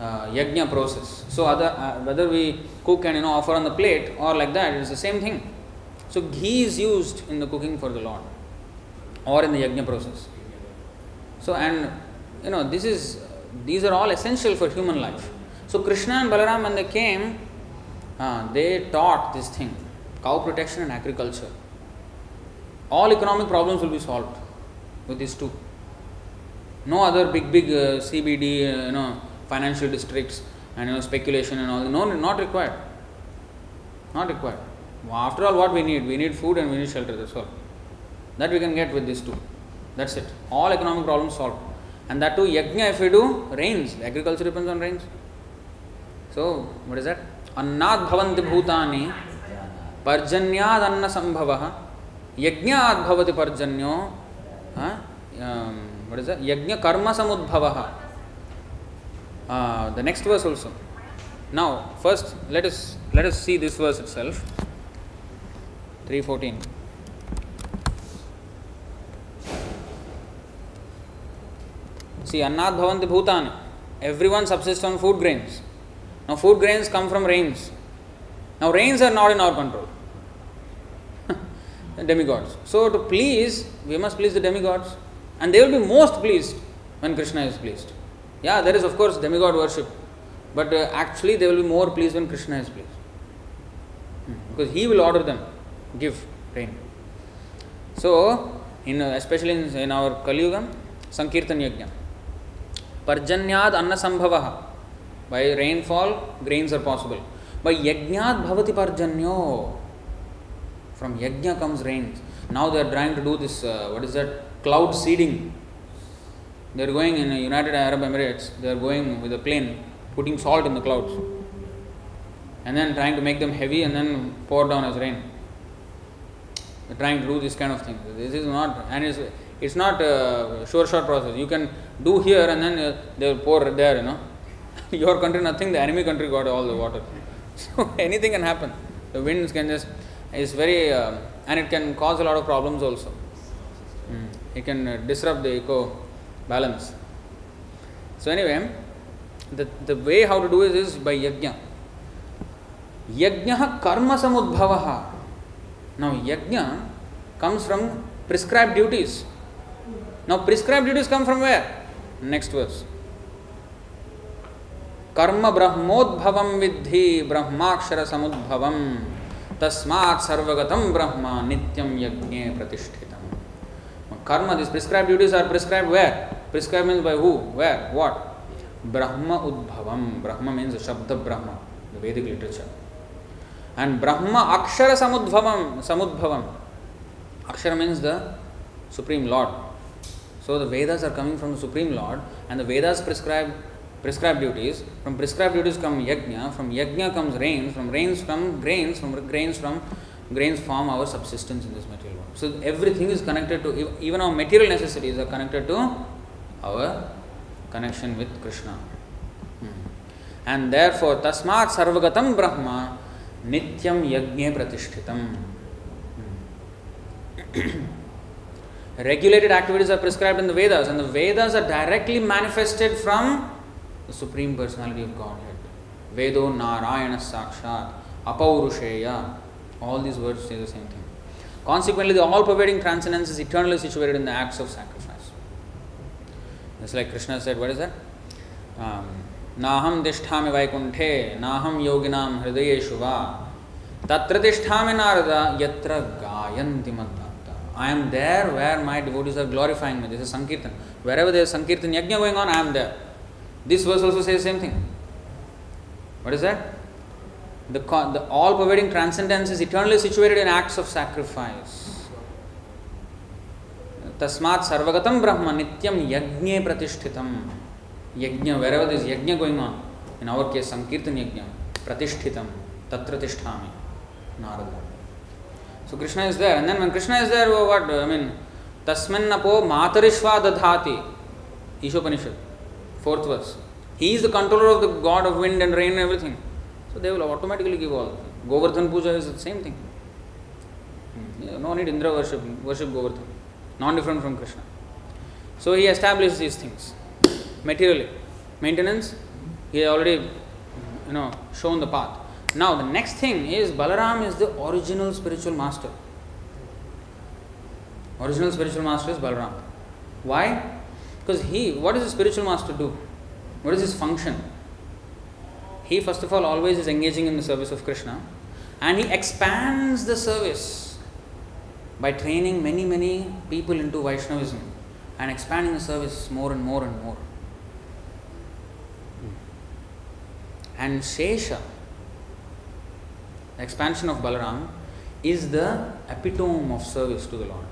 uh, 0.00 0.26
yajna 0.26 0.68
process. 0.70 1.24
So 1.28 1.46
other 1.46 1.66
uh, 1.66 2.02
whether 2.04 2.28
we 2.28 2.60
cook 2.84 3.04
and 3.04 3.16
you 3.16 3.22
know 3.22 3.32
offer 3.32 3.54
on 3.54 3.64
the 3.64 3.70
plate 3.70 4.12
or 4.18 4.34
like 4.34 4.52
that 4.54 4.74
it 4.74 4.80
is 4.80 4.90
the 4.90 4.96
same 4.96 5.20
thing. 5.20 5.52
So 6.08 6.22
ghee 6.22 6.64
is 6.64 6.78
used 6.78 7.28
in 7.28 7.38
the 7.38 7.46
cooking 7.46 7.78
for 7.78 7.90
the 7.90 8.00
lord 8.00 8.22
or 9.24 9.44
in 9.44 9.52
the 9.52 9.62
yajna 9.62 9.84
process. 9.84 10.28
So 11.40 11.54
and 11.54 11.90
you 12.42 12.50
know 12.50 12.68
this 12.68 12.84
is 12.84 13.20
these 13.66 13.84
are 13.84 13.92
all 13.92 14.10
essential 14.10 14.54
for 14.54 14.70
human 14.70 15.00
life. 15.00 15.28
So 15.66 15.82
krishna 15.82 16.14
and 16.14 16.30
balaram 16.30 16.62
when 16.62 16.74
they 16.74 16.84
came 16.84 17.38
uh, 18.24 18.40
they 18.52 18.68
taught 18.96 19.24
this 19.36 19.48
thing 19.56 19.72
cow 20.26 20.36
protection 20.46 20.82
and 20.84 20.92
agriculture 21.00 21.50
all 22.98 23.12
economic 23.18 23.48
problems 23.54 23.82
will 23.82 23.94
be 23.98 24.02
solved 24.10 24.36
with 25.08 25.18
these 25.22 25.34
two 25.42 25.50
no 26.94 27.02
other 27.08 27.24
big 27.36 27.46
big 27.56 27.68
uh, 27.70 27.84
cbd 28.08 28.48
uh, 28.64 28.86
you 28.86 28.94
know 28.98 29.08
financial 29.52 29.90
districts 29.96 30.42
and 30.76 30.88
you 30.88 30.94
know 30.94 31.04
speculation 31.10 31.58
and 31.62 31.70
all 31.70 31.84
no 31.96 32.04
not 32.28 32.38
required 32.46 32.76
not 34.18 34.28
required 34.34 34.60
after 35.26 35.44
all 35.46 35.56
what 35.62 35.72
we 35.78 35.82
need 35.90 36.06
we 36.12 36.16
need 36.22 36.34
food 36.42 36.58
and 36.58 36.70
we 36.70 36.78
need 36.82 36.90
shelter 36.96 37.16
that's 37.22 37.34
all 37.40 37.48
That 38.40 38.50
we 38.50 38.58
can 38.58 38.74
get 38.74 38.94
with 38.94 39.06
these 39.06 39.20
two. 39.20 39.36
That's 39.96 40.16
it. 40.16 40.24
All 40.50 40.72
economic 40.72 41.04
problems 41.04 41.36
solved. 41.36 41.58
And 42.08 42.22
that 42.22 42.36
too, 42.36 42.42
yajna, 42.42 42.90
if 42.90 43.00
we 43.00 43.10
do, 43.10 43.22
rains. 43.62 43.96
Agriculture 44.02 44.44
depends 44.44 44.68
on 44.68 44.80
rains. 44.80 45.02
So, 46.34 46.62
what 46.86 46.98
is 46.98 47.04
that? 47.04 47.18
Annad 47.56 48.08
bhavanti 48.08 48.42
bhutani 48.42 49.12
parjanyad 50.04 50.82
anna 50.88 51.08
sambhava 51.08 51.72
yajnad 52.38 53.06
bhavati 53.06 53.32
parjanyo 53.32 54.12
huh? 54.76 54.96
um, 55.40 55.88
what 56.08 56.18
is 56.18 56.26
that? 56.26 56.40
Yajna 56.40 56.80
karma 56.80 57.10
samudbhava. 57.10 57.92
Uh, 59.48 59.90
the 59.90 60.02
next 60.02 60.22
verse 60.22 60.44
also. 60.44 60.72
Now, 61.52 61.90
first 62.00 62.36
let 62.48 62.64
us 62.64 62.96
let 63.12 63.26
us 63.26 63.40
see 63.40 63.56
this 63.56 63.76
verse 63.76 63.98
itself. 63.98 64.44
314. 66.06 66.58
See, 72.24 72.38
annad 72.38 72.74
bhavanti 72.78 73.06
bhutani. 73.06 73.52
Everyone 74.00 74.46
subsists 74.46 74.84
on 74.84 74.98
food 74.98 75.18
grains. 75.18 75.62
Now, 76.30 76.36
food 76.36 76.60
grains 76.60 76.88
come 76.88 77.08
from 77.08 77.24
rains. 77.26 77.72
Now, 78.60 78.70
rains 78.70 79.02
are 79.02 79.12
not 79.12 79.32
in 79.32 79.40
our 79.40 79.52
control. 79.52 79.88
demigods. 82.06 82.56
So, 82.64 82.88
to 82.88 83.00
please, 83.00 83.68
we 83.84 83.96
must 83.96 84.16
please 84.16 84.32
the 84.32 84.38
demigods. 84.38 84.94
And 85.40 85.52
they 85.52 85.60
will 85.60 85.80
be 85.80 85.84
most 85.84 86.14
pleased 86.20 86.54
when 87.00 87.16
Krishna 87.16 87.40
is 87.46 87.58
pleased. 87.58 87.90
Yeah, 88.44 88.60
there 88.60 88.76
is, 88.76 88.84
of 88.84 88.96
course, 88.96 89.16
demigod 89.16 89.56
worship. 89.56 89.88
But 90.54 90.72
uh, 90.72 90.88
actually, 90.92 91.34
they 91.34 91.48
will 91.48 91.62
be 91.64 91.68
more 91.68 91.90
pleased 91.90 92.14
when 92.14 92.28
Krishna 92.28 92.58
is 92.58 92.68
pleased. 92.68 92.96
Hmm. 94.26 94.34
Because 94.50 94.72
he 94.72 94.86
will 94.86 95.00
order 95.00 95.24
them, 95.24 95.44
give 95.98 96.24
rain. 96.54 96.76
So, 97.96 98.62
in, 98.86 99.02
uh, 99.02 99.14
especially 99.16 99.50
in, 99.50 99.76
in 99.76 99.90
our 99.90 100.22
Kali 100.22 100.42
Yuga, 100.42 100.64
Sankirtan 101.10 101.58
Yajna. 101.58 101.88
Parjanyad 103.04 103.74
Anna 103.74 103.96
Sambhavaha. 103.96 104.69
By 105.30 105.52
rainfall, 105.52 106.36
grains 106.44 106.72
are 106.72 106.80
possible. 106.80 107.22
By 107.62 107.74
Yajnad 107.74 108.44
Bhavati 108.44 108.74
Parjanyo. 108.74 109.78
From 110.94 111.18
Yajna 111.18 111.58
comes 111.58 111.82
rains. 111.82 112.20
Now 112.50 112.68
they 112.68 112.80
are 112.80 112.90
trying 112.90 113.14
to 113.14 113.22
do 113.22 113.38
this, 113.38 113.64
uh, 113.64 113.90
what 113.92 114.04
is 114.04 114.12
that? 114.14 114.42
Cloud 114.62 114.90
seeding. 114.92 115.54
They 116.74 116.82
are 116.82 116.92
going 116.92 117.16
in 117.16 117.30
United 117.32 117.74
Arab 117.74 118.00
Emirates, 118.00 118.50
they 118.60 118.68
are 118.68 118.76
going 118.76 119.22
with 119.22 119.32
a 119.32 119.38
plane, 119.38 119.82
putting 120.14 120.36
salt 120.36 120.66
in 120.66 120.74
the 120.74 120.80
clouds. 120.80 121.12
And 122.64 122.76
then 122.76 122.94
trying 122.94 123.16
to 123.16 123.22
make 123.22 123.40
them 123.40 123.52
heavy 123.52 123.82
and 123.84 123.94
then 123.94 124.34
pour 124.46 124.68
down 124.68 124.84
as 124.84 124.96
rain. 124.96 125.22
They're 126.86 126.96
trying 126.96 127.20
to 127.22 127.26
do 127.26 127.40
this 127.40 127.54
kind 127.54 127.72
of 127.72 127.82
thing. 127.82 127.98
This 128.16 128.34
is 128.34 128.46
not, 128.46 128.86
and 128.90 129.04
it's, 129.04 129.18
it's 129.60 129.76
not 129.76 130.02
a 130.02 130.66
sure 130.68 130.86
shot 130.86 131.06
process. 131.06 131.36
You 131.36 131.46
can 131.46 131.70
do 132.02 132.20
here 132.20 132.48
and 132.48 132.60
then 132.62 132.78
uh, 132.78 133.00
they 133.16 133.32
will 133.32 133.40
pour 133.40 133.70
there, 133.70 133.96
you 133.96 134.02
know. 134.02 134.18
Your 135.04 135.20
country, 135.20 135.42
nothing, 135.42 135.72
the 135.72 135.78
enemy 135.78 136.02
country 136.04 136.28
got 136.28 136.46
all 136.46 136.66
the 136.66 136.76
water. 136.76 137.02
So 137.56 137.92
anything 137.98 138.32
can 138.32 138.42
happen. 138.42 138.72
The 139.12 139.22
winds 139.22 139.52
can 139.52 139.68
just, 139.68 139.86
it's 140.32 140.52
very, 140.52 140.92
uh, 140.92 141.18
and 141.46 141.60
it 141.60 141.68
can 141.68 141.94
cause 141.94 142.20
a 142.20 142.24
lot 142.24 142.36
of 142.36 142.44
problems 142.46 142.82
also. 142.82 143.12
Mm. 144.10 144.28
It 144.54 144.64
can 144.64 144.88
uh, 144.88 144.96
disrupt 144.98 145.42
the 145.42 145.56
eco 145.56 145.96
balance. 146.48 146.94
So, 148.18 148.30
anyway, 148.30 148.70
the, 149.52 149.68
the 149.84 149.96
way 149.96 150.22
how 150.22 150.40
to 150.40 150.48
do 150.48 150.62
it 150.62 150.74
is 150.74 150.96
by 150.96 151.16
yajna. 151.16 151.54
Yajna 153.12 153.80
karma 153.82 154.14
samudbhavaha. 154.14 155.06
Now, 155.98 156.12
yajna 156.14 156.88
comes 157.38 157.66
from 157.66 158.04
prescribed 158.28 158.74
duties. 158.74 159.24
Now, 160.26 160.38
prescribed 160.44 160.86
duties 160.86 161.08
come 161.08 161.24
from 161.24 161.40
where? 161.40 161.86
Next 162.22 162.48
verse. 162.48 162.84
कर्म 165.20 165.50
ब्रह्मोद्भवम 165.56 166.50
विद्धि 166.60 167.06
ब्रह्माक्षर 167.28 168.04
समुद्भवम 168.12 168.76
तस्मात् 169.62 170.22
सर्वगतम 170.26 170.82
ब्रह्म 170.92 171.24
नित्यम 171.48 171.88
यज्ञे 171.98 172.44
प्रतिष्ठितम। 172.58 173.24
कर्म 174.28 174.52
this 174.58 174.68
prescribe 174.74 175.06
duties 175.06 175.36
are 175.36 175.48
prescribe 175.48 175.88
where 175.92 176.12
prescribe 176.52 176.86
means 176.86 177.02
by 177.04 177.16
who 177.22 177.32
where 177.58 177.78
what 177.94 178.14
ब्रह्म 178.96 179.36
उद्भवम 179.48 180.06
ब्रह्म 180.22 180.52
means 180.58 180.86
शब्द 180.86 181.12
ब्रह्म 181.26 181.56
the 181.94 182.02
वैदिक 182.04 182.24
लिटरेचर 182.24 183.82
एंड 183.82 184.00
ब्रह्म 184.00 184.44
अक्षर 184.58 184.94
समुद्भवम 185.02 185.80
समुद्भवम 185.88 186.44
अक्षर 187.50 187.74
means 187.82 187.98
the 188.04 188.20
supreme 188.96 189.26
lord 189.34 189.58
so 190.44 190.58
the 190.58 190.66
vedas 190.66 191.02
are 191.04 191.10
coming 191.10 191.36
from 191.40 191.50
the 191.54 191.60
supreme 191.60 191.90
lord 191.94 192.20
and 192.48 192.58
the 192.60 192.64
vedas 192.64 193.02
prescribe 193.08 193.50
prescribed 194.02 194.40
duties. 194.40 194.82
From 195.04 195.16
prescribed 195.16 195.54
duties 195.54 195.76
come 195.76 196.04
yajna. 196.04 196.52
From 196.52 196.70
yajna 196.70 197.12
comes 197.12 197.36
rains. 197.36 197.74
From 197.74 197.90
rains 197.90 198.22
come 198.22 198.60
grains. 198.60 198.98
From 198.98 199.26
grains 199.26 199.58
from 199.58 199.82
grains 200.32 200.60
form 200.60 200.88
our 200.88 201.06
subsistence 201.06 201.64
in 201.64 201.74
this 201.74 201.86
material 201.86 202.18
world. 202.18 202.30
So 202.34 202.60
everything 202.62 203.10
is 203.10 203.20
connected 203.20 203.62
to 203.64 203.98
even 204.00 204.20
our 204.20 204.32
material 204.32 204.68
necessities 204.68 205.18
are 205.18 205.26
connected 205.26 205.66
to 205.68 205.96
our 206.62 207.10
connection 207.70 208.16
with 208.16 208.28
Krishna. 208.40 208.72
Hmm. 209.60 209.66
And 210.46 210.72
therefore, 210.72 211.16
tasmat 211.16 211.68
sarvagatam 211.68 212.36
brahma 212.36 212.98
nityam 213.44 214.08
yajna 214.08 214.56
pratishtitam. 214.56 215.36
Hmm. 217.54 217.80
Regulated 218.98 219.50
activities 219.50 219.88
are 219.88 219.96
prescribed 219.96 220.38
in 220.38 220.46
the 220.46 220.52
Vedas, 220.52 220.88
and 220.88 221.00
the 221.00 221.04
Vedas 221.04 221.54
are 221.54 221.66
directly 221.66 222.18
manifested 222.18 222.98
from 222.98 223.50
the 224.10 224.16
Supreme 224.16 224.56
Personality 224.56 225.02
of 225.02 225.16
Godhead. 225.16 225.54
Vedo 226.16 226.52
Narayana 226.54 227.16
Sakshat, 227.16 227.92
Apaurusheya. 228.26 229.36
All 229.80 230.00
these 230.00 230.16
words 230.16 230.42
say 230.46 230.56
the 230.56 230.66
same 230.66 230.86
thing. 230.86 231.04
Consequently, 231.64 232.14
the 232.14 232.22
all 232.22 232.44
pervading 232.44 232.80
transcendence 232.80 233.30
is 233.30 233.38
eternally 233.38 233.78
situated 233.78 234.16
in 234.16 234.24
the 234.24 234.32
acts 234.32 234.58
of 234.58 234.68
sacrifice. 234.68 235.30
It's 236.82 236.92
like 236.92 237.10
Krishna 237.10 237.40
said, 237.40 237.58
what 237.58 237.70
is 237.70 237.78
that? 237.78 237.92
Um, 238.78 239.06
नाहम 239.60 240.02
तिष्ठामि 240.04 240.50
वैकुंठे 240.50 241.12
नाहम 241.40 241.80
योगिनाम 241.80 242.38
हृदयेषु 242.42 242.96
वा 243.00 243.16
तत्र 244.08 244.38
तिष्ठामि 244.42 244.92
नारद 245.00 245.60
यत्र 245.62 245.98
गायन्ति 246.22 246.92
मद्भक्ता 246.98 247.54
I 247.76 247.90
am 247.90 248.10
there 248.10 248.46
where 248.54 248.82
my 248.82 249.00
devotees 249.00 249.36
are 249.36 249.46
glorifying 249.46 250.00
me. 250.00 250.08
This 250.08 250.20
is 250.20 250.32
Sankirtan. 250.32 250.72
Wherever 251.02 251.30
there 251.30 251.42
is 251.42 251.50
Sankirtan 251.50 251.92
yajna 251.92 252.18
going 252.18 252.36
on, 252.36 252.48
I 252.48 252.58
am 252.60 252.72
there. 252.72 252.94
This 253.66 253.84
verse 253.84 254.02
also 254.02 254.22
says 254.22 254.42
the 254.42 254.50
same 254.50 254.60
thing. 254.60 254.84
What 256.22 256.34
is 256.34 256.40
that? 256.40 256.74
The, 257.70 257.78
the 257.78 258.26
all 258.28 258.56
pervading 258.56 258.90
transcendence 258.90 259.50
is 259.50 259.60
eternally 259.60 259.98
situated 259.98 260.38
in 260.38 260.48
acts 260.48 260.76
of 260.78 260.86
sacrifice. 260.86 262.08
Tasmat 264.18 264.60
sarvagatam 264.60 265.22
brahma 265.22 265.52
nityam 265.52 266.06
yajna 266.08 266.64
pratishtitam. 266.64 267.48
Yajna, 268.16 268.58
wherever 268.58 268.86
there 268.86 268.96
is 268.96 269.04
yajna 269.04 269.38
going 269.38 269.58
on, 269.58 269.82
in 270.20 270.28
our 270.28 270.52
case 270.52 270.72
Sankirtan 270.72 271.16
yajna, 271.16 271.44
pratishtitam, 271.86 272.46
tatra 272.90 273.18
tishtami, 273.18 273.70
Narada. 274.40 274.66
So 275.86 275.96
Krishna 275.96 276.24
is 276.24 276.36
there, 276.36 276.56
and 276.56 276.68
then 276.68 276.80
when 276.80 276.90
Krishna 276.90 277.16
is 277.16 277.30
there, 277.30 277.50
what? 277.50 277.84
I 277.84 278.06
mean, 278.06 278.32
tasmannapo 278.84 279.62
matarishva 279.62 280.42
dadhati, 280.42 281.02
Ishopanishad. 281.82 282.34
Fourth 283.02 283.26
verse. 283.26 283.56
He 283.98 284.14
is 284.14 284.22
the 284.22 284.28
controller 284.28 284.68
of 284.74 284.80
the 284.80 284.88
god 285.08 285.26
of 285.26 285.36
wind 285.36 285.62
and 285.62 285.74
rain 285.74 285.92
and 285.92 286.00
everything. 286.00 286.36
So 286.92 286.98
they 286.98 287.10
will 287.10 287.22
automatically 287.22 287.78
give 287.78 287.92
all. 287.92 288.18
Govardhan 288.48 288.90
Puja 288.90 289.10
is 289.10 289.30
the 289.32 289.38
same 289.38 289.62
thing. 289.62 289.76
Hmm. 291.14 291.62
No 291.62 291.74
need 291.74 291.88
Indra 291.88 292.12
worship, 292.12 292.42
worship 292.62 292.92
Govardhan. 292.92 293.24
Non 293.78 293.94
different 293.96 294.22
from 294.22 294.36
Krishna. 294.36 294.62
So 295.58 295.74
he 295.74 295.86
established 295.86 296.38
these 296.38 296.56
things. 296.56 296.94
Materially. 297.64 298.08
Maintenance, 298.60 299.14
he 299.72 299.78
has 299.78 299.88
already 299.88 300.28
you 301.06 301.12
know 301.12 301.30
shown 301.54 301.80
the 301.80 301.86
path. 301.86 302.18
Now 302.54 302.74
the 302.74 302.82
next 302.82 303.14
thing 303.14 303.46
is 303.46 303.70
Balaram 303.70 304.26
is 304.26 304.36
the 304.36 304.48
original 304.60 305.12
spiritual 305.12 305.52
master. 305.52 305.90
Original 308.20 308.52
spiritual 308.52 308.82
master 308.82 309.12
is 309.12 309.18
Balaram. 309.18 309.52
Why? 310.22 310.79
Because 311.30 311.48
he, 311.48 311.70
what 311.70 311.94
does 311.94 312.02
a 312.02 312.10
spiritual 312.10 312.44
master 312.44 312.72
do? 312.72 312.88
What 313.62 313.72
is 313.74 313.82
his 313.82 313.94
function? 313.94 314.42
He, 315.84 316.00
first 316.00 316.24
of 316.24 316.32
all, 316.32 316.44
always 316.44 316.76
is 316.76 316.88
engaging 316.88 317.26
in 317.26 317.36
the 317.36 317.42
service 317.42 317.70
of 317.70 317.84
Krishna 317.84 318.20
and 318.80 318.98
he 318.98 319.08
expands 319.08 320.06
the 320.06 320.16
service 320.16 320.98
by 322.00 322.10
training 322.10 322.64
many, 322.64 322.84
many 322.84 323.32
people 323.48 323.78
into 323.78 324.02
Vaishnavism 324.02 324.60
and 325.20 325.30
expanding 325.30 325.72
the 325.72 325.78
service 325.78 326.32
more 326.32 326.50
and 326.50 326.64
more 326.64 326.82
and 326.82 327.00
more. 327.00 327.16
And 330.78 331.00
Shesha, 331.00 331.60
the 333.56 333.62
expansion 333.62 334.08
of 334.08 334.16
Balaram, 334.16 334.66
is 335.22 335.52
the 335.52 335.92
epitome 336.08 336.74
of 336.74 336.82
service 336.82 337.24
to 337.26 337.36
the 337.36 337.44
Lord. 337.44 337.66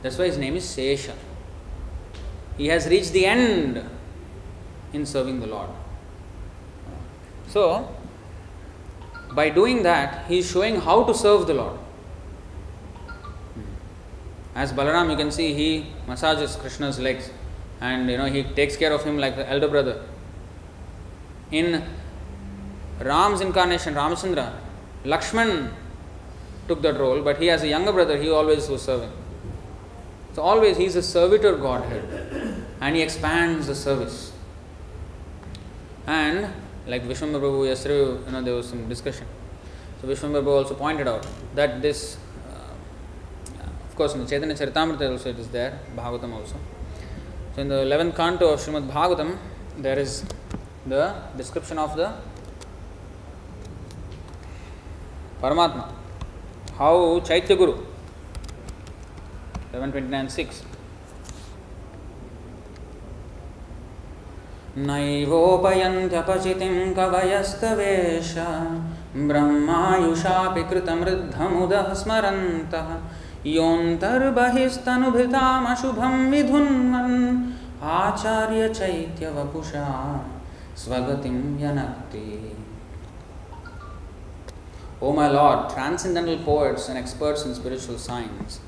That's 0.00 0.16
why 0.16 0.24
his 0.24 0.38
name 0.38 0.56
is 0.56 0.64
Sesha. 0.64 1.12
He 2.58 2.66
has 2.66 2.86
reached 2.88 3.12
the 3.12 3.24
end 3.24 3.82
in 4.92 5.06
serving 5.06 5.40
the 5.40 5.46
Lord. 5.46 5.70
So, 7.48 7.94
by 9.32 9.48
doing 9.48 9.82
that, 9.84 10.26
he 10.26 10.38
is 10.38 10.50
showing 10.50 10.80
how 10.80 11.04
to 11.04 11.14
serve 11.14 11.46
the 11.46 11.54
Lord. 11.54 11.78
Hmm. 13.54 13.62
As 14.56 14.72
Balaram, 14.72 15.10
you 15.10 15.16
can 15.16 15.30
see 15.30 15.54
he 15.54 15.86
massages 16.06 16.56
Krishna's 16.56 16.98
legs 16.98 17.30
and 17.80 18.10
you 18.10 18.18
know 18.18 18.26
he 18.26 18.42
takes 18.42 18.76
care 18.76 18.92
of 18.92 19.04
him 19.04 19.18
like 19.18 19.36
the 19.36 19.48
elder 19.48 19.68
brother. 19.68 20.02
In 21.50 21.84
Ram's 23.00 23.40
incarnation, 23.40 23.94
Ramachandra, 23.94 24.52
Lakshman 25.04 25.70
took 26.66 26.82
that 26.82 26.98
role, 26.98 27.22
but 27.22 27.40
he 27.40 27.48
as 27.50 27.62
a 27.62 27.68
younger 27.68 27.92
brother, 27.92 28.20
he 28.20 28.28
always 28.28 28.68
was 28.68 28.82
serving. 28.82 29.12
So 30.34 30.42
always 30.42 30.76
he 30.76 30.84
is 30.84 30.96
a 30.96 31.02
servitor 31.02 31.56
Godhead 31.56 32.47
and 32.80 32.96
he 32.96 33.02
expands 33.02 33.66
the 33.66 33.74
service. 33.74 34.32
And 36.06 36.52
like 36.86 37.02
Vishwambar 37.04 37.40
Prabhu 37.40 37.66
yesterday, 37.66 38.24
you 38.24 38.32
know, 38.32 38.42
there 38.42 38.54
was 38.54 38.68
some 38.68 38.88
discussion. 38.88 39.26
So 40.00 40.08
Vishwambar 40.08 40.42
Prabhu 40.42 40.62
also 40.62 40.74
pointed 40.74 41.08
out 41.08 41.26
that 41.54 41.82
this, 41.82 42.16
uh, 42.48 43.66
of 43.88 43.96
course, 43.96 44.14
in 44.14 44.20
the 44.20 44.26
Chaitanya 44.26 44.54
Charitamrita 44.54 45.10
also 45.10 45.30
it 45.30 45.38
is 45.38 45.48
there, 45.48 45.78
Bhagavatam 45.96 46.32
also. 46.32 46.56
So 47.54 47.62
in 47.62 47.68
the 47.68 47.82
11th 47.84 48.16
canto 48.16 48.48
of 48.52 48.60
Srimad 48.60 48.88
Bhagavatam, 48.88 49.36
there 49.76 49.98
is 49.98 50.24
the 50.86 51.14
description 51.36 51.78
of 51.78 51.96
the 51.96 52.14
Paramatma. 55.42 55.92
How 56.76 57.20
Chaitya 57.20 57.56
Guru, 57.56 57.72
1129 59.72 60.28
6. 60.28 60.62
नैवोपयन्त्यपचितिं 64.86 66.74
कवयस्तवेश 66.98 68.32
ब्रह्मायुषापि 69.28 70.62
कृतमृद्धमुदः 70.70 71.88
स्मरन्तः 72.00 72.88
योऽन्तर्बहिस्तनुभृतामशुभं 73.56 76.14
विधुन्वन् 76.30 77.18
आचार्यचैत्यवपुषा 77.96 79.86
स्वगतिं 80.84 81.36
यनक्ति 81.64 82.26
O 85.00 85.12
my 85.12 85.28
Lord, 85.28 85.70
transcendental 85.70 86.38
poets 86.38 86.88
and 86.88 86.98
experts 86.98 87.44
in 87.44 87.54
spiritual 87.54 87.98
science 87.98 88.58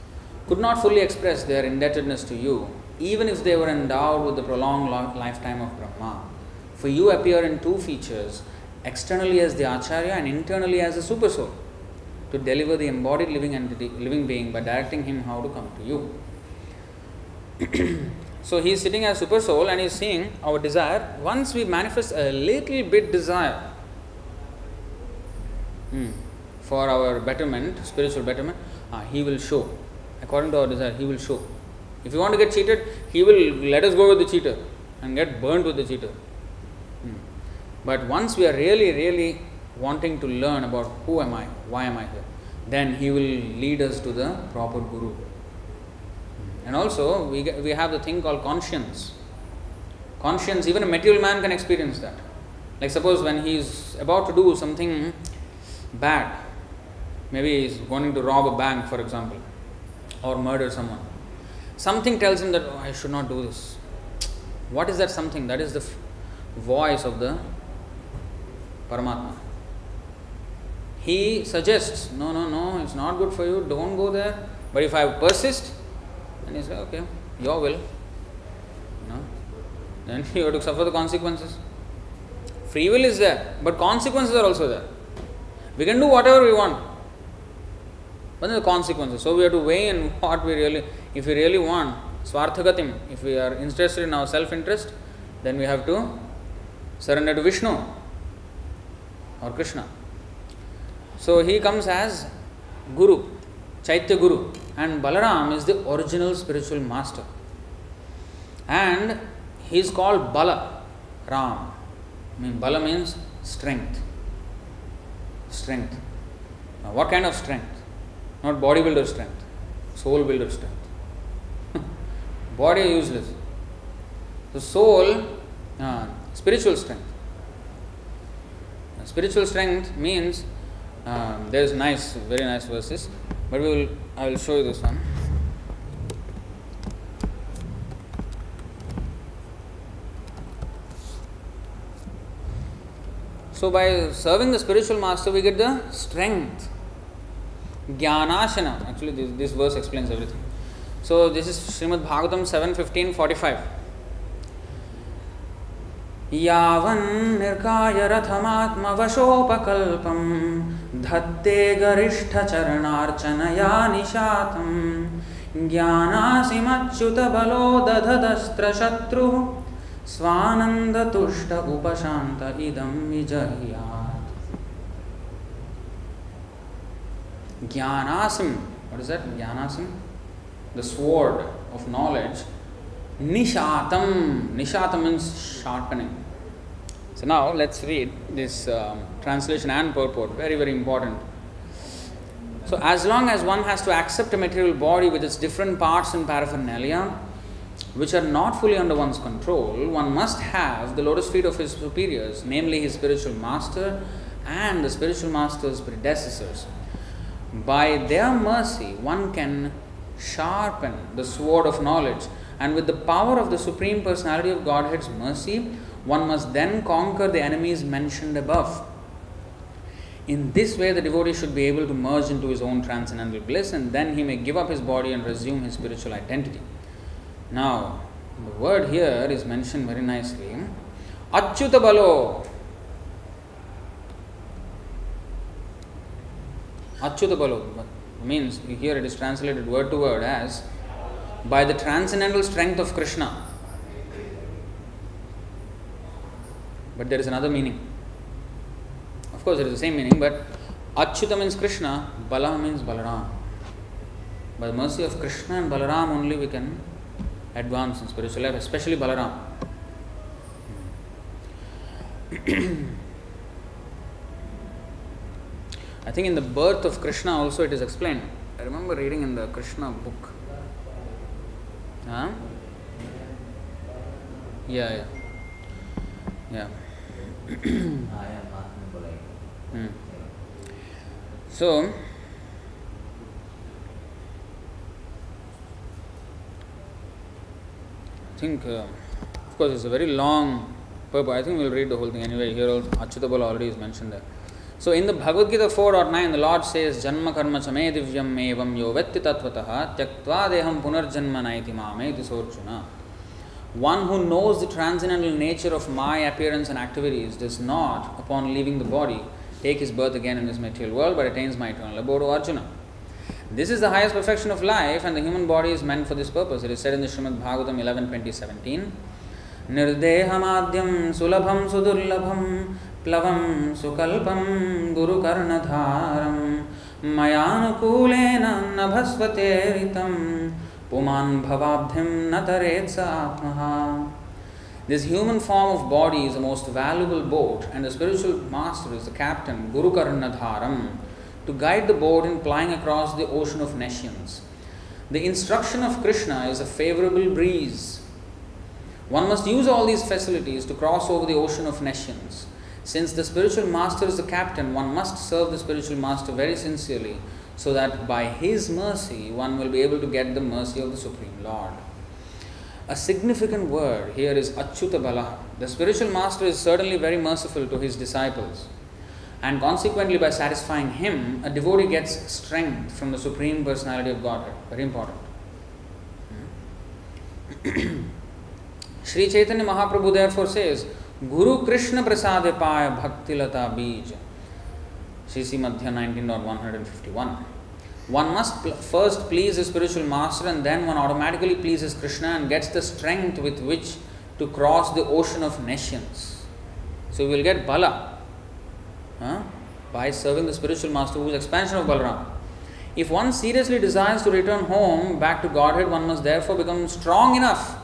could 0.46 0.60
not 0.60 0.80
fully 0.80 1.00
express 1.00 1.42
their 1.42 1.64
indebtedness 1.64 2.22
to 2.24 2.36
you, 2.36 2.68
even 3.00 3.28
if 3.28 3.42
they 3.42 3.56
were 3.56 3.68
endowed 3.68 4.24
with 4.26 4.36
the 4.36 4.42
prolonged 4.42 4.90
lifetime 4.90 5.60
of 5.60 5.76
Brahma. 5.78 6.22
For 6.74 6.88
you 6.88 7.10
appear 7.10 7.44
in 7.44 7.58
two 7.58 7.78
features 7.78 8.42
externally 8.84 9.40
as 9.40 9.56
the 9.56 9.64
Acharya 9.64 10.12
and 10.12 10.28
internally 10.28 10.80
as 10.80 10.94
the 10.94 11.14
Supersoul 11.14 11.50
to 12.30 12.38
deliver 12.38 12.76
the 12.76 12.86
embodied 12.86 13.28
living 13.30 13.54
entity, 13.54 13.88
living 13.88 14.26
being 14.26 14.52
by 14.52 14.60
directing 14.60 15.04
him 15.04 15.24
how 15.24 15.42
to 15.42 15.48
come 15.48 15.68
to 15.78 15.82
you. 15.82 16.14
so 18.42 18.62
he 18.62 18.72
is 18.72 18.80
sitting 18.80 19.04
as 19.04 19.20
Supersoul 19.20 19.68
and 19.68 19.80
he 19.80 19.86
is 19.86 19.92
seeing 19.92 20.32
our 20.44 20.58
desire. 20.58 21.18
Once 21.22 21.54
we 21.54 21.64
manifest 21.64 22.12
a 22.12 22.30
little 22.32 22.82
bit 22.84 23.10
desire, 23.12 23.70
Hmm. 25.90 26.10
for 26.62 26.88
our 26.88 27.18
betterment, 27.18 27.84
spiritual 27.84 28.22
betterment, 28.22 28.56
uh, 28.92 29.00
He 29.12 29.24
will 29.24 29.38
show. 29.38 29.68
According 30.22 30.52
to 30.52 30.60
our 30.60 30.66
desire, 30.68 30.92
He 30.92 31.04
will 31.04 31.18
show. 31.18 31.42
If 32.04 32.12
you 32.12 32.18
want 32.18 32.32
to 32.32 32.38
get 32.38 32.52
cheated, 32.54 32.86
He 33.12 33.22
will 33.22 33.54
let 33.74 33.84
us 33.84 33.94
go 33.94 34.08
with 34.08 34.18
the 34.18 34.24
cheater 34.24 34.56
and 35.02 35.14
get 35.14 35.40
burnt 35.40 35.64
with 35.66 35.76
the 35.76 35.84
cheater. 35.84 36.08
Hmm. 37.02 37.14
But 37.84 38.06
once 38.06 38.36
we 38.36 38.46
are 38.46 38.52
really, 38.52 38.92
really 38.92 39.40
wanting 39.76 40.20
to 40.20 40.26
learn 40.26 40.64
about 40.64 40.86
who 41.06 41.20
am 41.20 41.34
I, 41.34 41.44
why 41.68 41.84
am 41.84 41.98
I 41.98 42.06
here, 42.06 42.24
then 42.68 42.94
He 42.94 43.10
will 43.10 43.20
lead 43.64 43.82
us 43.82 44.00
to 44.00 44.12
the 44.12 44.36
proper 44.52 44.80
Guru. 44.80 45.14
And 46.66 46.76
also, 46.76 47.28
we, 47.28 47.42
we 47.42 47.70
have 47.70 47.90
the 47.90 47.98
thing 47.98 48.22
called 48.22 48.42
conscience. 48.42 49.12
Conscience, 50.20 50.66
even 50.66 50.82
a 50.82 50.86
material 50.86 51.20
man 51.20 51.42
can 51.42 51.50
experience 51.50 51.98
that. 52.00 52.14
Like, 52.80 52.90
suppose 52.90 53.22
when 53.22 53.44
he 53.44 53.56
is 53.56 53.96
about 54.00 54.26
to 54.28 54.34
do 54.34 54.54
something 54.56 55.12
bad. 55.94 56.44
Maybe 57.30 57.60
he 57.60 57.66
is 57.66 57.78
wanting 57.80 58.14
to 58.14 58.22
rob 58.22 58.46
a 58.52 58.56
bank, 58.56 58.86
for 58.86 59.00
example, 59.00 59.38
or 60.22 60.36
murder 60.36 60.70
someone. 60.70 60.98
Something 61.80 62.18
tells 62.18 62.42
him 62.42 62.52
that 62.52 62.64
oh, 62.70 62.76
I 62.76 62.92
should 62.92 63.10
not 63.10 63.26
do 63.26 63.42
this. 63.42 63.76
What 64.68 64.90
is 64.90 64.98
that 64.98 65.10
something? 65.10 65.46
That 65.46 65.62
is 65.62 65.72
the 65.72 65.82
voice 66.56 67.06
of 67.06 67.18
the 67.18 67.38
Paramatma. 68.90 69.32
He 71.00 71.42
suggests, 71.42 72.12
no, 72.12 72.32
no, 72.32 72.50
no, 72.50 72.82
it's 72.82 72.94
not 72.94 73.16
good 73.16 73.32
for 73.32 73.46
you, 73.46 73.64
don't 73.66 73.96
go 73.96 74.10
there. 74.10 74.46
But 74.74 74.82
if 74.82 74.92
I 74.92 75.10
persist, 75.18 75.72
then 76.44 76.56
he 76.56 76.60
says, 76.60 76.78
okay, 76.80 77.02
your 77.40 77.58
will. 77.60 77.80
No? 79.08 79.18
Then 80.06 80.26
you 80.34 80.44
have 80.44 80.52
to 80.52 80.60
suffer 80.60 80.84
the 80.84 80.92
consequences. 80.92 81.56
Free 82.68 82.90
will 82.90 83.06
is 83.06 83.18
there, 83.18 83.56
but 83.62 83.78
consequences 83.78 84.36
are 84.36 84.44
also 84.44 84.68
there. 84.68 84.84
We 85.78 85.86
can 85.86 85.98
do 85.98 86.08
whatever 86.08 86.44
we 86.44 86.52
want. 86.52 86.89
But 88.40 88.48
the 88.48 88.60
consequences. 88.60 89.22
So 89.22 89.36
we 89.36 89.42
have 89.44 89.52
to 89.52 89.58
weigh 89.58 89.88
in 89.88 90.10
what 90.20 90.44
we 90.44 90.54
really, 90.54 90.84
if 91.14 91.26
we 91.26 91.34
really 91.34 91.58
want, 91.58 91.96
Swarthagatim, 92.24 92.94
if 93.10 93.22
we 93.22 93.38
are 93.38 93.54
interested 93.54 94.02
in 94.02 94.14
our 94.14 94.26
self 94.26 94.52
interest, 94.52 94.92
then 95.42 95.58
we 95.58 95.64
have 95.64 95.86
to 95.86 96.18
surrender 96.98 97.34
to 97.34 97.42
Vishnu 97.42 97.78
or 99.42 99.50
Krishna. 99.50 99.86
So 101.18 101.42
he 101.44 101.60
comes 101.60 101.86
as 101.86 102.26
Guru, 102.96 103.24
Chaitya 103.84 104.16
Guru, 104.16 104.52
and 104.76 105.02
Balaram 105.02 105.54
is 105.54 105.64
the 105.66 105.88
original 105.88 106.34
spiritual 106.34 106.80
master. 106.80 107.24
And 108.66 109.20
he 109.68 109.78
is 109.78 109.90
called 109.90 110.32
Bala 110.32 110.82
Ram. 111.30 111.72
I 112.38 112.42
mean, 112.42 112.58
Bala 112.58 112.80
means 112.80 113.16
strength 113.42 114.00
strength. 115.50 115.96
Now, 116.82 116.92
what 116.92 117.10
kind 117.10 117.26
of 117.26 117.34
strength? 117.34 117.79
Not 118.42 118.60
bodybuilder 118.60 119.06
strength, 119.06 119.44
soul 119.94 120.24
builder 120.24 120.48
strength. 120.50 120.76
Body 122.56 122.82
useless. 122.82 123.32
The 124.52 124.60
soul, 124.60 125.26
uh, 125.78 126.06
spiritual 126.34 126.76
strength. 126.76 127.04
spiritual 129.04 129.46
strength 129.46 129.96
means 129.96 130.44
uh, 131.04 131.38
there 131.50 131.62
is 131.64 131.72
nice, 131.72 132.12
very 132.14 132.44
nice 132.44 132.66
verses, 132.66 133.08
but 133.50 133.60
we 133.60 133.68
will. 133.68 133.88
I 134.16 134.28
will 134.28 134.38
show 134.38 134.56
you 134.56 134.64
this 134.64 134.80
one. 134.82 134.98
So, 143.52 143.70
by 143.70 144.10
serving 144.12 144.52
the 144.52 144.58
spiritual 144.58 144.98
master, 144.98 145.30
we 145.30 145.42
get 145.42 145.58
the 145.58 145.90
strength. 145.90 146.68
Jnanashana. 147.98 148.88
Actually, 148.88 149.12
this, 149.12 149.30
this 149.38 149.52
verse 149.52 149.76
explains 149.76 150.10
everything. 150.10 150.40
So, 151.02 151.30
this 151.30 151.48
is 151.48 151.56
Srimad 151.56 152.04
Bhagavatam 152.04 152.46
7 152.46 152.74
15 152.74 153.14
45. 153.14 153.58
यावन्निर्काय 156.32 158.06
रथमात्मवशोपकल्पं 158.08 160.20
धत्ते 161.02 161.74
गरिष्ठचरणार्चनया 161.80 163.70
निशातं 163.92 164.68
ज्ञानासिमच्युतबलो 165.68 167.64
दधदस्त्रशत्रुः 167.88 169.34
स्वानन्दतुष्ट 170.16 171.50
उपशान्त 171.74 172.42
इदं 172.68 172.92
विजह्यात् 173.10 173.99
Jnanasim, 177.64 178.56
what 178.90 179.00
is 179.00 179.08
that? 179.08 179.26
Jnanasim? 179.36 179.90
The 180.74 180.82
sword 180.82 181.46
of 181.72 181.88
knowledge. 181.88 182.38
Nishatam. 183.20 184.54
Nishatam 184.54 185.04
means 185.04 185.60
sharpening. 185.62 186.24
So 187.14 187.26
now 187.26 187.52
let's 187.52 187.84
read 187.84 188.12
this 188.30 188.66
um, 188.68 189.04
translation 189.20 189.70
and 189.70 189.92
purport. 189.92 190.32
Very, 190.32 190.54
very 190.54 190.72
important. 190.72 191.18
So, 192.64 192.78
as 192.80 193.04
long 193.04 193.28
as 193.28 193.42
one 193.42 193.64
has 193.64 193.82
to 193.82 193.92
accept 193.92 194.32
a 194.32 194.36
material 194.36 194.74
body 194.74 195.10
with 195.10 195.24
its 195.24 195.36
different 195.36 195.78
parts 195.78 196.14
and 196.14 196.26
paraphernalia, 196.26 197.12
which 197.94 198.14
are 198.14 198.22
not 198.22 198.60
fully 198.60 198.76
under 198.76 198.94
one's 198.94 199.18
control, 199.18 199.88
one 199.88 200.14
must 200.14 200.40
have 200.40 200.94
the 200.94 201.02
lotus 201.02 201.28
feet 201.28 201.44
of 201.44 201.58
his 201.58 201.72
superiors, 201.72 202.44
namely 202.44 202.80
his 202.80 202.94
spiritual 202.94 203.34
master 203.34 204.02
and 204.46 204.84
the 204.84 204.90
spiritual 204.90 205.30
master's 205.30 205.80
predecessors. 205.80 206.66
By 207.52 207.98
their 207.98 208.32
mercy, 208.32 208.94
one 208.94 209.32
can 209.32 209.72
sharpen 210.18 210.94
the 211.16 211.24
sword 211.24 211.66
of 211.66 211.82
knowledge, 211.82 212.26
and 212.58 212.74
with 212.74 212.86
the 212.86 212.92
power 212.92 213.38
of 213.38 213.50
the 213.50 213.58
Supreme 213.58 214.02
Personality 214.02 214.50
of 214.50 214.64
Godhead's 214.64 215.08
mercy, 215.08 215.70
one 216.04 216.28
must 216.28 216.52
then 216.52 216.82
conquer 216.82 217.28
the 217.28 217.42
enemies 217.42 217.82
mentioned 217.82 218.36
above. 218.36 218.86
In 220.28 220.52
this 220.52 220.78
way, 220.78 220.92
the 220.92 221.02
devotee 221.02 221.32
should 221.32 221.54
be 221.54 221.64
able 221.64 221.86
to 221.88 221.94
merge 221.94 222.30
into 222.30 222.48
his 222.48 222.62
own 222.62 222.82
transcendental 222.82 223.40
bliss, 223.40 223.72
and 223.72 223.90
then 223.90 224.16
he 224.16 224.22
may 224.22 224.36
give 224.36 224.56
up 224.56 224.70
his 224.70 224.80
body 224.80 225.12
and 225.12 225.24
resume 225.24 225.62
his 225.62 225.74
spiritual 225.74 226.12
identity. 226.12 226.60
Now, 227.50 228.02
the 228.44 228.52
word 228.62 228.90
here 228.90 229.26
is 229.28 229.44
mentioned 229.44 229.88
very 229.88 230.02
nicely. 230.02 230.56
Achyuta 231.32 231.80
balo. 231.80 232.46
Achyuta 237.00 237.36
balo 237.36 237.64
means 238.22 238.60
here 238.68 238.96
it 238.96 239.04
is 239.04 239.16
translated 239.16 239.66
word 239.66 239.90
to 239.90 239.96
word 239.96 240.22
as 240.22 240.62
by 241.46 241.64
the 241.64 241.72
transcendental 241.72 242.42
strength 242.42 242.78
of 242.78 242.92
Krishna. 242.92 243.46
But 246.98 247.08
there 247.08 247.18
is 247.18 247.26
another 247.26 247.48
meaning. 247.48 247.80
Of 249.32 249.42
course, 249.44 249.58
it 249.58 249.66
is 249.66 249.72
the 249.72 249.78
same 249.78 249.96
meaning, 249.96 250.18
but 250.20 250.44
Achyuta 250.94 251.38
means 251.38 251.54
Krishna, 251.54 252.10
Bala 252.28 252.58
means 252.58 252.82
Balaram. 252.82 253.26
By 254.58 254.66
the 254.66 254.74
mercy 254.74 255.02
of 255.02 255.18
Krishna 255.18 255.54
and 255.62 255.72
Balaram 255.72 256.10
only 256.10 256.36
we 256.36 256.48
can 256.48 256.78
advance 257.54 258.02
in 258.02 258.08
spiritual 258.08 258.42
life, 258.42 258.54
especially 258.56 258.98
Balaram. 258.98 259.38
I 266.06 266.12
think 266.12 266.26
in 266.26 266.34
the 266.34 266.40
birth 266.40 266.84
of 266.84 267.00
Krishna 267.00 267.32
also 267.32 267.62
it 267.64 267.72
is 267.72 267.82
explained. 267.82 268.22
I 268.58 268.62
remember 268.62 268.94
reading 268.94 269.22
in 269.22 269.34
the 269.34 269.46
Krishna 269.48 269.90
book. 269.90 270.32
Huh? 272.08 272.28
Yeah, 274.66 274.92
yeah. 274.92 275.04
Yeah. 276.52 276.68
Hmm. 279.70 279.86
So, 281.48 281.92
I 288.34 288.38
think, 288.38 288.64
uh, 288.64 288.86
of 289.48 289.58
course, 289.58 289.72
it's 289.72 289.84
a 289.84 289.88
very 289.90 290.06
long 290.06 290.74
purport. 291.12 291.36
I 291.36 291.42
think 291.42 291.58
we'll 291.58 291.70
read 291.70 291.88
the 291.88 291.96
whole 291.96 292.10
thing 292.10 292.22
anyway. 292.22 292.54
Here, 292.54 292.68
also, 292.68 292.88
Achyutabala 292.90 293.42
already 293.42 293.68
is 293.68 293.76
mentioned 293.76 294.12
there. 294.12 294.22
So, 294.80 294.92
in 294.92 295.06
the 295.06 295.12
Bhagavad 295.12 295.50
Gita 295.50 295.68
4.9, 295.68 296.32
the 296.32 296.38
Lord 296.38 296.64
says, 296.64 297.04
Janma 297.04 297.34
karma 297.34 297.58
chame 297.58 297.94
divyam 297.94 298.34
evam 298.34 298.78
yo 298.78 298.94
vetti 298.94 299.20
tatvatah 299.20 299.94
tyaktva 299.94 300.48
deham 300.48 300.80
punarjanma 300.80 301.42
naiti 301.42 301.74
mameti 301.74 302.20
sorchuna. 302.20 302.82
One 303.74 304.08
who 304.08 304.24
knows 304.24 304.62
the 304.62 304.66
transcendental 304.66 305.32
nature 305.32 305.74
of 305.74 305.90
my 305.90 306.16
appearance 306.20 306.70
and 306.70 306.78
activities 306.78 307.36
does 307.36 307.60
not, 307.60 308.18
upon 308.18 308.54
leaving 308.54 308.78
the 308.78 308.86
body, 308.86 309.20
take 309.62 309.80
his 309.80 309.92
birth 309.92 310.14
again 310.14 310.38
in 310.38 310.46
this 310.46 310.58
material 310.58 310.96
world 310.96 311.14
but 311.14 311.26
attains 311.26 311.58
my 311.58 311.68
eternal 311.68 311.98
abode, 311.98 312.22
O 312.22 312.30
Arjuna. 312.30 312.66
This 313.50 313.68
is 313.68 313.80
the 313.80 313.90
highest 313.90 314.14
perfection 314.14 314.50
of 314.50 314.62
life, 314.62 315.04
and 315.04 315.14
the 315.14 315.20
human 315.20 315.46
body 315.46 315.72
is 315.72 315.82
meant 315.82 316.08
for 316.08 316.14
this 316.14 316.30
purpose. 316.30 316.62
It 316.62 316.70
is 316.70 316.80
said 316.80 316.94
in 316.94 317.02
the 317.02 317.06
Srimad 317.06 317.38
Bhagavatam 317.42 317.78
11 317.78 318.06
2017. 318.06 318.90
निर्देहमाद्यं 319.70 321.12
सुलभं 321.18 321.58
सुदुर्लभं 321.72 322.40
प्लवं 323.04 323.74
सुकल्पं 323.80 324.40
गुरुकर्णधारं 324.94 326.34
मयानुकूलेन 327.16 328.42
न 328.78 328.88
पुमान् 330.90 331.40
भवाब्धिं 331.42 332.04
न 332.32 332.34
आत्मः 333.04 333.60
This 334.88 335.04
human 335.04 335.40
form 335.40 335.76
of 335.76 335.88
body 335.88 336.26
is 336.26 336.34
the 336.34 336.40
most 336.40 336.66
valuable 336.66 337.22
boat, 337.22 337.66
and 337.72 337.84
the 337.84 337.90
spiritual 337.90 338.36
master 338.50 338.92
is 338.92 339.04
the 339.04 339.12
captain, 339.12 339.70
Guru 339.72 339.92
Karnadharam, 339.92 340.96
to 341.46 341.52
guide 341.54 341.86
the 341.86 341.94
boat 341.94 342.26
in 342.26 342.40
plying 342.40 342.72
across 342.72 343.14
the 343.14 343.26
ocean 343.28 343.62
of 343.62 343.76
nescience. 343.76 344.42
The 345.10 345.24
instruction 345.24 345.84
of 345.84 346.02
Krishna 346.02 346.48
is 346.48 346.60
a 346.60 346.66
favorable 346.66 347.34
breeze. 347.34 348.00
One 349.08 349.28
must 349.28 349.46
use 349.46 349.68
all 349.68 349.86
these 349.86 350.06
facilities 350.06 350.64
to 350.66 350.74
cross 350.74 351.08
over 351.08 351.24
the 351.24 351.34
ocean 351.34 351.66
of 351.66 351.80
nescience. 351.80 352.46
Since 352.90 353.12
the 353.12 353.22
spiritual 353.22 353.68
master 353.68 354.04
is 354.06 354.16
the 354.16 354.24
captain, 354.24 354.74
one 354.74 354.92
must 354.92 355.16
serve 355.16 355.52
the 355.52 355.58
spiritual 355.58 355.96
master 355.96 356.32
very 356.32 356.56
sincerely 356.56 357.18
so 357.54 357.72
that 357.72 358.08
by 358.08 358.24
his 358.24 358.68
mercy 358.68 359.30
one 359.30 359.60
will 359.60 359.68
be 359.68 359.82
able 359.82 360.00
to 360.00 360.08
get 360.08 360.34
the 360.34 360.40
mercy 360.40 360.80
of 360.80 360.90
the 360.90 360.96
Supreme 360.96 361.44
Lord. 361.44 361.72
A 362.88 362.96
significant 362.96 363.68
word 363.68 364.14
here 364.14 364.32
is 364.32 364.50
Achyuta 364.50 365.00
Bala. 365.00 365.38
The 365.60 365.68
spiritual 365.68 366.10
master 366.10 366.46
is 366.46 366.58
certainly 366.58 366.96
very 366.96 367.16
merciful 367.16 367.68
to 367.68 367.78
his 367.78 367.94
disciples, 367.94 368.66
and 369.40 369.60
consequently, 369.60 370.18
by 370.18 370.30
satisfying 370.30 370.90
him, 370.90 371.44
a 371.44 371.50
devotee 371.50 371.86
gets 371.86 372.16
strength 372.32 372.98
from 372.98 373.12
the 373.12 373.18
Supreme 373.18 373.64
Personality 373.64 374.10
of 374.10 374.20
Godhead. 374.20 374.56
Very 374.68 374.82
important. 374.82 375.18
Hmm? 377.62 378.08
Sri 379.04 379.28
Chaitanya 379.28 379.64
Mahaprabhu 379.64 380.12
therefore 380.12 380.48
says, 380.48 380.86
Guru 381.28 381.66
Krishna 381.66 382.02
Paya 382.02 382.96
Bhakti 382.96 383.34
Lata 383.34 383.70
Bij. 383.76 384.16
CC 385.28 385.58
Madhya 385.58 385.92
19.151. 385.92 387.44
One 388.08 388.28
must 388.32 388.66
first 388.90 389.28
please 389.28 389.56
his 389.56 389.66
spiritual 389.66 390.04
master 390.04 390.48
and 390.48 390.64
then 390.64 390.86
one 390.86 390.96
automatically 390.96 391.56
pleases 391.56 391.92
Krishna 391.92 392.28
and 392.28 392.48
gets 392.48 392.68
the 392.68 392.80
strength 392.80 393.38
with 393.38 393.60
which 393.60 393.96
to 394.38 394.46
cross 394.46 394.94
the 394.94 395.04
ocean 395.04 395.42
of 395.42 395.62
nescience. 395.66 396.46
So 397.10 397.28
we 397.28 397.36
will 397.36 397.42
get 397.42 397.66
Bala 397.66 398.18
by 399.92 400.10
serving 400.10 400.46
the 400.46 400.54
spiritual 400.54 400.90
master 400.90 401.18
who 401.18 401.28
is 401.28 401.34
expansion 401.34 401.76
of 401.76 401.86
Balaram. 401.86 402.24
If 402.96 403.10
one 403.10 403.34
seriously 403.34 403.78
desires 403.78 404.22
to 404.22 404.30
return 404.30 404.64
home 404.64 405.18
back 405.20 405.42
to 405.42 405.48
Godhead, 405.50 405.90
one 405.90 406.06
must 406.06 406.24
therefore 406.24 406.56
become 406.56 406.88
strong 406.88 407.36
enough 407.36 407.76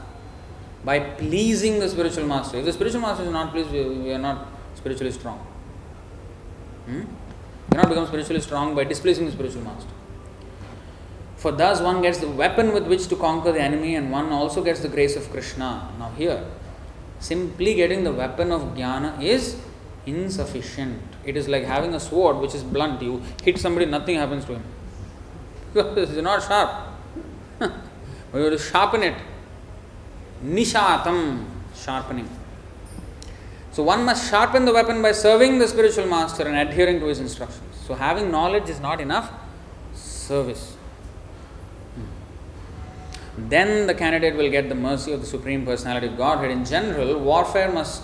by 0.86 1.00
pleasing 1.00 1.80
the 1.80 1.88
spiritual 1.88 2.26
master. 2.26 2.58
If 2.58 2.64
the 2.64 2.72
spiritual 2.72 3.00
master 3.00 3.24
is 3.24 3.30
not 3.30 3.50
pleased, 3.52 3.72
we, 3.72 3.84
we 3.84 4.12
are 4.12 4.18
not 4.18 4.46
spiritually 4.76 5.10
strong. 5.10 5.38
Hmm? 6.86 7.00
You 7.00 7.06
cannot 7.72 7.88
become 7.88 8.06
spiritually 8.06 8.40
strong 8.40 8.76
by 8.76 8.84
displeasing 8.84 9.26
the 9.26 9.32
spiritual 9.32 9.62
master. 9.62 9.90
For 11.36 11.50
thus 11.50 11.80
one 11.80 12.02
gets 12.02 12.18
the 12.18 12.30
weapon 12.30 12.72
with 12.72 12.86
which 12.86 13.08
to 13.08 13.16
conquer 13.16 13.50
the 13.50 13.60
enemy, 13.60 13.96
and 13.96 14.12
one 14.12 14.30
also 14.30 14.62
gets 14.62 14.78
the 14.80 14.88
grace 14.88 15.16
of 15.16 15.28
Krishna. 15.32 15.92
Now, 15.98 16.12
here, 16.16 16.46
simply 17.18 17.74
getting 17.74 18.04
the 18.04 18.12
weapon 18.12 18.52
of 18.52 18.62
jnana 18.76 19.20
is 19.20 19.60
insufficient. 20.06 21.02
It 21.24 21.36
is 21.36 21.48
like 21.48 21.64
having 21.64 21.94
a 21.94 22.00
sword 22.00 22.36
which 22.36 22.54
is 22.54 22.62
blunt. 22.62 23.02
You 23.02 23.22
hit 23.42 23.58
somebody, 23.58 23.86
nothing 23.86 24.16
happens 24.16 24.44
to 24.44 24.52
him. 24.52 24.64
Because 25.74 26.10
it's 26.10 26.22
not 26.22 26.44
sharp. 26.44 26.70
but 27.58 27.72
you 28.34 28.44
have 28.44 28.52
to 28.52 28.58
sharpen 28.58 29.02
it. 29.02 29.16
Nishatam, 30.44 31.44
sharpening. 31.74 32.28
So 33.72 33.82
one 33.82 34.04
must 34.04 34.30
sharpen 34.30 34.64
the 34.64 34.72
weapon 34.72 35.02
by 35.02 35.12
serving 35.12 35.58
the 35.58 35.68
spiritual 35.68 36.06
master 36.06 36.44
and 36.44 36.56
adhering 36.56 37.00
to 37.00 37.06
his 37.06 37.20
instructions. 37.20 37.76
So 37.86 37.94
having 37.94 38.30
knowledge 38.30 38.68
is 38.68 38.80
not 38.80 39.00
enough, 39.00 39.30
service. 39.94 40.76
Hmm. 41.94 43.48
Then 43.48 43.86
the 43.86 43.94
candidate 43.94 44.36
will 44.36 44.50
get 44.50 44.68
the 44.68 44.74
mercy 44.74 45.12
of 45.12 45.20
the 45.20 45.26
Supreme 45.26 45.64
Personality 45.64 46.06
of 46.06 46.16
Godhead. 46.16 46.50
In 46.50 46.64
general, 46.64 47.18
warfare 47.18 47.70
must 47.70 48.02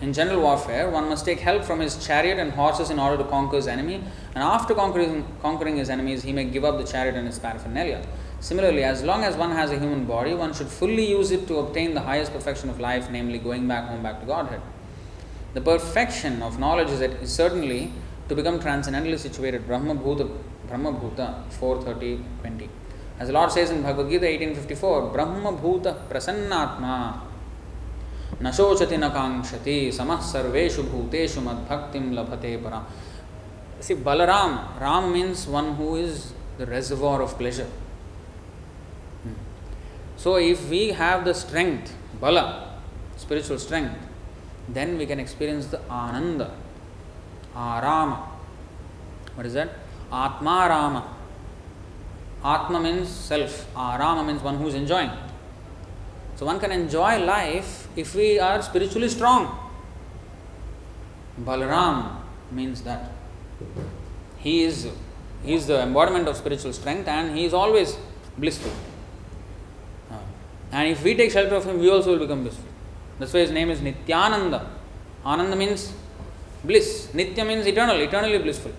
in 0.00 0.14
general 0.14 0.40
warfare, 0.40 0.88
one 0.88 1.10
must 1.10 1.26
take 1.26 1.40
help 1.40 1.62
from 1.62 1.80
his 1.80 2.04
chariot 2.04 2.38
and 2.38 2.52
horses 2.52 2.88
in 2.88 2.98
order 2.98 3.22
to 3.22 3.28
conquer 3.28 3.56
his 3.56 3.66
enemy, 3.66 4.02
and 4.34 4.42
after 4.42 4.74
conquering, 4.74 5.26
conquering 5.42 5.76
his 5.76 5.90
enemies, 5.90 6.22
he 6.22 6.32
may 6.32 6.44
give 6.44 6.64
up 6.64 6.78
the 6.78 6.84
chariot 6.84 7.16
and 7.16 7.26
his 7.26 7.38
paraphernalia. 7.38 8.02
Similarly, 8.39 8.83
as 8.83 9.03
long 9.03 9.23
as 9.23 9.35
one 9.35 9.51
has 9.51 9.71
a 9.71 9.79
human 9.79 10.05
body, 10.05 10.33
one 10.33 10.53
should 10.53 10.67
fully 10.67 11.09
use 11.09 11.31
it 11.31 11.47
to 11.47 11.57
obtain 11.57 11.93
the 11.93 12.01
highest 12.01 12.31
perfection 12.33 12.69
of 12.69 12.79
life, 12.79 13.09
namely 13.09 13.39
going 13.39 13.67
back 13.67 13.89
home, 13.89 14.03
back 14.03 14.19
to 14.19 14.25
Godhead. 14.25 14.61
The 15.53 15.61
perfection 15.61 16.41
of 16.43 16.59
knowledge 16.59 16.89
is, 16.89 17.01
is 17.01 17.33
certainly 17.33 17.91
to 18.29 18.35
become 18.35 18.59
transcendently 18.59 19.17
situated. 19.17 19.65
Brahma 19.67 19.95
Bhuta, 19.95 20.29
Brahma 20.67 20.91
Bhuta 20.91 21.49
430 21.51 22.23
20. 22.41 22.69
As 23.19 23.27
the 23.27 23.33
Lord 23.33 23.51
says 23.51 23.69
in 23.71 23.81
Bhagavad 23.81 24.11
Gita 24.11 24.25
1854, 24.25 25.11
Brahma 25.13 25.53
Bhuta 25.53 26.07
Prasannatma 26.09 27.21
न 28.41 28.51
शोचति 28.51 28.97
न 28.97 29.07
कांक्षति 29.09 29.91
समः 29.97 30.19
सर्वेषु 30.31 30.83
भूतेषु 30.83 31.41
मद्भक्तिं 31.41 32.01
लभते 32.13 32.55
परा 32.63 32.81
See, 33.79 33.93
Balaram, 33.93 34.79
Ram 34.79 35.11
means 35.11 35.47
one 35.47 35.75
who 35.75 35.95
is 35.95 36.33
the 36.57 36.65
reservoir 36.65 37.21
of 37.21 37.37
pleasure. 37.37 37.67
so, 40.20 40.36
if 40.36 40.68
we 40.68 40.88
have 40.88 41.24
the 41.24 41.32
strength, 41.32 41.94
Bala, 42.20 42.78
spiritual 43.16 43.58
strength, 43.58 43.96
then 44.68 44.98
we 44.98 45.06
can 45.06 45.18
experience 45.18 45.68
the 45.68 45.80
Ananda, 45.90 46.50
Arama. 47.56 48.18
What 49.34 49.46
is 49.46 49.54
that? 49.54 49.70
Atma 50.12 50.66
Rama. 50.68 51.16
Atma 52.44 52.80
means 52.80 53.08
self, 53.08 53.66
Arama 53.74 54.26
means 54.26 54.42
one 54.42 54.58
who 54.58 54.68
is 54.68 54.74
enjoying. 54.74 55.10
So 56.36 56.44
one 56.44 56.60
can 56.60 56.70
enjoy 56.70 57.24
life 57.24 57.88
if 57.96 58.14
we 58.14 58.38
are 58.38 58.60
spiritually 58.60 59.08
strong. 59.08 59.58
Balaram 61.40 62.16
means 62.52 62.82
that. 62.82 63.10
He 64.36 64.64
is 64.64 64.86
he 65.42 65.54
is 65.54 65.66
the 65.66 65.80
embodiment 65.80 66.28
of 66.28 66.36
spiritual 66.36 66.74
strength 66.74 67.08
and 67.08 67.34
he 67.34 67.46
is 67.46 67.54
always 67.54 67.96
blissful. 68.36 68.72
And 70.72 70.88
if 70.88 71.02
we 71.02 71.14
take 71.14 71.30
shelter 71.30 71.56
of 71.56 71.64
him, 71.64 71.78
we 71.78 71.90
also 71.90 72.12
will 72.12 72.20
become 72.20 72.42
blissful. 72.42 72.68
That's 73.18 73.32
why 73.32 73.40
his 73.40 73.50
name 73.50 73.70
is 73.70 73.80
Nityananda. 73.80 74.70
Ananda 75.24 75.56
means 75.56 75.92
bliss. 76.64 77.08
Nitya 77.12 77.46
means 77.46 77.66
eternal, 77.66 78.00
eternally 78.00 78.38
blissful. 78.38 78.72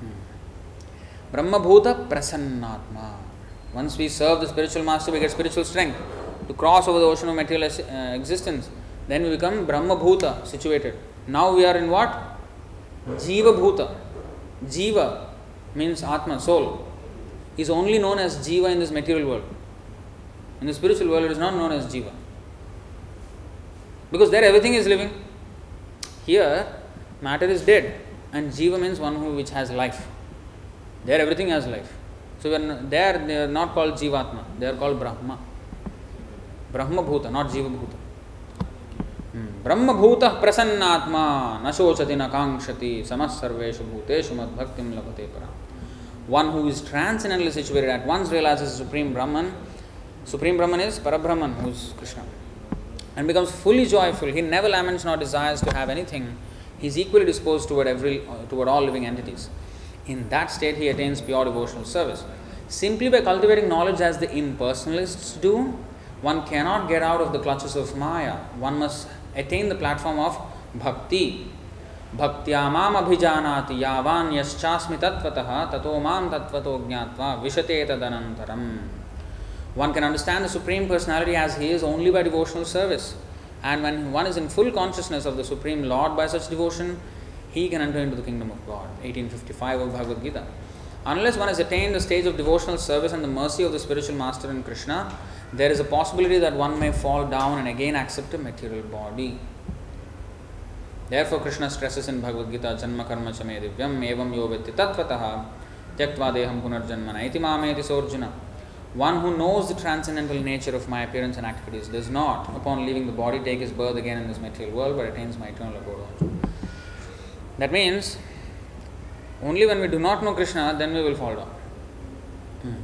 Hmm. 0.00 1.32
Brahmabhuta 1.32 2.08
Prasannatma. 2.08 3.14
Once 3.74 3.98
we 3.98 4.08
serve 4.08 4.40
the 4.40 4.48
spiritual 4.48 4.82
master, 4.84 5.10
we 5.12 5.20
get 5.20 5.30
spiritual 5.30 5.64
strength 5.64 5.98
to 6.46 6.54
cross 6.54 6.88
over 6.88 6.98
the 6.98 7.04
ocean 7.04 7.28
of 7.28 7.34
material 7.34 7.70
uh, 7.70 8.14
existence. 8.14 8.70
Then 9.06 9.22
we 9.22 9.30
become 9.30 9.66
Brahma 9.66 9.96
Brahmabhuta 9.96 10.46
situated. 10.46 10.94
Now 11.26 11.54
we 11.54 11.64
are 11.64 11.76
in 11.76 11.90
what? 11.90 12.38
Jiva 13.06 13.56
Bhuta. 13.56 13.94
Jiva 14.64 15.26
means 15.74 16.02
Atma, 16.02 16.40
soul, 16.40 16.86
is 17.56 17.70
only 17.70 17.98
known 17.98 18.18
as 18.18 18.46
Jiva 18.46 18.70
in 18.70 18.78
this 18.78 18.90
material 18.90 19.28
world. 19.28 19.44
In 20.61 20.67
the 20.67 20.73
spiritual 20.73 21.09
world, 21.09 21.25
it 21.25 21.31
is 21.31 21.37
not 21.37 21.55
known 21.55 21.71
as 21.71 21.85
Jiva. 21.93 22.11
Because 24.11 24.29
there 24.31 24.43
everything 24.43 24.73
is 24.75 24.87
living. 24.87 25.11
Here, 26.25 26.65
matter 27.21 27.45
is 27.45 27.61
dead, 27.61 27.99
and 28.31 28.51
Jiva 28.51 28.79
means 28.79 28.99
one 28.99 29.15
who 29.15 29.35
which 29.35 29.49
has 29.49 29.71
life. 29.71 30.07
There 31.05 31.19
everything 31.19 31.49
has 31.49 31.67
life. 31.67 31.91
So 32.39 32.51
when 32.51 32.89
there 32.89 33.17
they 33.17 33.37
are 33.37 33.47
not 33.47 33.73
called 33.73 33.93
Jivatma, 33.93 34.43
they 34.59 34.67
are 34.67 34.75
called 34.75 34.99
Brahma. 34.99 35.37
Brahma 36.71 37.03
Bhuta, 37.03 37.31
not 37.31 37.47
Jiva 37.49 37.69
Bhuta. 37.69 37.97
ब्रह्मभूतः 39.65 40.41
प्रसन्नात्मा 40.41 41.25
न 41.65 41.71
शोचति 41.71 42.15
न 42.15 42.27
काङ्क्षति 42.29 42.91
समः 43.09 43.27
सर्वेषु 43.39 43.83
भूतेषु 43.83 44.35
मद्भक्तिं 44.35 44.85
लभते 44.93 45.25
परा 45.33 45.47
one 46.27 46.51
who 46.51 46.67
is 46.69 46.81
transcendently 46.81 47.51
situated 47.51 47.89
at 47.89 48.05
once 48.05 48.29
realizes 48.29 48.73
Supreme 48.73 49.13
Brahman. 49.13 49.53
Supreme 50.27 50.57
Brahman 50.57 50.79
is 50.79 50.99
Parabrahman, 50.99 51.55
who 51.61 51.69
is 51.69 51.93
Krishna, 51.97 52.23
and 53.15 53.27
becomes 53.27 53.51
fully 53.51 53.85
joyful. 53.85 54.29
He 54.29 54.41
never 54.41 54.69
laments 54.69 55.05
nor 55.05 55.17
desires 55.17 55.61
to 55.61 55.73
have 55.75 55.89
anything. 55.89 56.37
He 56.79 56.87
is 56.87 56.97
equally 56.97 57.25
disposed 57.25 57.67
toward 57.67 57.87
every 57.87 58.21
toward 58.49 58.67
all 58.67 58.81
living 58.81 59.05
entities. 59.05 59.49
In 60.07 60.27
that 60.29 60.51
state, 60.51 60.77
he 60.77 60.87
attains 60.89 61.21
pure 61.21 61.45
devotional 61.45 61.85
service. 61.85 62.23
Simply 62.67 63.09
by 63.09 63.21
cultivating 63.21 63.69
knowledge 63.69 64.01
as 64.01 64.17
the 64.17 64.27
impersonalists 64.27 65.39
do, 65.39 65.77
one 66.21 66.45
cannot 66.45 66.87
get 66.89 67.03
out 67.03 67.21
of 67.21 67.33
the 67.33 67.39
clutches 67.39 67.75
of 67.75 67.95
Maya. 67.97 68.37
One 68.57 68.79
must 68.79 69.07
attain 69.35 69.69
the 69.69 69.75
platform 69.75 70.19
of 70.19 70.37
bhakti. 70.75 71.51
भक्त्या 72.15 72.59
माम 72.69 72.95
अभिजानाति 72.95 73.83
यावान 73.83 74.31
यश्चास्मि 74.33 74.97
तत्वतः 75.03 75.47
ततो 75.71 75.99
माम 75.99 76.29
तत्वतो 76.31 76.77
ज्ञात्वा 76.87 77.33
विशते 77.43 77.77
तदनन्तरम 77.89 78.61
one 79.78 79.94
can 79.94 80.04
understand 80.04 80.44
the 80.44 80.48
supreme 80.48 80.88
personality 80.88 81.34
as 81.36 81.56
he 81.56 81.70
is 81.70 81.82
only 81.82 82.10
by 82.10 82.22
devotional 82.22 82.64
service. 82.64 83.14
And 83.62 83.82
when 83.82 84.12
one 84.12 84.26
is 84.26 84.36
in 84.36 84.48
full 84.48 84.70
consciousness 84.72 85.24
of 85.24 85.36
the 85.36 85.44
supreme 85.44 85.84
lord 85.84 86.16
by 86.16 86.26
such 86.26 86.48
devotion 86.48 87.00
he 87.50 87.68
can 87.68 87.80
enter 87.80 87.98
into 87.98 88.16
the 88.16 88.22
kingdom 88.22 88.50
of 88.50 88.66
god. 88.66 88.88
1855 89.02 89.80
of 89.80 89.92
bhagavad 89.92 90.22
gita. 90.22 90.44
Unless 91.06 91.36
one 91.38 91.48
has 91.48 91.58
attained 91.58 91.94
the 91.94 92.00
stage 92.00 92.26
of 92.26 92.36
devotional 92.36 92.76
service 92.76 93.12
and 93.12 93.24
the 93.24 93.28
mercy 93.28 93.62
of 93.62 93.72
the 93.72 93.78
spiritual 93.78 94.16
master 94.16 94.50
in 94.50 94.62
krishna 94.62 95.16
there 95.52 95.70
is 95.70 95.80
a 95.80 95.84
possibility 95.84 96.38
that 96.38 96.54
one 96.54 96.78
may 96.78 96.92
fall 96.92 97.26
down 97.26 97.58
and 97.58 97.68
again 97.68 97.96
accept 97.96 98.34
a 98.34 98.38
material 98.38 98.82
body. 98.82 99.38
Therefore, 101.08 101.40
Krishna 101.40 101.70
stresses 101.70 102.08
in 102.08 102.20
Bhagavad 102.20 102.50
Gita, 102.50 102.76
Janma 102.78 103.06
karma 103.08 103.32
cha 103.32 103.44
me 103.44 103.58
divyam 103.58 103.98
evam 104.06 104.34
yo 104.34 104.46
vetti 104.48 104.72
tatvataha 104.72 105.46
tyaktva 105.96 106.34
deham 106.34 106.60
punarjanmana 106.60 107.24
iti 107.24 107.38
mameti 107.38 107.82
sorjuna. 107.82 108.30
One 108.94 109.20
who 109.20 109.36
knows 109.36 109.68
the 109.68 109.74
transcendental 109.74 110.40
nature 110.40 110.74
of 110.74 110.88
my 110.88 111.02
appearance 111.02 111.36
and 111.36 111.46
activities 111.46 111.88
does 111.88 112.08
not, 112.08 112.48
upon 112.56 112.86
leaving 112.86 113.06
the 113.06 113.12
body, 113.12 113.38
take 113.38 113.60
his 113.60 113.70
birth 113.70 113.96
again 113.96 114.16
in 114.18 114.28
this 114.28 114.38
material 114.38 114.74
world, 114.74 114.96
but 114.96 115.06
attains 115.06 115.36
my 115.38 115.48
eternal 115.48 115.76
abode 115.76 116.00
also. 116.00 116.30
That 117.58 117.70
means, 117.70 118.16
only 119.42 119.66
when 119.66 119.80
we 119.80 119.88
do 119.88 119.98
not 119.98 120.24
know 120.24 120.32
Krishna, 120.32 120.74
then 120.78 120.94
we 120.94 121.02
will 121.02 121.14
fall 121.14 121.36
down. 121.36 121.50
Hmm. 122.62 122.74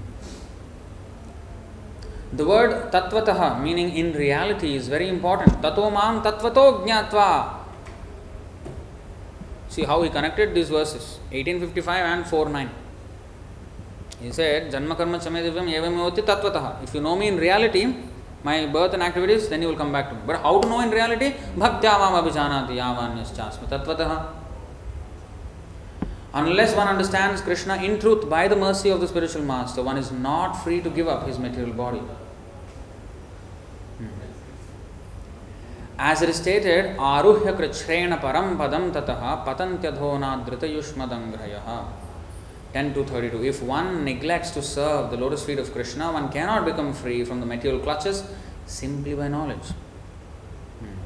The 2.34 2.46
word 2.46 2.92
tatvataha, 2.92 3.62
meaning 3.62 3.96
in 3.96 4.12
reality, 4.12 4.74
is 4.76 4.88
very 4.88 5.08
important. 5.08 5.62
Tato 5.62 5.90
mam 5.90 6.22
tatvato 6.22 6.86
jnatva. 6.86 7.60
See 9.68 9.84
how 9.84 10.02
he 10.02 10.10
connected 10.10 10.54
these 10.54 10.68
verses 10.68 11.18
1855 11.30 12.04
and 12.04 12.26
49. 12.26 12.70
He 14.24 14.32
said, 14.32 14.72
Janma 14.72 14.96
karma 14.96 15.18
chame 15.18 15.42
divyam 15.44 15.68
evam 15.68 15.94
yoti 15.98 16.24
tatvataha. 16.24 16.82
If 16.82 16.94
you 16.94 17.02
know 17.02 17.14
me 17.14 17.28
in 17.28 17.36
reality, 17.36 17.94
my 18.42 18.64
birth 18.66 18.94
and 18.94 19.02
activities, 19.02 19.48
then 19.50 19.60
you 19.60 19.68
will 19.68 19.76
come 19.76 19.92
back 19.92 20.08
to 20.08 20.14
me. 20.14 20.22
But 20.26 20.40
how 20.40 20.60
to 20.60 20.66
know 20.66 20.80
in 20.80 20.90
reality? 20.90 21.34
Bhaktya 21.54 21.98
mam 22.02 22.24
abhijanati 22.24 22.76
yavanyaschasma 22.76 23.68
tatvataha. 23.68 24.28
Unless 26.32 26.74
one 26.74 26.88
understands 26.88 27.42
Krishna 27.42 27.76
in 27.76 28.00
truth 28.00 28.28
by 28.30 28.48
the 28.48 28.56
mercy 28.56 28.88
of 28.88 29.00
the 29.00 29.06
spiritual 29.06 29.42
master, 29.42 29.82
one 29.82 29.98
is 29.98 30.10
not 30.10 30.54
free 30.64 30.80
to 30.80 30.88
give 30.88 31.06
up 31.06 31.26
his 31.26 31.38
material 31.38 31.74
body. 31.74 32.00
As 35.98 36.22
it 36.22 36.30
is 36.30 36.36
stated, 36.36 36.96
Aruhya 36.96 37.56
Krichrena 37.56 38.18
Param 38.20 38.56
Padam 38.56 38.90
Tataha 38.90 39.44
Patantyadhona 39.44 40.44
Dhritayushmadangrayaha. 40.46 42.03
10 42.74 42.92
to 42.94 43.04
32. 43.04 43.44
If 43.44 43.62
one 43.62 44.04
neglects 44.04 44.50
to 44.50 44.60
serve 44.60 45.12
the 45.12 45.16
lotus 45.16 45.44
feet 45.44 45.60
of 45.60 45.72
Krishna, 45.72 46.12
one 46.12 46.30
cannot 46.30 46.64
become 46.64 46.92
free 46.92 47.24
from 47.24 47.38
the 47.38 47.46
material 47.46 47.80
clutches 47.80 48.24
simply 48.66 49.14
by 49.14 49.28
knowledge. 49.28 49.68
Hmm. 50.80 50.96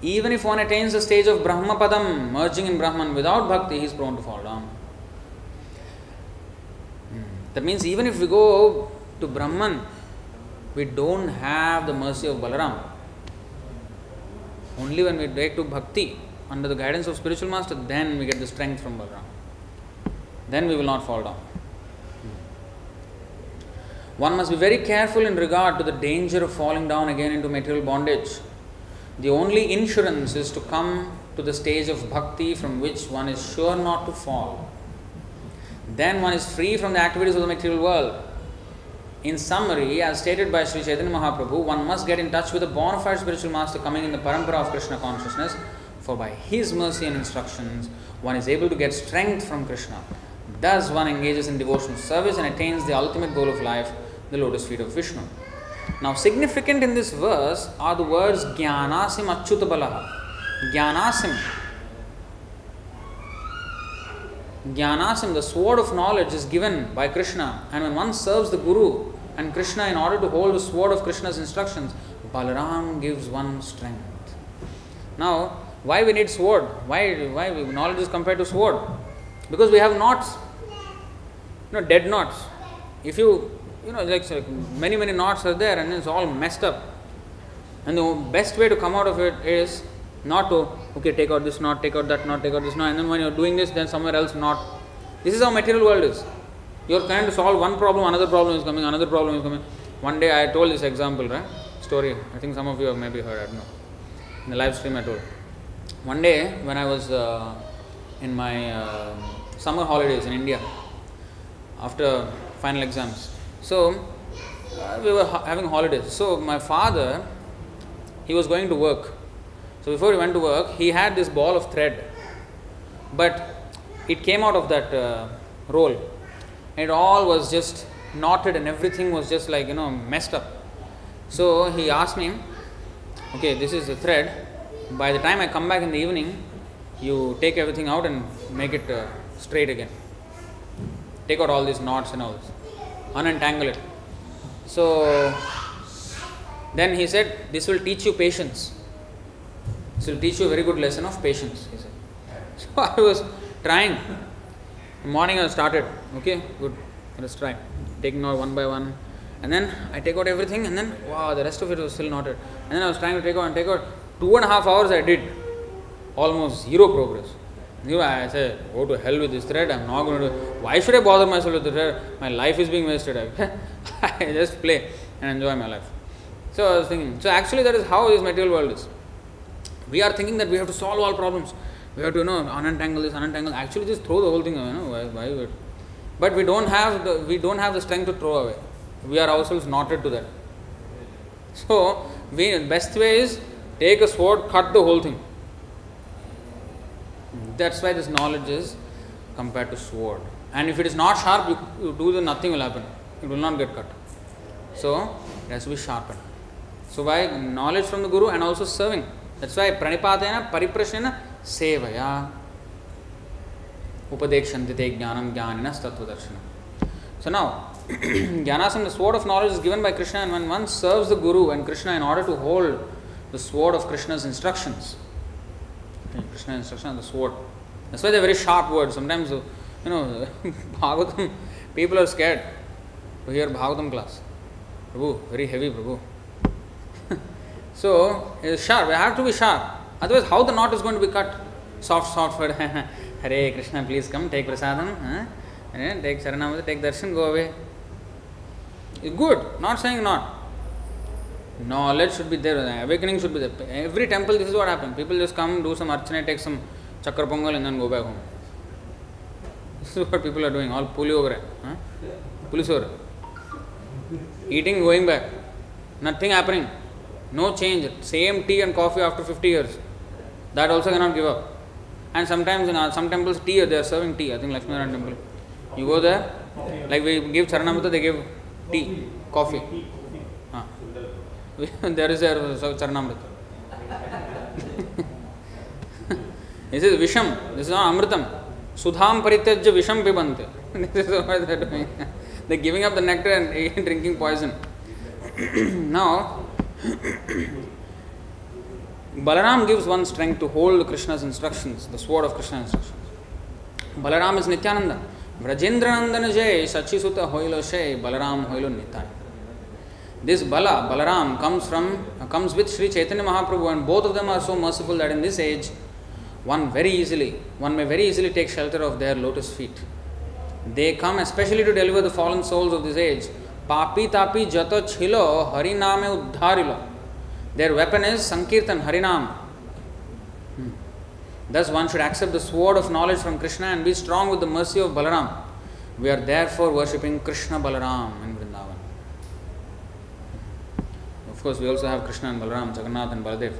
Even 0.00 0.30
if 0.30 0.44
one 0.44 0.60
attains 0.60 0.92
the 0.92 1.00
stage 1.00 1.26
of 1.26 1.40
Brahmapadam, 1.40 2.30
merging 2.30 2.66
in 2.66 2.78
Brahman 2.78 3.14
without 3.16 3.48
bhakti, 3.48 3.80
he 3.80 3.84
is 3.86 3.92
prone 3.92 4.16
to 4.16 4.22
fall 4.22 4.42
down. 4.44 4.62
Hmm. 7.10 7.22
That 7.54 7.64
means 7.64 7.84
even 7.84 8.06
if 8.06 8.20
we 8.20 8.28
go 8.28 8.92
to 9.20 9.26
Brahman, 9.26 9.80
we 10.76 10.84
don't 10.84 11.28
have 11.28 11.88
the 11.88 11.94
mercy 11.94 12.28
of 12.28 12.36
Balaram. 12.36 12.78
Only 14.78 15.02
when 15.02 15.18
we 15.18 15.26
take 15.26 15.56
to 15.56 15.64
bhakti 15.64 16.16
under 16.48 16.68
the 16.68 16.76
guidance 16.76 17.08
of 17.08 17.16
spiritual 17.16 17.48
master, 17.48 17.74
then 17.74 18.18
we 18.20 18.26
get 18.26 18.38
the 18.38 18.46
strength 18.46 18.80
from 18.80 18.98
Balaram. 18.98 19.25
Then 20.48 20.68
we 20.68 20.76
will 20.76 20.84
not 20.84 21.06
fall 21.06 21.22
down. 21.22 21.40
One 24.16 24.36
must 24.36 24.50
be 24.50 24.56
very 24.56 24.78
careful 24.78 25.26
in 25.26 25.36
regard 25.36 25.76
to 25.78 25.84
the 25.84 25.92
danger 25.92 26.42
of 26.42 26.52
falling 26.52 26.88
down 26.88 27.08
again 27.08 27.32
into 27.32 27.48
material 27.48 27.84
bondage. 27.84 28.38
The 29.18 29.28
only 29.28 29.72
insurance 29.72 30.34
is 30.34 30.50
to 30.52 30.60
come 30.60 31.18
to 31.36 31.42
the 31.42 31.52
stage 31.52 31.88
of 31.88 32.08
bhakti 32.10 32.54
from 32.54 32.80
which 32.80 33.10
one 33.10 33.28
is 33.28 33.54
sure 33.54 33.76
not 33.76 34.06
to 34.06 34.12
fall. 34.12 34.70
Then 35.94 36.22
one 36.22 36.32
is 36.32 36.50
free 36.54 36.76
from 36.76 36.94
the 36.94 37.00
activities 37.00 37.34
of 37.34 37.42
the 37.42 37.46
material 37.46 37.82
world. 37.82 38.22
In 39.22 39.38
summary, 39.38 40.02
as 40.02 40.20
stated 40.20 40.50
by 40.50 40.64
Sri 40.64 40.82
Chaitanya 40.82 41.12
Mahaprabhu, 41.12 41.64
one 41.64 41.84
must 41.86 42.06
get 42.06 42.18
in 42.18 42.30
touch 42.30 42.52
with 42.52 42.62
a 42.62 42.66
bona 42.66 43.00
fide 43.00 43.18
spiritual 43.18 43.50
master 43.50 43.78
coming 43.78 44.04
in 44.04 44.12
the 44.12 44.18
parampara 44.18 44.54
of 44.54 44.70
Krishna 44.70 44.96
consciousness, 44.98 45.56
for 46.00 46.16
by 46.16 46.30
his 46.30 46.72
mercy 46.72 47.06
and 47.06 47.16
instructions, 47.16 47.88
one 48.22 48.36
is 48.36 48.48
able 48.48 48.68
to 48.68 48.76
get 48.76 48.94
strength 48.94 49.46
from 49.46 49.66
Krishna. 49.66 50.02
Thus, 50.60 50.90
one 50.90 51.08
engages 51.08 51.48
in 51.48 51.58
devotional 51.58 51.98
service 51.98 52.38
and 52.38 52.46
attains 52.46 52.86
the 52.86 52.94
ultimate 52.94 53.34
goal 53.34 53.48
of 53.48 53.60
life, 53.60 53.90
the 54.30 54.38
lotus 54.38 54.66
feet 54.66 54.80
of 54.80 54.88
Vishnu. 54.92 55.20
Now, 56.02 56.14
significant 56.14 56.82
in 56.82 56.94
this 56.94 57.12
verse 57.12 57.70
are 57.78 57.94
the 57.94 58.02
words 58.02 58.44
Jnanasim 58.44 59.26
Achyutabalaha. 59.34 60.10
Jnanasim. 60.72 61.38
Jnanasim, 64.72 65.34
the 65.34 65.42
sword 65.42 65.78
of 65.78 65.94
knowledge, 65.94 66.32
is 66.32 66.44
given 66.46 66.92
by 66.94 67.08
Krishna, 67.08 67.66
and 67.70 67.84
when 67.84 67.94
one 67.94 68.12
serves 68.12 68.50
the 68.50 68.56
Guru 68.56 69.12
and 69.36 69.52
Krishna 69.52 69.86
in 69.86 69.96
order 69.96 70.18
to 70.20 70.28
hold 70.28 70.54
the 70.54 70.60
sword 70.60 70.92
of 70.92 71.02
Krishna's 71.02 71.38
instructions, 71.38 71.94
Balaram 72.32 73.00
gives 73.00 73.28
one 73.28 73.62
strength. 73.62 74.34
Now, 75.18 75.58
why 75.84 76.02
we 76.02 76.12
need 76.12 76.28
sword? 76.28 76.64
Why 76.86 77.28
why 77.28 77.50
knowledge 77.50 77.98
is 77.98 78.08
compared 78.08 78.38
to 78.38 78.44
sword? 78.44 78.76
Because 79.50 79.70
we 79.70 79.78
have 79.78 79.96
knots, 79.96 80.34
you 81.70 81.80
know, 81.80 81.86
dead 81.86 82.08
knots. 82.08 82.44
If 83.04 83.18
you 83.18 83.50
you 83.86 83.92
know 83.92 84.04
like, 84.04 84.28
like 84.30 84.48
many 84.48 84.96
many 84.96 85.12
knots 85.12 85.44
are 85.46 85.54
there 85.54 85.78
and 85.78 85.92
it's 85.92 86.06
all 86.06 86.26
messed 86.26 86.64
up, 86.64 86.82
and 87.86 87.96
the 87.96 88.14
best 88.32 88.58
way 88.58 88.68
to 88.68 88.76
come 88.76 88.94
out 88.94 89.06
of 89.06 89.20
it 89.20 89.34
is 89.44 89.82
not 90.24 90.48
to 90.48 90.68
okay 90.96 91.12
take 91.12 91.30
out 91.30 91.44
this 91.44 91.60
knot, 91.60 91.82
take 91.82 91.94
out 91.96 92.08
that 92.08 92.26
knot, 92.26 92.42
take 92.42 92.54
out 92.54 92.62
this 92.62 92.76
knot, 92.76 92.90
and 92.90 92.98
then 92.98 93.08
when 93.08 93.20
you're 93.20 93.36
doing 93.42 93.56
this, 93.56 93.70
then 93.70 93.86
somewhere 93.86 94.14
else 94.14 94.34
knot. 94.34 94.80
This 95.22 95.34
is 95.34 95.42
how 95.42 95.50
material 95.50 95.84
world 95.84 96.04
is. 96.04 96.24
You're 96.88 97.06
trying 97.06 97.26
to 97.26 97.32
solve 97.32 97.58
one 97.58 97.76
problem, 97.78 98.06
another 98.06 98.26
problem 98.28 98.56
is 98.56 98.64
coming, 98.64 98.84
another 98.84 99.06
problem 99.06 99.36
is 99.36 99.42
coming. 99.42 99.62
One 100.00 100.20
day 100.20 100.30
I 100.40 100.52
told 100.52 100.70
this 100.70 100.82
example, 100.82 101.28
right? 101.28 101.44
Story. 101.80 102.16
I 102.34 102.38
think 102.38 102.54
some 102.54 102.68
of 102.68 102.80
you 102.80 102.86
have 102.86 102.96
maybe 102.96 103.20
heard, 103.20 103.40
I 103.42 103.46
don't 103.46 103.56
know. 103.56 103.64
In 104.44 104.50
the 104.50 104.56
live 104.56 104.76
stream 104.76 104.96
I 104.96 105.02
told. 105.02 105.20
One 106.04 106.22
day 106.22 106.52
when 106.62 106.76
I 106.76 106.84
was 106.84 107.10
uh, 107.10 107.54
in 108.20 108.34
my 108.34 108.70
uh, 108.70 109.16
summer 109.58 109.84
holidays 109.84 110.26
in 110.26 110.32
India, 110.32 110.60
after 111.80 112.30
final 112.60 112.82
exams. 112.82 113.34
So 113.62 114.06
uh, 114.78 115.00
we 115.02 115.12
were 115.12 115.24
ha- 115.24 115.44
having 115.44 115.66
holidays. 115.66 116.12
So 116.12 116.38
my 116.38 116.58
father, 116.58 117.24
he 118.24 118.34
was 118.34 118.46
going 118.46 118.68
to 118.68 118.74
work. 118.74 119.12
So 119.82 119.92
before 119.92 120.12
he 120.12 120.18
went 120.18 120.32
to 120.34 120.40
work, 120.40 120.72
he 120.72 120.90
had 120.90 121.14
this 121.14 121.28
ball 121.28 121.56
of 121.56 121.70
thread, 121.72 122.04
but 123.12 123.74
it 124.08 124.22
came 124.22 124.42
out 124.42 124.56
of 124.56 124.68
that 124.68 124.92
uh, 124.92 125.28
roll. 125.68 126.00
It 126.76 126.90
all 126.90 127.26
was 127.26 127.50
just 127.50 127.86
knotted, 128.14 128.56
and 128.56 128.66
everything 128.66 129.12
was 129.12 129.28
just 129.28 129.48
like 129.48 129.68
you 129.68 129.74
know 129.74 129.90
messed 129.90 130.34
up. 130.34 130.44
So 131.28 131.70
he 131.70 131.88
asked 131.90 132.16
me, 132.16 132.34
"Okay, 133.36 133.54
this 133.54 133.72
is 133.72 133.86
the 133.86 133.96
thread. 133.96 134.32
By 134.90 135.12
the 135.12 135.18
time 135.20 135.40
I 135.40 135.46
come 135.46 135.68
back 135.68 135.82
in 135.82 135.90
the 135.92 135.98
evening, 135.98 136.42
you 137.00 137.36
take 137.40 137.56
everything 137.56 137.88
out 137.88 138.06
and 138.06 138.24
make 138.50 138.72
it 138.72 138.90
uh, 138.90 139.06
straight 139.38 139.70
again. 139.70 139.88
Take 141.28 141.40
out 141.40 141.50
all 141.50 141.64
these 141.64 141.80
knots 141.80 142.12
and 142.12 142.22
all 142.22 142.32
this, 142.32 142.50
unentangle 143.14 143.68
it." 143.74 143.78
So 144.66 144.82
then 146.76 146.94
he 146.94 147.06
said, 147.06 147.38
This 147.50 147.66
will 147.66 147.78
teach 147.78 148.04
you 148.04 148.12
patience. 148.12 148.72
This 149.96 150.08
will 150.08 150.20
teach 150.20 150.38
you 150.38 150.46
a 150.46 150.48
very 150.50 150.62
good 150.62 150.78
lesson 150.78 151.06
of 151.06 151.20
patience, 151.22 151.68
he 151.70 151.78
said. 151.78 151.90
So 152.58 152.68
I 152.76 153.00
was 153.00 153.22
trying. 153.62 153.96
The 155.02 155.08
morning 155.08 155.38
I 155.38 155.46
started, 155.48 155.84
okay, 156.18 156.42
good, 156.58 156.74
let's 157.18 157.34
try. 157.34 157.56
Taking 158.02 158.24
out 158.24 158.38
one 158.38 158.54
by 158.54 158.66
one. 158.66 158.94
And 159.42 159.52
then 159.52 159.74
I 159.92 160.00
take 160.00 160.16
out 160.16 160.26
everything 160.26 160.66
and 160.66 160.76
then 160.76 160.94
wow, 161.08 161.34
the 161.34 161.44
rest 161.44 161.62
of 161.62 161.70
it 161.70 161.78
was 161.78 161.94
still 161.94 162.10
knotted. 162.10 162.36
And 162.64 162.72
then 162.72 162.82
I 162.82 162.88
was 162.88 162.98
trying 162.98 163.14
to 163.14 163.22
take 163.22 163.36
out 163.36 163.44
and 163.44 163.54
take 163.54 163.66
out. 163.66 163.84
Two 164.20 164.34
and 164.36 164.44
a 164.44 164.48
half 164.48 164.66
hours 164.66 164.90
I 164.90 165.02
did. 165.02 165.20
Almost 166.14 166.66
zero 166.68 166.88
progress. 166.88 167.28
I 167.94 168.28
said, 168.28 168.72
go 168.72 168.84
to 168.84 168.98
hell 168.98 169.18
with 169.20 169.30
this 169.30 169.44
thread. 169.44 169.70
I'm 169.70 169.86
not 169.86 170.04
going 170.04 170.20
to. 170.20 170.30
Why 170.60 170.80
should 170.80 170.94
I 170.94 171.00
bother 171.00 171.26
myself 171.26 171.54
with 171.54 171.64
the 171.64 171.72
thread? 171.72 172.20
My 172.20 172.28
life 172.28 172.58
is 172.58 172.68
being 172.68 172.86
wasted. 172.86 173.16
I 174.02 174.32
just 174.32 174.60
play 174.60 174.90
and 175.20 175.30
enjoy 175.30 175.54
my 175.54 175.66
life. 175.68 175.84
So 176.52 176.66
I 176.66 176.78
was 176.78 176.88
thinking. 176.88 177.20
So 177.20 177.30
actually, 177.30 177.62
that 177.62 177.74
is 177.74 177.86
how 177.86 178.08
this 178.08 178.20
material 178.20 178.52
world 178.54 178.72
is. 178.72 178.88
We 179.90 180.02
are 180.02 180.12
thinking 180.12 180.38
that 180.38 180.48
we 180.48 180.56
have 180.56 180.66
to 180.66 180.72
solve 180.72 180.98
all 180.98 181.14
problems. 181.14 181.54
We 181.96 182.02
have 182.02 182.12
to, 182.14 182.20
you 182.20 182.24
know, 182.24 182.42
unentangle 182.44 183.02
this, 183.02 183.14
unentangle. 183.14 183.52
Actually, 183.52 183.86
just 183.86 184.02
throw 184.02 184.20
the 184.20 184.30
whole 184.30 184.42
thing 184.42 184.58
away. 184.58 184.66
You 184.66 184.72
know, 184.72 184.88
why, 184.90 185.04
why 185.04 185.30
would? 185.30 185.50
But 186.18 186.34
we 186.34 186.44
don't 186.44 186.66
have 186.66 187.04
the 187.04 187.20
we 187.20 187.38
don't 187.38 187.58
have 187.58 187.74
the 187.74 187.80
strength 187.80 188.06
to 188.06 188.14
throw 188.14 188.38
away. 188.38 188.56
We 189.06 189.18
are 189.18 189.28
ourselves 189.28 189.66
knotted 189.66 190.02
to 190.02 190.10
that. 190.10 190.24
So, 191.54 192.10
we 192.32 192.58
best 192.64 192.96
way 192.96 193.20
is 193.20 193.40
take 193.78 194.00
a 194.00 194.08
sword, 194.08 194.48
cut 194.50 194.72
the 194.72 194.82
whole 194.82 195.00
thing. 195.00 195.18
That's 197.56 197.82
why 197.82 197.92
this 197.92 198.08
knowledge 198.08 198.48
is 198.48 198.76
compared 199.36 199.70
to 199.70 199.76
sword. 199.76 200.20
And 200.52 200.68
if 200.68 200.78
it 200.78 200.86
is 200.86 200.94
not 200.94 201.18
sharp, 201.18 201.48
you, 201.48 201.86
you 201.86 201.92
do 201.92 202.12
the 202.12 202.20
nothing 202.20 202.52
will 202.52 202.60
happen. 202.60 202.82
It 203.22 203.28
will 203.28 203.36
not 203.36 203.58
get 203.58 203.74
cut. 203.74 203.86
So 204.74 205.16
it 205.48 205.52
has 205.52 205.64
to 205.64 205.70
be 205.70 205.76
sharpened. 205.76 206.18
So 206.90 207.04
by 207.04 207.26
knowledge 207.36 207.86
from 207.86 208.02
the 208.02 208.08
Guru 208.08 208.28
and 208.28 208.42
also 208.42 208.64
serving. 208.64 209.04
That's 209.40 209.56
why 209.56 209.70
pranipatena 209.72 210.50
pariprashena 210.50 211.18
sevaya 211.42 212.30
upadekshante 214.10 214.76
te 214.76 214.96
jnanam 214.96 215.34
jnaninas 215.34 215.80
tattvadarshana. 215.80 216.38
So 217.20 217.30
now 217.30 217.72
Jnanasam, 217.88 218.82
the 218.82 218.90
sword 218.90 219.14
of 219.14 219.26
knowledge 219.26 219.52
is 219.52 219.60
given 219.60 219.80
by 219.80 219.92
Krishna 219.92 220.18
and 220.18 220.32
when 220.32 220.48
one 220.48 220.66
serves 220.66 221.08
the 221.08 221.14
Guru 221.14 221.50
and 221.50 221.64
Krishna 221.64 221.92
in 221.92 222.02
order 222.02 222.24
to 222.24 222.34
hold 222.34 222.80
the 223.30 223.38
sword 223.38 223.76
of 223.76 223.86
Krishna's 223.86 224.24
instructions. 224.24 224.96
Krishna's 226.30 226.58
instruction 226.58 226.90
on 226.90 226.96
the 226.96 227.02
sword. 227.02 227.32
That's 227.90 228.02
why 228.02 228.10
they're 228.10 228.20
very 228.20 228.34
sharp 228.34 228.70
words. 228.70 228.94
Sometimes, 228.94 229.30
you 229.30 229.42
know, 229.84 230.26
Bhagavatam, 230.80 231.30
people 231.74 231.98
are 231.98 232.06
scared 232.06 232.42
to 233.26 233.32
hear 233.32 233.48
Bhagavatam 233.48 233.90
class. 233.90 234.20
Prabhu, 234.94 235.28
very 235.28 235.46
heavy 235.46 235.70
Prabhu. 235.70 235.98
so, 237.74 238.36
it's 238.42 238.64
sharp. 238.64 238.88
We 238.88 238.94
have 238.94 239.16
to 239.16 239.24
be 239.24 239.32
sharp. 239.32 239.62
Otherwise, 240.00 240.24
how 240.28 240.42
the 240.42 240.52
knot 240.52 240.74
is 240.74 240.82
going 240.82 240.94
to 240.94 241.00
be 241.00 241.12
cut? 241.12 241.40
Soft, 241.80 242.12
soft 242.14 242.38
word. 242.38 242.52
Hare 242.52 243.52
Krishna, 243.52 243.82
please 243.84 244.08
come, 244.08 244.28
take 244.28 244.46
prasadam. 244.46 244.96
Huh? 244.98 245.24
Take 246.00 246.22
Saranamata, 246.22 246.64
take 246.64 246.80
darshan, 246.80 247.14
go 247.14 247.24
away. 247.30 247.52
Good. 249.02 249.60
Not 249.60 249.78
saying 249.78 250.02
not. 250.02 250.35
Knowledge 251.60 252.10
should 252.12 252.26
be 252.26 252.36
there 252.38 252.56
awakening 252.58 253.18
should 253.20 253.32
be 253.32 253.40
there 253.40 253.68
every 253.74 254.06
temple 254.06 254.38
this 254.38 254.48
is 254.48 254.56
what 254.56 254.68
happen 254.68 254.92
people 254.96 255.18
just 255.20 255.36
come 255.36 255.62
do 255.62 255.74
some 255.74 255.92
archana 255.92 256.20
take 256.22 256.40
some 256.40 256.58
chakkara 257.04 257.26
pongal 257.26 257.54
and 257.54 257.64
then 257.64 257.78
go 257.78 257.88
back 257.88 258.02
home 258.02 258.14
this 259.78 259.90
is 259.90 259.98
what 260.00 260.22
people 260.22 260.44
are 260.44 260.50
doing 260.52 260.72
all 260.72 260.84
pulley 260.96 261.12
over 261.12 261.32
है 261.32 261.74
police 262.50 262.70
over 262.70 262.88
eating 264.52 264.82
going 264.82 265.06
back 265.06 265.30
nothing 266.04 266.32
happening 266.32 266.66
no 267.34 267.50
change 267.52 267.90
same 268.04 268.42
tea 268.48 268.56
and 268.56 268.74
coffee 268.74 269.02
after 269.02 269.24
fifty 269.24 269.50
years 269.50 269.78
that 270.54 270.70
also 270.70 270.90
can 270.90 271.12
give 271.12 271.28
up 271.28 272.16
and 272.16 272.26
sometimes 272.26 272.68
in 272.68 272.90
some 272.92 273.08
temples 273.08 273.40
tea 273.46 273.60
they 273.62 273.76
are 273.76 273.82
serving 273.86 274.14
tea 274.16 274.30
I 274.30 274.38
think 274.38 274.54
Lakshminarayan 274.54 274.92
temple 274.92 275.80
you 275.80 275.86
go 275.86 276.00
दैक 276.00 277.02
we 277.04 277.18
give 277.30 277.46
sharanam 277.50 277.80
they 277.80 278.00
give 278.00 278.24
tea 278.72 278.80
coffee 279.32 279.58
There 281.56 282.10
is 282.10 282.20
a 282.20 282.34
Charanamrita. 282.76 283.16
this 286.70 286.82
is 286.82 287.00
Visham, 287.00 287.56
this 287.56 287.68
is 287.68 287.70
not 287.70 287.94
Amritam. 287.94 288.28
Sudham 288.76 289.22
parityajya 289.22 289.72
Visham 289.72 290.04
pibante. 290.04 290.46
this 290.92 291.06
is 291.06 291.26
what 291.26 291.46
they're 291.46 291.64
doing. 291.64 291.88
they're 292.46 292.58
giving 292.58 292.84
up 292.84 292.94
the 292.94 293.00
nectar 293.00 293.32
and 293.32 293.86
drinking 293.86 294.16
poison. 294.16 294.52
now, 295.90 296.44
Balaram 299.16 299.66
gives 299.66 299.86
one 299.86 300.04
strength 300.04 300.40
to 300.40 300.48
hold 300.48 300.86
Krishna's 300.86 301.22
instructions, 301.22 301.86
the 301.86 301.96
sword 301.96 302.26
of 302.26 302.34
Krishna's 302.34 302.64
instructions. 302.64 302.94
Balaram 303.96 304.38
is 304.38 304.46
Nityananda. 304.46 305.00
Brajendranandana 305.40 306.34
Jay, 306.34 306.64
Sachisuta 306.64 307.30
Hoilo 307.32 307.62
Shay, 307.62 307.98
Balaram 307.98 308.44
Hoilo 308.46 308.68
Nitai. 308.68 309.06
This 310.24 310.42
Bala, 310.42 310.88
Balaram, 310.90 311.38
comes 311.38 311.68
from 311.68 312.04
comes 312.30 312.54
with 312.54 312.70
Sri 312.70 312.88
Chaitanya 312.88 313.22
Mahaprabhu, 313.22 313.70
and 313.70 313.86
both 313.86 314.04
of 314.04 314.14
them 314.14 314.28
are 314.28 314.40
so 314.40 314.56
merciful 314.56 314.96
that 314.96 315.10
in 315.10 315.20
this 315.20 315.38
age, 315.38 315.68
one 316.44 316.72
very 316.72 316.90
easily, 316.90 317.36
one 317.58 317.76
may 317.76 317.84
very 317.84 318.08
easily 318.08 318.30
take 318.30 318.48
shelter 318.48 318.82
of 318.82 318.98
their 318.98 319.14
lotus 319.14 319.52
feet. 319.54 319.78
They 320.74 320.96
come 320.96 321.18
especially 321.18 321.64
to 321.64 321.72
deliver 321.72 322.02
the 322.02 322.10
fallen 322.10 322.42
souls 322.42 322.72
of 322.72 322.82
this 322.82 322.96
age. 322.96 323.28
Papi 323.68 324.10
tapi 324.10 324.46
jato 324.46 324.80
chilo 324.86 325.52
hariname 325.54 326.32
uddharilo. 326.32 326.88
Their 327.54 327.74
weapon 327.74 328.04
is 328.04 328.20
Sankirtan, 328.20 328.80
Harinam. 328.80 329.28
Hmm. 330.56 330.70
Thus, 331.50 331.70
one 331.70 331.88
should 331.88 332.00
accept 332.00 332.32
the 332.32 332.40
sword 332.40 332.76
of 332.76 332.90
knowledge 332.90 333.18
from 333.18 333.38
Krishna 333.38 333.66
and 333.66 333.84
be 333.84 333.94
strong 333.94 334.28
with 334.28 334.40
the 334.40 334.46
mercy 334.46 334.80
of 334.80 334.90
Balaram. 334.90 335.42
We 335.98 336.10
are 336.10 336.20
therefore 336.20 336.72
worshipping 336.72 337.20
Krishna 337.20 337.58
Balaram 337.58 338.35
course, 341.46 341.60
we 341.60 341.68
also 341.68 341.86
have 341.86 342.02
Krishna 342.02 342.30
and 342.30 342.42
Balaram, 342.42 342.74
Jagannath 342.76 343.12
and 343.12 343.24
Baladev. 343.24 343.54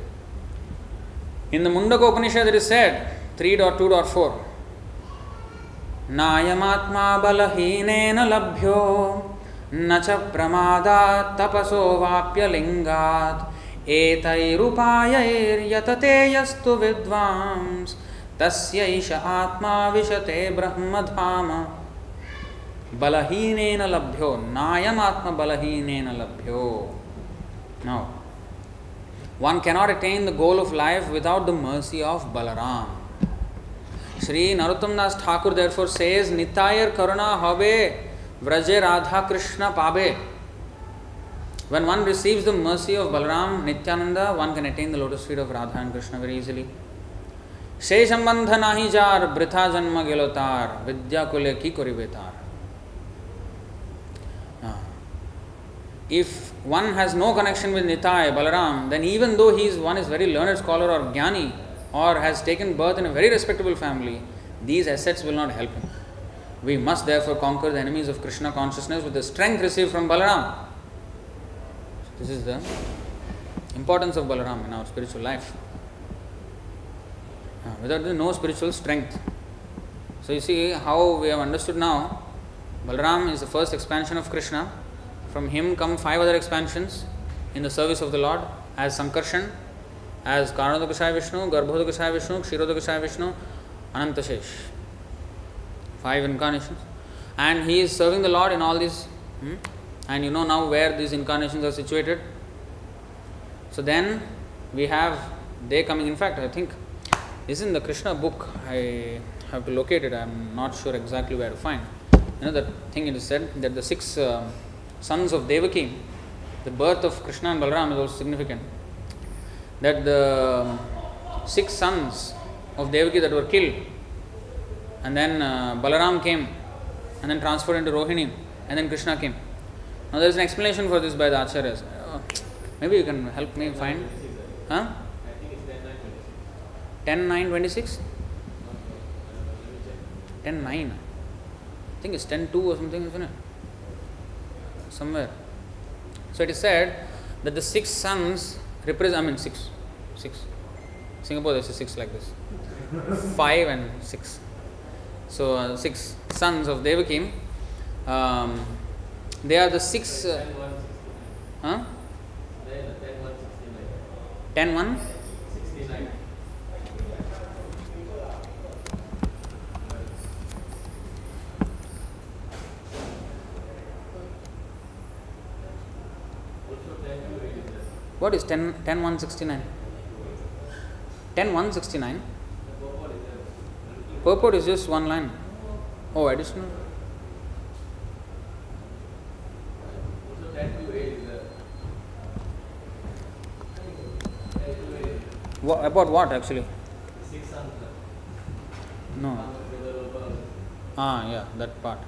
In 1.53 1.63
the 1.63 1.71
Mundaka 1.71 2.11
Upanishad, 2.11 2.49
it 2.49 2.57
is 2.57 2.67
said 2.67 2.93
3.2.4 3.39 4.33
नायमात्मा 6.19 7.07
बलहीनेन 7.23 8.19
लभ्यो 8.33 8.81
न 9.75 9.99
च 10.07 10.09
प्रमादात् 10.35 11.33
तपसो 11.39 11.83
वाप्यलिङ्गात् 12.03 13.41
एतैरुपायैर्यतते 14.01 15.15
यस्तु 16.35 16.73
विद्वांस् 16.83 17.97
तस्यैष 18.41 19.09
आत्मा 19.39 19.75
विशते 19.97 20.39
Brahmadham 20.59 21.49
बलहीनेन 23.01 23.83
लभ्यो 23.95 24.31
नायमात्म 24.61 25.27
बलहीनेन 25.41 26.09
लभ्यो 26.21 26.63
Now, 27.87 28.13
one 29.39 29.61
cannot 29.61 29.91
attain 29.91 30.25
the 30.25 30.33
goal 30.33 30.59
of 30.61 30.73
life 30.73 31.11
without 31.11 31.47
the 31.47 31.53
mercy 31.53 32.03
of 32.03 32.25
Balaram. 32.33 32.87
Sri 34.19 34.55
Narottam 34.55 34.97
Das 34.97 35.15
Thakur 35.15 35.55
therefore 35.55 35.87
says, 35.87 36.31
Nitayar 36.31 36.97
Karuna 36.97 37.39
Habe 37.39 38.09
Vraje 38.43 38.83
Radha 38.83 39.27
Krishna 39.29 39.73
Pabe. 39.73 40.17
When 41.69 41.87
one 41.87 42.05
receives 42.05 42.45
the 42.45 42.53
mercy 42.53 42.97
of 42.97 43.13
Balaram, 43.13 43.63
Nityananda, 43.65 44.35
one 44.35 44.55
can 44.55 44.67
attain 44.67 44.91
the 44.91 44.99
lotus 44.99 45.25
feet 45.27 45.39
of 45.39 45.51
Radha 45.51 45.79
and 45.79 45.93
Krishna 45.93 46.19
very 46.19 46.37
easily. 46.39 46.67
से 47.81 47.97
संबंध 48.07 48.51
नाही 48.51 48.89
jar 48.89 49.27
वृथा 49.35 49.67
जन्म 49.73 50.03
गेलो 50.05 50.27
तार 50.37 50.69
विद्या 50.87 51.25
कुले 51.33 51.53
की 51.55 51.71
करी 51.77 51.93
बेतार 51.93 52.46
if 56.09 56.53
one 56.65 56.95
has 56.95 57.15
no 57.15 57.35
connection 57.35 57.73
with 57.73 57.85
Nitai, 57.85 58.33
Balaram, 58.33 58.91
then 58.91 59.03
even 59.03 59.37
though 59.37 59.57
he 59.57 59.65
is 59.67 59.77
one 59.77 59.97
is 59.97 60.07
very 60.07 60.33
learned 60.33 60.59
scholar 60.59 60.91
or 60.91 61.13
jnani 61.13 61.53
or 61.93 62.21
has 62.21 62.43
taken 62.43 62.77
birth 62.77 62.99
in 62.99 63.07
a 63.07 63.13
very 63.13 63.29
respectable 63.31 63.75
family, 63.75 64.21
these 64.65 64.87
assets 64.87 65.23
will 65.23 65.33
not 65.33 65.51
help 65.51 65.71
him. 65.71 65.91
We 66.63 66.77
must 66.77 67.07
therefore 67.07 67.37
conquer 67.37 67.71
the 67.71 67.81
enemies 67.81 68.09
of 68.09 68.21
Krishna 68.21 68.53
consciousness 68.53 69.03
with 69.05 69.15
the 69.15 69.23
strength 69.23 69.63
received 69.63 69.91
from 69.91 70.09
Balaram. 70.09 70.67
This 72.19 72.31
is 72.31 72.45
the 72.45 72.61
importance 73.75 74.17
of 74.17 74.27
Balaram 74.27 74.65
in 74.65 74.73
our 74.73 74.87
spiritual 74.87 75.23
life. 75.23 75.53
Uh, 77.65 77.71
Without 77.83 78.05
this, 78.05 78.17
no 78.17 78.33
spiritual 78.33 78.73
strength. 78.73 79.19
So 80.23 80.33
you 80.33 80.41
see 80.41 80.71
how 80.71 81.17
we 81.17 81.29
have 81.29 81.41
understood 81.41 81.77
now. 81.77 82.23
Balaram 82.87 83.31
is 83.31 83.41
the 83.41 83.47
first 83.47 83.75
expansion 83.75 84.17
of 84.17 84.31
Krishna. 84.31 84.71
From 85.37 85.51
him 85.51 85.77
come 85.77 85.99
five 85.99 86.19
other 86.19 86.35
expansions 86.35 87.05
in 87.55 87.63
the 87.63 87.69
service 87.69 88.01
of 88.01 88.11
the 88.11 88.17
Lord 88.17 88.41
as 88.75 88.99
Sankarshan, 88.99 89.51
as 90.25 90.51
Karanodakashaya 90.51 91.13
Vishnu, 91.13 91.51
Garbhodakashaya 91.51 92.11
Vishnu, 92.15 92.39
Kshirodakashaya 92.39 93.03
Vishnu, 93.03 93.35
Anantashesh. 93.95 94.51
Five 96.03 96.25
incarnations. 96.25 96.79
And 97.37 97.69
he 97.69 97.81
is 97.81 97.95
serving 97.95 98.23
the 98.23 98.31
Lord 98.31 98.51
in 98.51 98.63
all 98.63 98.79
these. 98.79 99.05
hmm? 99.41 99.57
And 100.09 100.25
you 100.25 100.31
know 100.31 100.47
now 100.47 100.71
where 100.71 100.97
these 100.97 101.13
incarnations 101.13 101.63
are 101.67 101.73
situated. 101.73 102.19
So 103.73 103.83
then 103.83 104.23
we 104.73 104.87
have 104.87 105.19
they 105.69 105.83
coming. 105.83 106.07
In 106.07 106.17
fact, 106.17 106.39
I 106.39 106.49
think 106.49 106.71
is 107.47 107.61
in 107.61 107.75
the 107.75 107.83
Krishna 107.83 108.15
book. 108.15 108.49
I 108.67 109.21
have 109.51 109.67
to 109.67 109.71
locate 109.71 110.03
it. 110.03 110.15
I 110.15 110.21
am 110.21 110.57
not 110.57 110.75
sure 110.75 110.97
exactly 110.97 111.37
where 111.37 111.51
to 111.51 111.57
find. 111.57 111.83
Another 112.41 112.67
thing 112.91 113.07
it 113.07 113.15
is 113.15 113.23
said 113.23 113.53
that 113.61 113.75
the 113.75 113.83
six 113.83 114.17
uh, 114.17 114.51
sons 115.07 115.33
of 115.33 115.47
Devaki, 115.47 115.85
the 116.65 116.71
birth 116.83 117.05
of 117.05 117.23
Krishna 117.23 117.51
and 117.51 117.61
Balaram 117.63 117.93
is 117.93 117.99
also 117.99 118.17
significant. 118.17 118.61
That 119.81 120.05
the 120.05 120.79
six 121.47 121.73
sons 121.73 122.35
of 122.77 122.91
Devaki 122.91 123.21
that 123.21 123.31
were 123.31 123.45
killed, 123.45 123.75
and 125.05 125.17
then 125.17 125.41
uh, 125.41 125.81
Balaram 125.81 126.23
came, 126.23 126.49
and 127.23 127.31
then 127.31 127.41
transferred 127.41 127.77
into 127.77 127.93
Rohini, 127.93 128.31
and 128.69 128.77
then 128.79 128.89
Krishna 128.89 129.17
came. 129.17 129.35
Now 130.13 130.19
there 130.19 130.29
is 130.29 130.37
an 130.37 130.43
explanation 130.43 130.89
for 130.89 130.99
this 130.99 131.15
by 131.15 131.31
the 131.31 131.37
acharyas. 131.37 131.83
Uh, 131.83 132.19
maybe 132.81 132.97
you 132.97 133.05
can 133.05 133.29
help 133.29 133.57
me 133.57 133.71
find. 133.73 134.09
Huh? 134.69 134.89
10 137.05 137.29
9 137.29 137.49
26? 137.49 138.01
10 140.43 140.65
9. 140.65 140.91
I 140.91 142.03
think 142.03 142.15
it's 142.15 142.25
10 142.25 142.49
2 142.51 142.71
or 142.73 142.77
something, 142.77 143.05
isn't 143.05 143.23
it? 143.23 143.31
Somewhere. 144.97 145.29
So 146.33 146.43
it 146.43 146.49
is 146.49 146.57
said 146.57 147.07
that 147.45 147.55
the 147.55 147.61
six 147.61 147.91
sons 147.91 148.59
represent, 148.87 149.19
I 149.19 149.27
mean, 149.27 149.37
six. 149.37 149.69
Six. 150.15 150.41
Singapore, 151.23 151.53
there's 151.53 151.69
a 151.69 151.75
six 151.75 151.99
like 151.99 152.09
this. 152.15 152.33
Five 153.37 153.69
and 153.69 154.03
six. 154.03 154.41
So, 155.29 155.55
uh, 155.55 155.77
six 155.77 156.17
sons 156.31 156.67
of 156.67 156.79
Devakim. 156.79 157.31
Um, 158.07 158.65
they 159.45 159.59
are 159.59 159.69
the 159.69 159.81
six. 159.81 160.25
Uh, 160.25 160.43
huh? 161.61 161.85
10 164.55 164.75
1? 164.75 165.01
What 178.19 178.35
is 178.35 178.45
10, 178.45 178.75
10 178.85 179.03
169? 179.03 179.63
10 181.35 181.47
169? 181.53 182.23
Purport 184.25 184.55
is 184.55 184.65
just 184.65 184.89
one 184.89 185.07
line. 185.07 185.31
Oh, 186.15 186.29
additional? 186.29 186.65
What, 195.61 195.85
about 195.85 196.11
what 196.11 196.33
actually? 196.33 196.65
No. 199.21 199.39
Ah, 200.97 201.31
yeah, 201.31 201.45
that 201.59 201.83
part. 201.83 201.99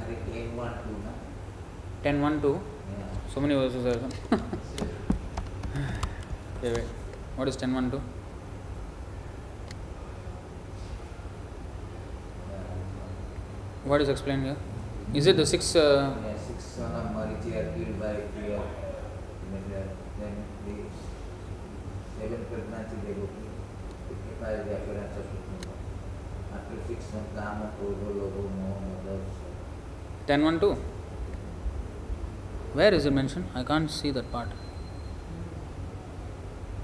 Hari 0.00 0.16
ten 0.32 0.56
one 0.56 0.72
two 0.82 0.96
10 2.02 2.20
1 2.20 2.42
2. 2.42 2.60
So 3.34 3.40
many 3.40 3.54
verses 3.54 3.86
are 3.86 3.96
there. 3.96 4.40
okay, 6.58 6.72
wait. 6.74 6.84
What 7.36 7.48
is 7.48 7.56
10 7.56 7.72
1 7.74 7.90
2? 7.90 8.00
What 13.84 14.00
is 14.00 14.08
explained 14.08 14.44
here? 14.44 14.56
Is 15.14 15.26
it 15.26 15.36
the 15.36 15.46
six? 15.46 15.74
Uh, 15.74 16.14
Yeah, 16.24 16.36
six 16.38 16.64
son 16.64 16.92
of 16.92 17.06
Marichi 17.16 17.50
are 17.60 17.72
killed 17.76 17.98
by 18.00 18.12
fear. 18.34 18.60
Then 19.52 19.62
the- 19.70 19.94
then 20.20 20.34
the 20.66 20.74
seven 22.18 22.44
pregnancy 22.50 22.96
they 23.06 23.14
go 23.20 23.26
to 23.26 24.14
by 24.42 24.52
the 24.68 24.74
appearance 24.78 25.16
of. 25.22 25.26
After 26.58 26.76
six 26.88 27.00
months, 27.14 27.32
Kama, 27.34 27.66
Moha, 27.80 28.70
Mada, 28.86 29.18
10 30.26 30.44
1 30.44 30.60
2? 30.60 30.76
Where 32.74 32.94
is 32.94 33.06
it 33.06 33.12
mentioned? 33.12 33.46
I 33.54 33.64
can't 33.64 33.90
see 33.90 34.10
that 34.12 34.30
part. 34.32 34.48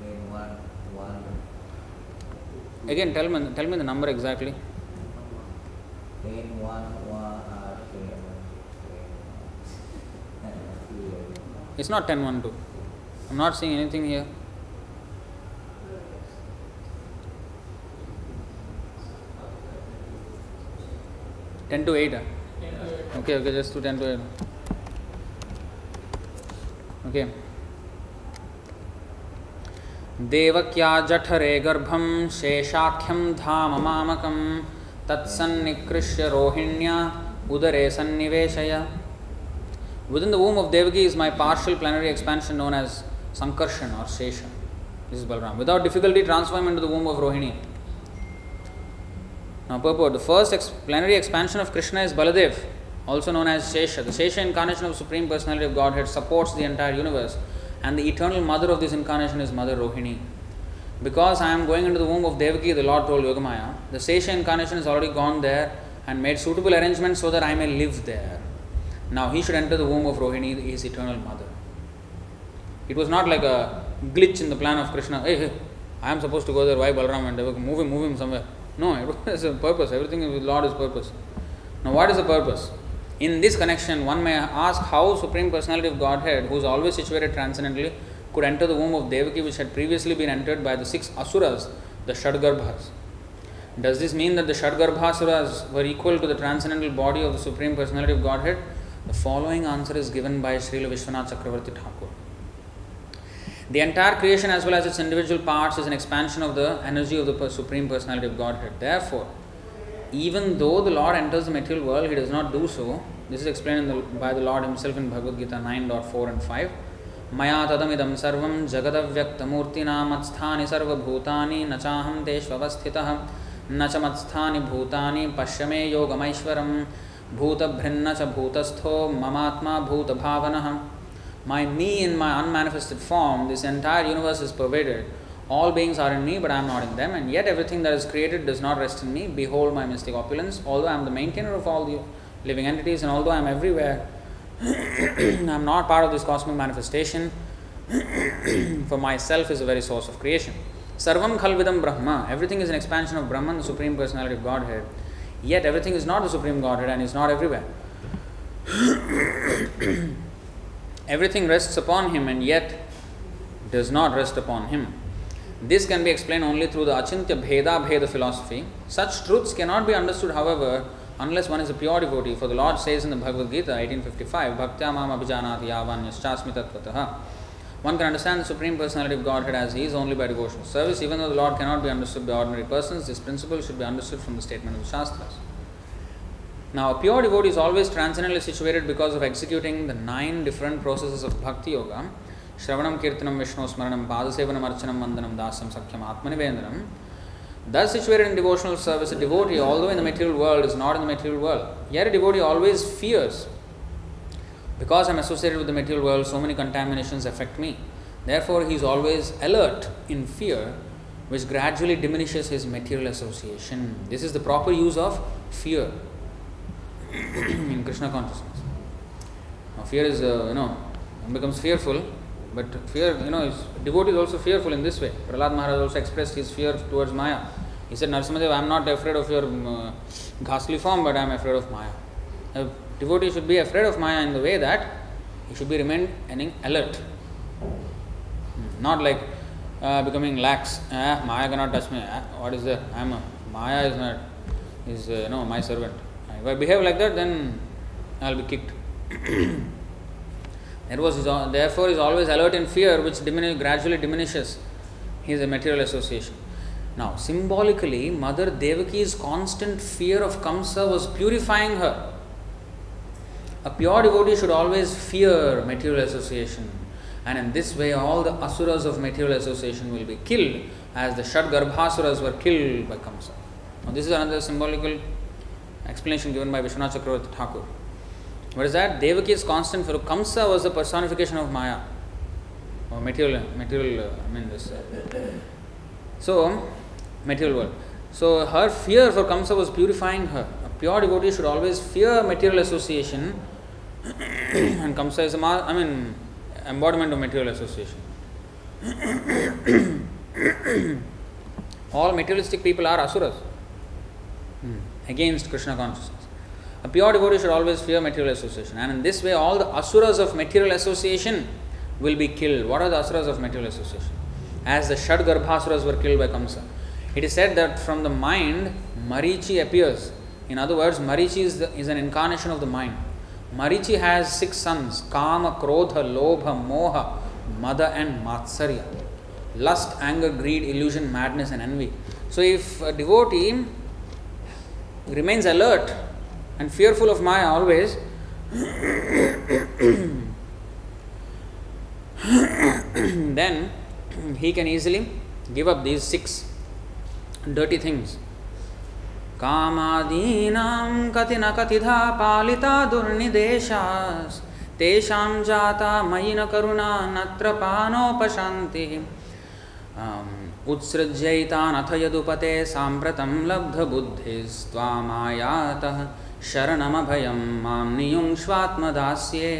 then 0.00 0.30
one, 0.30 0.56
one, 0.96 1.22
Again, 2.88 3.12
tell 3.12 3.28
me, 3.28 3.52
tell 3.54 3.66
me 3.66 3.76
the 3.76 3.84
number 3.84 4.08
exactly. 4.08 4.54
then 6.22 6.60
one, 6.60 6.84
one, 7.10 7.42
seven, 7.92 8.08
seven. 10.42 11.34
It's 11.78 11.88
not 11.88 12.06
10 12.06 12.22
1 12.22 12.42
2. 12.42 12.54
I'm 13.30 13.36
not 13.36 13.56
seeing 13.56 13.72
anything 13.78 14.04
here. 14.06 14.26
Ten 21.68 21.84
to 21.84 21.94
eight. 21.96 22.14
ah? 22.14 22.22
Okay, 23.18 23.34
okay, 23.34 23.50
just 23.50 23.72
to 23.72 23.80
ten 23.80 23.98
to 23.98 24.12
eight. 24.12 24.20
Okay. 27.08 27.26
देवक्या 30.20 30.98
जठरे 31.08 31.58
गर्भं 31.58 32.28
शेषाख्यं 32.32 33.32
धाम 33.38 33.74
मामकं 33.82 34.36
तत्सन्निकृष्य 35.08 36.28
रोहिण्या 36.28 36.94
उदरे 37.50 37.90
सन्निवेशय 37.90 38.80
Within 40.08 40.30
the 40.30 40.38
womb 40.38 40.56
of 40.56 40.70
Devaki 40.70 41.04
is 41.04 41.16
my 41.16 41.30
partial 41.30 41.74
plenary 41.76 42.08
expansion 42.08 42.56
known 42.56 42.72
as 42.72 43.02
Sankarshan 43.34 43.92
or 43.98 44.04
Shesha. 44.04 44.44
This 45.10 45.18
is 45.18 45.24
Balram. 45.24 45.56
Without 45.56 45.82
difficulty, 45.82 46.22
transform 46.22 46.62
him 46.62 46.68
into 46.68 46.80
the 46.80 46.86
womb 46.86 47.08
of 47.08 47.16
Rohini. 47.16 47.56
Now, 49.68 49.80
purport 49.80 50.12
the 50.12 50.20
first 50.20 50.52
ex- 50.52 50.68
plenary 50.86 51.16
expansion 51.16 51.60
of 51.60 51.72
Krishna 51.72 52.02
is 52.02 52.12
Baladev, 52.12 52.56
also 53.08 53.32
known 53.32 53.48
as 53.48 53.74
Shesha. 53.74 54.04
The 54.04 54.12
Shesha 54.12 54.46
incarnation 54.46 54.84
of 54.86 54.94
Supreme 54.94 55.28
Personality 55.28 55.64
of 55.64 55.74
Godhead 55.74 56.06
supports 56.06 56.54
the 56.54 56.62
entire 56.62 56.94
universe, 56.94 57.36
and 57.86 57.96
the 57.96 58.08
eternal 58.08 58.40
mother 58.40 58.68
of 58.72 58.80
this 58.80 58.92
incarnation 58.92 59.40
is 59.40 59.52
Mother 59.52 59.76
Rohini. 59.76 60.18
Because 61.04 61.40
I 61.40 61.50
am 61.52 61.66
going 61.66 61.84
into 61.86 62.00
the 62.00 62.04
womb 62.04 62.24
of 62.24 62.36
Devaki, 62.36 62.72
the 62.72 62.82
Lord 62.82 63.06
told 63.06 63.22
Yogamaya, 63.24 63.74
the 63.92 63.98
Shesha 63.98 64.32
incarnation 64.36 64.78
has 64.78 64.88
already 64.88 65.12
gone 65.12 65.40
there 65.40 65.70
and 66.04 66.20
made 66.20 66.36
suitable 66.36 66.74
arrangements 66.74 67.20
so 67.20 67.30
that 67.30 67.44
I 67.44 67.54
may 67.54 67.68
live 67.68 68.04
there. 68.04 68.40
Now 69.12 69.30
he 69.30 69.40
should 69.40 69.54
enter 69.54 69.76
the 69.76 69.86
womb 69.86 70.04
of 70.06 70.16
Rohini, 70.16 70.60
his 70.60 70.84
eternal 70.84 71.16
mother. 71.16 71.44
It 72.88 72.96
was 72.96 73.08
not 73.08 73.28
like 73.28 73.44
a 73.44 73.84
glitch 74.06 74.40
in 74.40 74.50
the 74.50 74.56
plan 74.56 74.78
of 74.78 74.90
Krishna. 74.90 75.20
Hey, 75.20 75.36
hey 75.36 75.52
I 76.02 76.10
am 76.10 76.20
supposed 76.20 76.46
to 76.48 76.52
go 76.52 76.66
there. 76.66 76.76
Why 76.76 76.90
Balram 76.92 77.28
and 77.28 77.36
Devaki? 77.36 77.60
Move 77.60 77.78
him, 77.80 77.90
move 77.90 78.10
him 78.10 78.16
somewhere. 78.16 78.44
No, 78.78 78.94
it 78.96 79.06
was 79.26 79.44
a 79.44 79.52
purpose. 79.54 79.92
Everything 79.92 80.28
with 80.32 80.42
Lord 80.42 80.64
is 80.64 80.74
purpose. 80.74 81.12
Now, 81.84 81.92
what 81.92 82.10
is 82.10 82.16
the 82.16 82.24
purpose? 82.24 82.72
In 83.18 83.40
this 83.40 83.56
connection, 83.56 84.04
one 84.04 84.22
may 84.22 84.34
ask 84.34 84.82
how 84.82 85.16
Supreme 85.16 85.50
Personality 85.50 85.88
of 85.88 85.98
Godhead, 85.98 86.46
who 86.46 86.56
is 86.58 86.64
always 86.64 86.96
situated 86.96 87.32
transcendently, 87.32 87.94
could 88.34 88.44
enter 88.44 88.66
the 88.66 88.74
womb 88.74 88.94
of 88.94 89.08
Devaki, 89.08 89.40
which 89.40 89.56
had 89.56 89.72
previously 89.72 90.14
been 90.14 90.28
entered 90.28 90.62
by 90.62 90.76
the 90.76 90.84
six 90.84 91.10
asuras, 91.16 91.68
the 92.04 92.12
Shadgarbhas. 92.12 92.88
Does 93.80 94.00
this 94.00 94.12
mean 94.12 94.34
that 94.36 94.46
the 94.46 94.52
Shadgarbhasuras 94.52 95.70
were 95.70 95.84
equal 95.84 96.18
to 96.18 96.26
the 96.26 96.34
transcendental 96.34 96.90
body 96.90 97.22
of 97.22 97.32
the 97.32 97.38
Supreme 97.38 97.74
Personality 97.74 98.12
of 98.12 98.22
Godhead? 98.22 98.58
The 99.06 99.14
following 99.14 99.64
answer 99.64 99.96
is 99.96 100.10
given 100.10 100.42
by 100.42 100.56
Srila 100.56 100.90
Vishwanath 100.90 101.30
Chakravarti 101.30 101.74
Thakur. 101.74 102.08
The 103.70 103.80
entire 103.80 104.16
creation, 104.16 104.50
as 104.50 104.66
well 104.66 104.74
as 104.74 104.84
its 104.84 104.98
individual 104.98 105.42
parts, 105.42 105.78
is 105.78 105.86
an 105.86 105.92
expansion 105.94 106.42
of 106.42 106.54
the 106.54 106.80
energy 106.84 107.18
of 107.18 107.24
the 107.26 107.48
Supreme 107.48 107.88
Personality 107.88 108.26
of 108.26 108.36
Godhead. 108.36 108.72
Therefore, 108.78 109.26
even 110.11 110.57
though 110.57 110.81
the 110.81 110.91
Lord 110.91 111.15
enters 111.15 111.45
the 111.45 111.51
material 111.51 111.85
world, 111.85 112.09
he 112.09 112.15
does 112.15 112.29
not 112.29 112.51
do 112.51 112.67
so. 112.67 113.01
This 113.29 113.41
is 113.41 113.47
explained 113.47 113.89
the, 113.89 114.01
by 114.19 114.33
the 114.33 114.41
Lord 114.41 114.63
himself 114.63 114.97
in 114.97 115.09
Bhagavad 115.09 115.37
Gita 115.37 115.55
9.4 115.55 116.29
and 116.29 116.43
5. 116.43 116.71
मया 117.39 117.59
तदमिदं 117.65 118.09
सर्वं 118.21 118.53
जगदव्यक्तमूर्तिना 118.71 119.93
मत्स्थानि 120.05 120.65
सर्वभूतानि 120.67 121.59
न 121.69 121.77
चाहं 121.83 122.23
तेष्वस्थितः 122.25 123.09
न 123.71 123.87
च 123.87 124.01
मत्स्थानि 124.05 124.59
भूतानि 124.71 125.25
पश्य 125.37 125.65
मे 125.71 125.79
योगमैश्वरं 125.91 126.71
भूतभृन्न 127.39 128.13
च 128.13 128.27
भूतस्थो 128.35 128.95
ममात्मा 129.21 129.79
भूतभावनः 129.91 130.67
My 131.43 131.65
me 131.65 132.03
in 132.03 132.17
my 132.17 132.39
unmanifested 132.39 132.99
form, 132.99 133.47
this 133.47 133.63
entire 133.63 134.05
universe 134.05 134.41
is 134.41 134.51
pervaded. 134.51 135.05
all 135.48 135.70
beings 135.70 135.98
are 135.98 136.12
in 136.12 136.24
me, 136.24 136.38
but 136.38 136.50
I 136.50 136.56
am 136.56 136.66
not 136.66 136.82
in 136.82 136.96
them, 136.96 137.12
and 137.14 137.30
yet 137.30 137.46
everything 137.46 137.82
that 137.84 137.92
is 137.92 138.04
created 138.04 138.46
does 138.46 138.60
not 138.60 138.78
rest 138.78 139.02
in 139.04 139.12
me. 139.12 139.28
Behold 139.28 139.74
my 139.74 139.86
mystic 139.86 140.14
opulence. 140.14 140.60
Although 140.66 140.88
I 140.88 140.94
am 140.94 141.04
the 141.04 141.10
maintainer 141.10 141.52
of 141.52 141.68
all 141.68 141.84
the 141.84 142.00
living 142.44 142.66
entities, 142.66 143.02
and 143.02 143.12
although 143.12 143.30
I 143.30 143.38
am 143.38 143.46
everywhere, 143.46 144.08
I 144.60 144.66
am 145.30 145.64
not 145.64 145.86
part 145.86 146.04
of 146.04 146.10
this 146.10 146.24
cosmic 146.24 146.56
manifestation. 146.56 147.30
For 148.88 148.98
myself 148.98 149.50
is 149.52 149.60
the 149.60 149.64
very 149.64 149.80
source 149.80 150.08
of 150.08 150.18
creation. 150.18 150.54
Sarvam 150.98 151.38
Khalvidam 151.38 151.80
Brahma. 151.80 152.26
Everything 152.28 152.60
is 152.60 152.68
an 152.68 152.74
expansion 152.74 153.16
of 153.16 153.28
Brahman, 153.28 153.58
the 153.58 153.62
Supreme 153.62 153.96
Personality 153.96 154.34
of 154.34 154.42
Godhead. 154.42 154.82
Yet 155.44 155.64
everything 155.64 155.92
is 155.92 156.04
not 156.06 156.22
the 156.22 156.28
Supreme 156.28 156.60
Godhead 156.60 156.88
and 156.88 157.00
is 157.00 157.14
not 157.14 157.30
everywhere. 157.30 157.62
everything 161.08 161.46
rests 161.46 161.76
upon 161.76 162.12
Him 162.12 162.26
and 162.26 162.42
yet 162.42 162.80
does 163.70 163.92
not 163.92 164.16
rest 164.16 164.36
upon 164.36 164.68
Him. 164.68 164.92
This 165.62 165.86
can 165.86 166.04
be 166.04 166.10
explained 166.10 166.44
only 166.44 166.66
through 166.66 166.84
the 166.84 166.92
Achintya 166.92 167.42
Bheda 167.42 167.88
Bheda 167.88 168.06
philosophy. 168.06 168.64
Such 168.88 169.24
truths 169.24 169.54
cannot 169.54 169.86
be 169.86 169.94
understood, 169.94 170.32
however, 170.32 170.84
unless 171.18 171.48
one 171.48 171.60
is 171.60 171.70
a 171.70 171.74
pure 171.74 171.98
devotee. 172.00 172.34
For 172.34 172.46
the 172.46 172.54
Lord 172.54 172.78
says 172.78 173.04
in 173.04 173.10
the 173.10 173.16
Bhagavad 173.16 173.50
Gita 173.50 173.70
1855, 173.70 174.58
Bhaktya 174.58 174.92
mam 174.92 175.18
yavanyaschasmi 175.18 176.52
tatvataha. 176.52 177.14
One 177.80 177.96
can 177.96 178.06
understand 178.06 178.40
the 178.40 178.44
Supreme 178.44 178.76
Personality 178.76 179.14
of 179.14 179.24
Godhead 179.24 179.54
as 179.54 179.72
He 179.72 179.84
is 179.84 179.94
only 179.94 180.14
by 180.14 180.26
devotional 180.26 180.64
service. 180.64 181.00
Even 181.00 181.18
though 181.18 181.30
the 181.30 181.34
Lord 181.34 181.56
cannot 181.56 181.82
be 181.82 181.88
understood 181.88 182.26
by 182.26 182.34
ordinary 182.34 182.64
persons, 182.64 183.06
this 183.06 183.18
principle 183.18 183.62
should 183.62 183.78
be 183.78 183.84
understood 183.84 184.20
from 184.20 184.36
the 184.36 184.42
statement 184.42 184.76
of 184.76 184.82
the 184.82 184.88
Shastras. 184.90 185.36
Now, 186.74 186.94
a 186.94 187.00
pure 187.00 187.22
devotee 187.22 187.48
is 187.48 187.56
always 187.56 187.88
transcendently 187.88 188.40
situated 188.40 188.86
because 188.86 189.14
of 189.14 189.22
executing 189.22 189.86
the 189.86 189.94
nine 189.94 190.44
different 190.44 190.82
processes 190.82 191.22
of 191.22 191.40
Bhakti 191.42 191.70
Yoga 191.70 192.10
Shravanam, 192.58 193.00
Kirtanam, 193.00 193.38
Vishnu 193.38 193.66
Smaranam, 193.66 194.06
Padasevanam, 194.06 194.62
Archanam, 194.62 194.98
Vandanam, 195.00 195.36
Dasam, 195.36 195.70
Sakhyam, 195.70 196.22
Atmanivedanam. 196.22 196.86
Thus 197.68 197.92
situated 197.92 198.28
in 198.28 198.36
devotional 198.36 198.76
service, 198.76 199.12
a 199.12 199.18
devotee, 199.18 199.58
although 199.58 199.88
in 199.88 199.96
the 199.96 200.02
material 200.02 200.38
world, 200.38 200.64
is 200.64 200.76
not 200.76 200.94
in 200.94 201.02
the 201.02 201.06
material 201.06 201.40
world. 201.40 201.76
Yet 201.90 202.06
a 202.06 202.10
devotee 202.10 202.40
always 202.40 202.88
fears 202.88 203.48
because 204.78 205.08
I 205.08 205.12
am 205.12 205.18
associated 205.18 205.58
with 205.58 205.66
the 205.66 205.72
material 205.72 206.04
world, 206.04 206.26
so 206.26 206.40
many 206.40 206.54
contaminations 206.54 207.24
affect 207.24 207.58
me. 207.58 207.76
Therefore, 208.26 208.66
he 208.66 208.74
is 208.74 208.82
always 208.82 209.32
alert 209.40 209.88
in 210.08 210.26
fear, 210.26 210.74
which 211.28 211.48
gradually 211.48 211.96
diminishes 211.96 212.48
his 212.50 212.66
material 212.66 213.06
association. 213.06 213.96
This 214.10 214.22
is 214.22 214.32
the 214.32 214.40
proper 214.40 214.72
use 214.72 214.96
of 214.96 215.24
fear 215.50 215.90
in 217.12 217.82
Krishna 217.84 218.10
consciousness. 218.10 218.58
Now, 219.76 219.84
fear 219.84 220.04
is, 220.04 220.22
uh, 220.22 220.46
you 220.48 220.54
know, 220.54 220.76
one 221.22 221.32
becomes 221.32 221.58
fearful, 221.58 222.04
but 222.56 222.66
fear, 222.88 223.10
you 223.22 223.30
know, 223.30 223.52
devotee 223.84 224.12
is 224.12 224.16
also 224.16 224.38
fearful 224.38 224.72
in 224.72 224.82
this 224.82 224.98
way. 224.98 225.10
Prahlad 225.28 225.54
Maharaj 225.54 225.78
also 225.82 225.98
expressed 225.98 226.34
his 226.34 226.50
fear 226.50 226.72
towards 226.90 227.12
Maya. 227.12 227.40
He 227.90 227.96
said, 227.96 228.08
Narsimadev, 228.08 228.50
I 228.50 228.58
am 228.62 228.68
not 228.68 228.88
afraid 228.88 229.14
of 229.14 229.30
your 229.30 229.44
um, 229.44 229.66
uh, 229.66 229.92
ghastly 230.42 230.78
form, 230.78 231.04
but 231.04 231.16
I 231.18 231.22
am 231.24 231.32
afraid 231.32 231.54
of 231.54 231.70
Maya. 231.70 231.90
A 232.54 232.66
devotee 232.98 233.30
should 233.30 233.46
be 233.46 233.58
afraid 233.58 233.84
of 233.84 233.98
Maya 233.98 234.22
in 234.26 234.32
the 234.32 234.40
way 234.40 234.56
that 234.56 234.86
he 235.50 235.54
should 235.54 235.68
be 235.68 235.76
remaining 235.76 236.54
alert. 236.64 236.98
Not 238.80 239.02
like 239.02 239.20
uh, 239.82 240.02
becoming 240.02 240.38
lax. 240.38 240.80
Ah, 240.90 241.22
Maya 241.26 241.50
cannot 241.50 241.74
touch 241.74 241.90
me. 241.90 242.02
Ah, 242.02 242.22
what 242.40 242.54
is 242.54 242.64
there? 242.64 242.82
I 242.94 243.00
am 243.02 243.12
a, 243.12 243.22
Maya 243.52 243.86
is 243.86 243.96
not, 243.98 244.20
is, 244.88 245.10
uh, 245.10 245.28
know, 245.28 245.44
my 245.44 245.60
servant. 245.60 245.92
If 246.40 246.46
I 246.46 246.54
behave 246.54 246.82
like 246.82 246.98
that, 246.98 247.14
then 247.14 247.60
I 248.22 248.32
will 248.32 248.42
be 248.42 248.48
kicked. 248.56 248.72
There 250.88 251.00
was 251.00 251.16
his, 251.16 251.24
therefore 251.24 251.88
is 251.88 251.98
always 251.98 252.28
alert 252.28 252.54
in 252.54 252.66
fear, 252.66 253.00
which 253.02 253.22
gradually 253.24 253.96
diminishes 253.96 254.58
his 255.22 255.44
material 255.46 255.80
association. 255.80 256.34
Now, 256.96 257.16
symbolically, 257.16 258.10
Mother 258.10 258.50
Devaki's 258.50 259.14
constant 259.14 259.80
fear 259.80 260.22
of 260.22 260.40
Kamsa 260.42 260.88
was 260.88 261.06
purifying 261.08 261.76
her. 261.76 262.12
A 263.64 263.70
pure 263.70 264.02
devotee 264.02 264.36
should 264.36 264.50
always 264.50 264.94
fear 264.94 265.64
material 265.64 266.04
association, 266.04 266.70
and 267.26 267.36
in 267.36 267.52
this 267.52 267.76
way, 267.76 267.92
all 267.92 268.22
the 268.22 268.32
asuras 268.32 268.84
of 268.84 269.00
material 269.00 269.36
association 269.36 269.92
will 269.92 270.04
be 270.04 270.18
killed, 270.24 270.62
as 270.94 271.16
the 271.16 271.24
Shad 271.24 271.46
Garbhasuras 271.46 272.22
were 272.22 272.32
killed 272.32 272.88
by 272.88 272.96
Kamsa. 272.96 273.32
Now, 273.84 273.90
this 273.90 274.06
is 274.06 274.12
another 274.12 274.40
symbolical 274.40 275.00
explanation 275.86 276.32
given 276.32 276.50
by 276.52 276.62
Vishwanath 276.62 276.92
Chakravarti 276.92 277.34
Thakur. 277.34 277.64
What 278.56 278.64
is 278.64 278.72
that? 278.72 279.02
Devaki's 279.02 279.44
constant 279.44 279.84
fear. 279.84 279.98
Kamsa 279.98 280.48
was 280.48 280.62
the 280.62 280.70
personification 280.70 281.36
of 281.36 281.52
Maya, 281.52 281.78
or 282.90 283.02
material, 283.02 283.42
material. 283.54 284.04
Uh, 284.04 284.26
I 284.26 284.32
mean 284.32 284.48
this. 284.48 284.70
Uh, 284.70 284.82
so, 286.18 286.46
um, 286.46 286.62
material 287.26 287.58
world. 287.58 287.74
So 288.12 288.46
her 288.46 288.70
fear 288.70 289.12
for 289.12 289.24
Kamsa 289.24 289.54
was 289.54 289.68
purifying 289.68 290.28
her. 290.28 290.48
A 290.64 290.70
pure 290.80 291.02
devotee 291.02 291.32
should 291.32 291.44
always 291.44 291.78
fear 291.78 292.22
material 292.22 292.60
association, 292.60 293.38
and 294.04 294.96
Kamsa 294.96 295.24
is 295.24 295.34
a, 295.34 295.44
I 295.44 295.74
mean, 295.74 296.14
embodiment 296.64 297.12
of 297.12 297.18
material 297.18 297.48
association. 297.48 297.98
All 301.92 302.12
materialistic 302.12 302.62
people 302.62 302.86
are 302.86 303.00
asuras 303.00 303.34
hmm. 304.62 304.78
against 305.10 305.50
Krishna 305.50 305.76
consciousness. 305.76 306.15
A 306.84 306.88
pure 306.88 307.12
devotee 307.12 307.38
should 307.38 307.50
always 307.50 307.80
fear 307.80 308.00
material 308.00 308.32
association, 308.32 308.78
and 308.78 308.92
in 308.92 309.02
this 309.02 309.22
way, 309.22 309.32
all 309.32 309.58
the 309.58 309.66
asuras 309.66 310.18
of 310.18 310.34
material 310.36 310.72
association 310.72 311.48
will 312.00 312.16
be 312.16 312.28
killed. 312.28 312.66
What 312.66 312.82
are 312.82 312.88
the 312.88 312.98
asuras 312.98 313.26
of 313.26 313.40
material 313.40 313.68
association? 313.68 314.10
As 314.64 314.88
the 314.88 314.96
Shad 314.96 315.20
Garbhasuras 315.20 315.84
were 315.84 316.00
killed 316.00 316.18
by 316.18 316.28
Kamsa. 316.28 316.62
It 317.14 317.24
is 317.24 317.32
said 317.32 317.56
that 317.56 317.78
from 317.78 318.02
the 318.02 318.10
mind, 318.10 318.74
Marichi 319.08 319.62
appears. 319.62 320.12
In 320.48 320.58
other 320.58 320.76
words, 320.76 320.98
Marichi 320.98 321.38
is, 321.38 321.58
the, 321.58 321.72
is 321.74 321.88
an 321.88 321.96
incarnation 321.96 322.50
of 322.50 322.60
the 322.60 322.66
mind. 322.66 322.96
Marichi 323.54 323.98
has 323.98 324.38
six 324.38 324.56
sons 324.56 325.02
Kama, 325.10 325.52
Krodha, 325.52 326.04
Lobha, 326.04 326.54
Moha, 326.68 327.18
Mada, 327.58 327.88
and 327.90 328.24
Matsarya. 328.24 328.84
Lust, 329.56 329.96
anger, 330.00 330.30
greed, 330.30 330.62
illusion, 330.62 331.10
madness, 331.10 331.50
and 331.50 331.62
envy. 331.62 331.92
So, 332.28 332.42
if 332.42 332.82
a 332.82 332.92
devotee 332.92 333.64
remains 335.06 335.46
alert 335.46 335.94
and 336.58 336.72
fearful 336.72 337.10
of 337.10 337.22
Maya 337.22 337.46
always, 337.46 337.96
then 343.40 343.70
he 344.36 344.52
can 344.52 344.66
easily 344.66 345.08
give 345.54 345.68
up 345.68 345.84
these 345.84 346.02
six 346.02 346.44
dirty 347.54 347.78
things. 347.78 348.18
कामादीनां 349.40 351.10
कति 351.12 351.36
न 351.36 351.50
कतिधा 351.56 351.98
पालिता 352.20 352.74
दुर्निदेशास् 352.90 354.40
जाता 355.46 355.90
मयि 356.02 356.34
न 356.38 356.40
करुणा 356.52 356.90
नत्र 357.16 357.52
पानोपशान्तिः 357.60 358.92
उत्सृज्यैतानथ 360.72 361.90
यदुपते 362.02 362.52
साम्प्रतं 362.72 363.30
लब्धबुद्धिस्त्वामायातः 363.50 365.98
शरणमभयं 366.52 367.38
माँ 367.62 367.84
नियुङ्क्ष्वात्मदास्ये। 367.90 369.50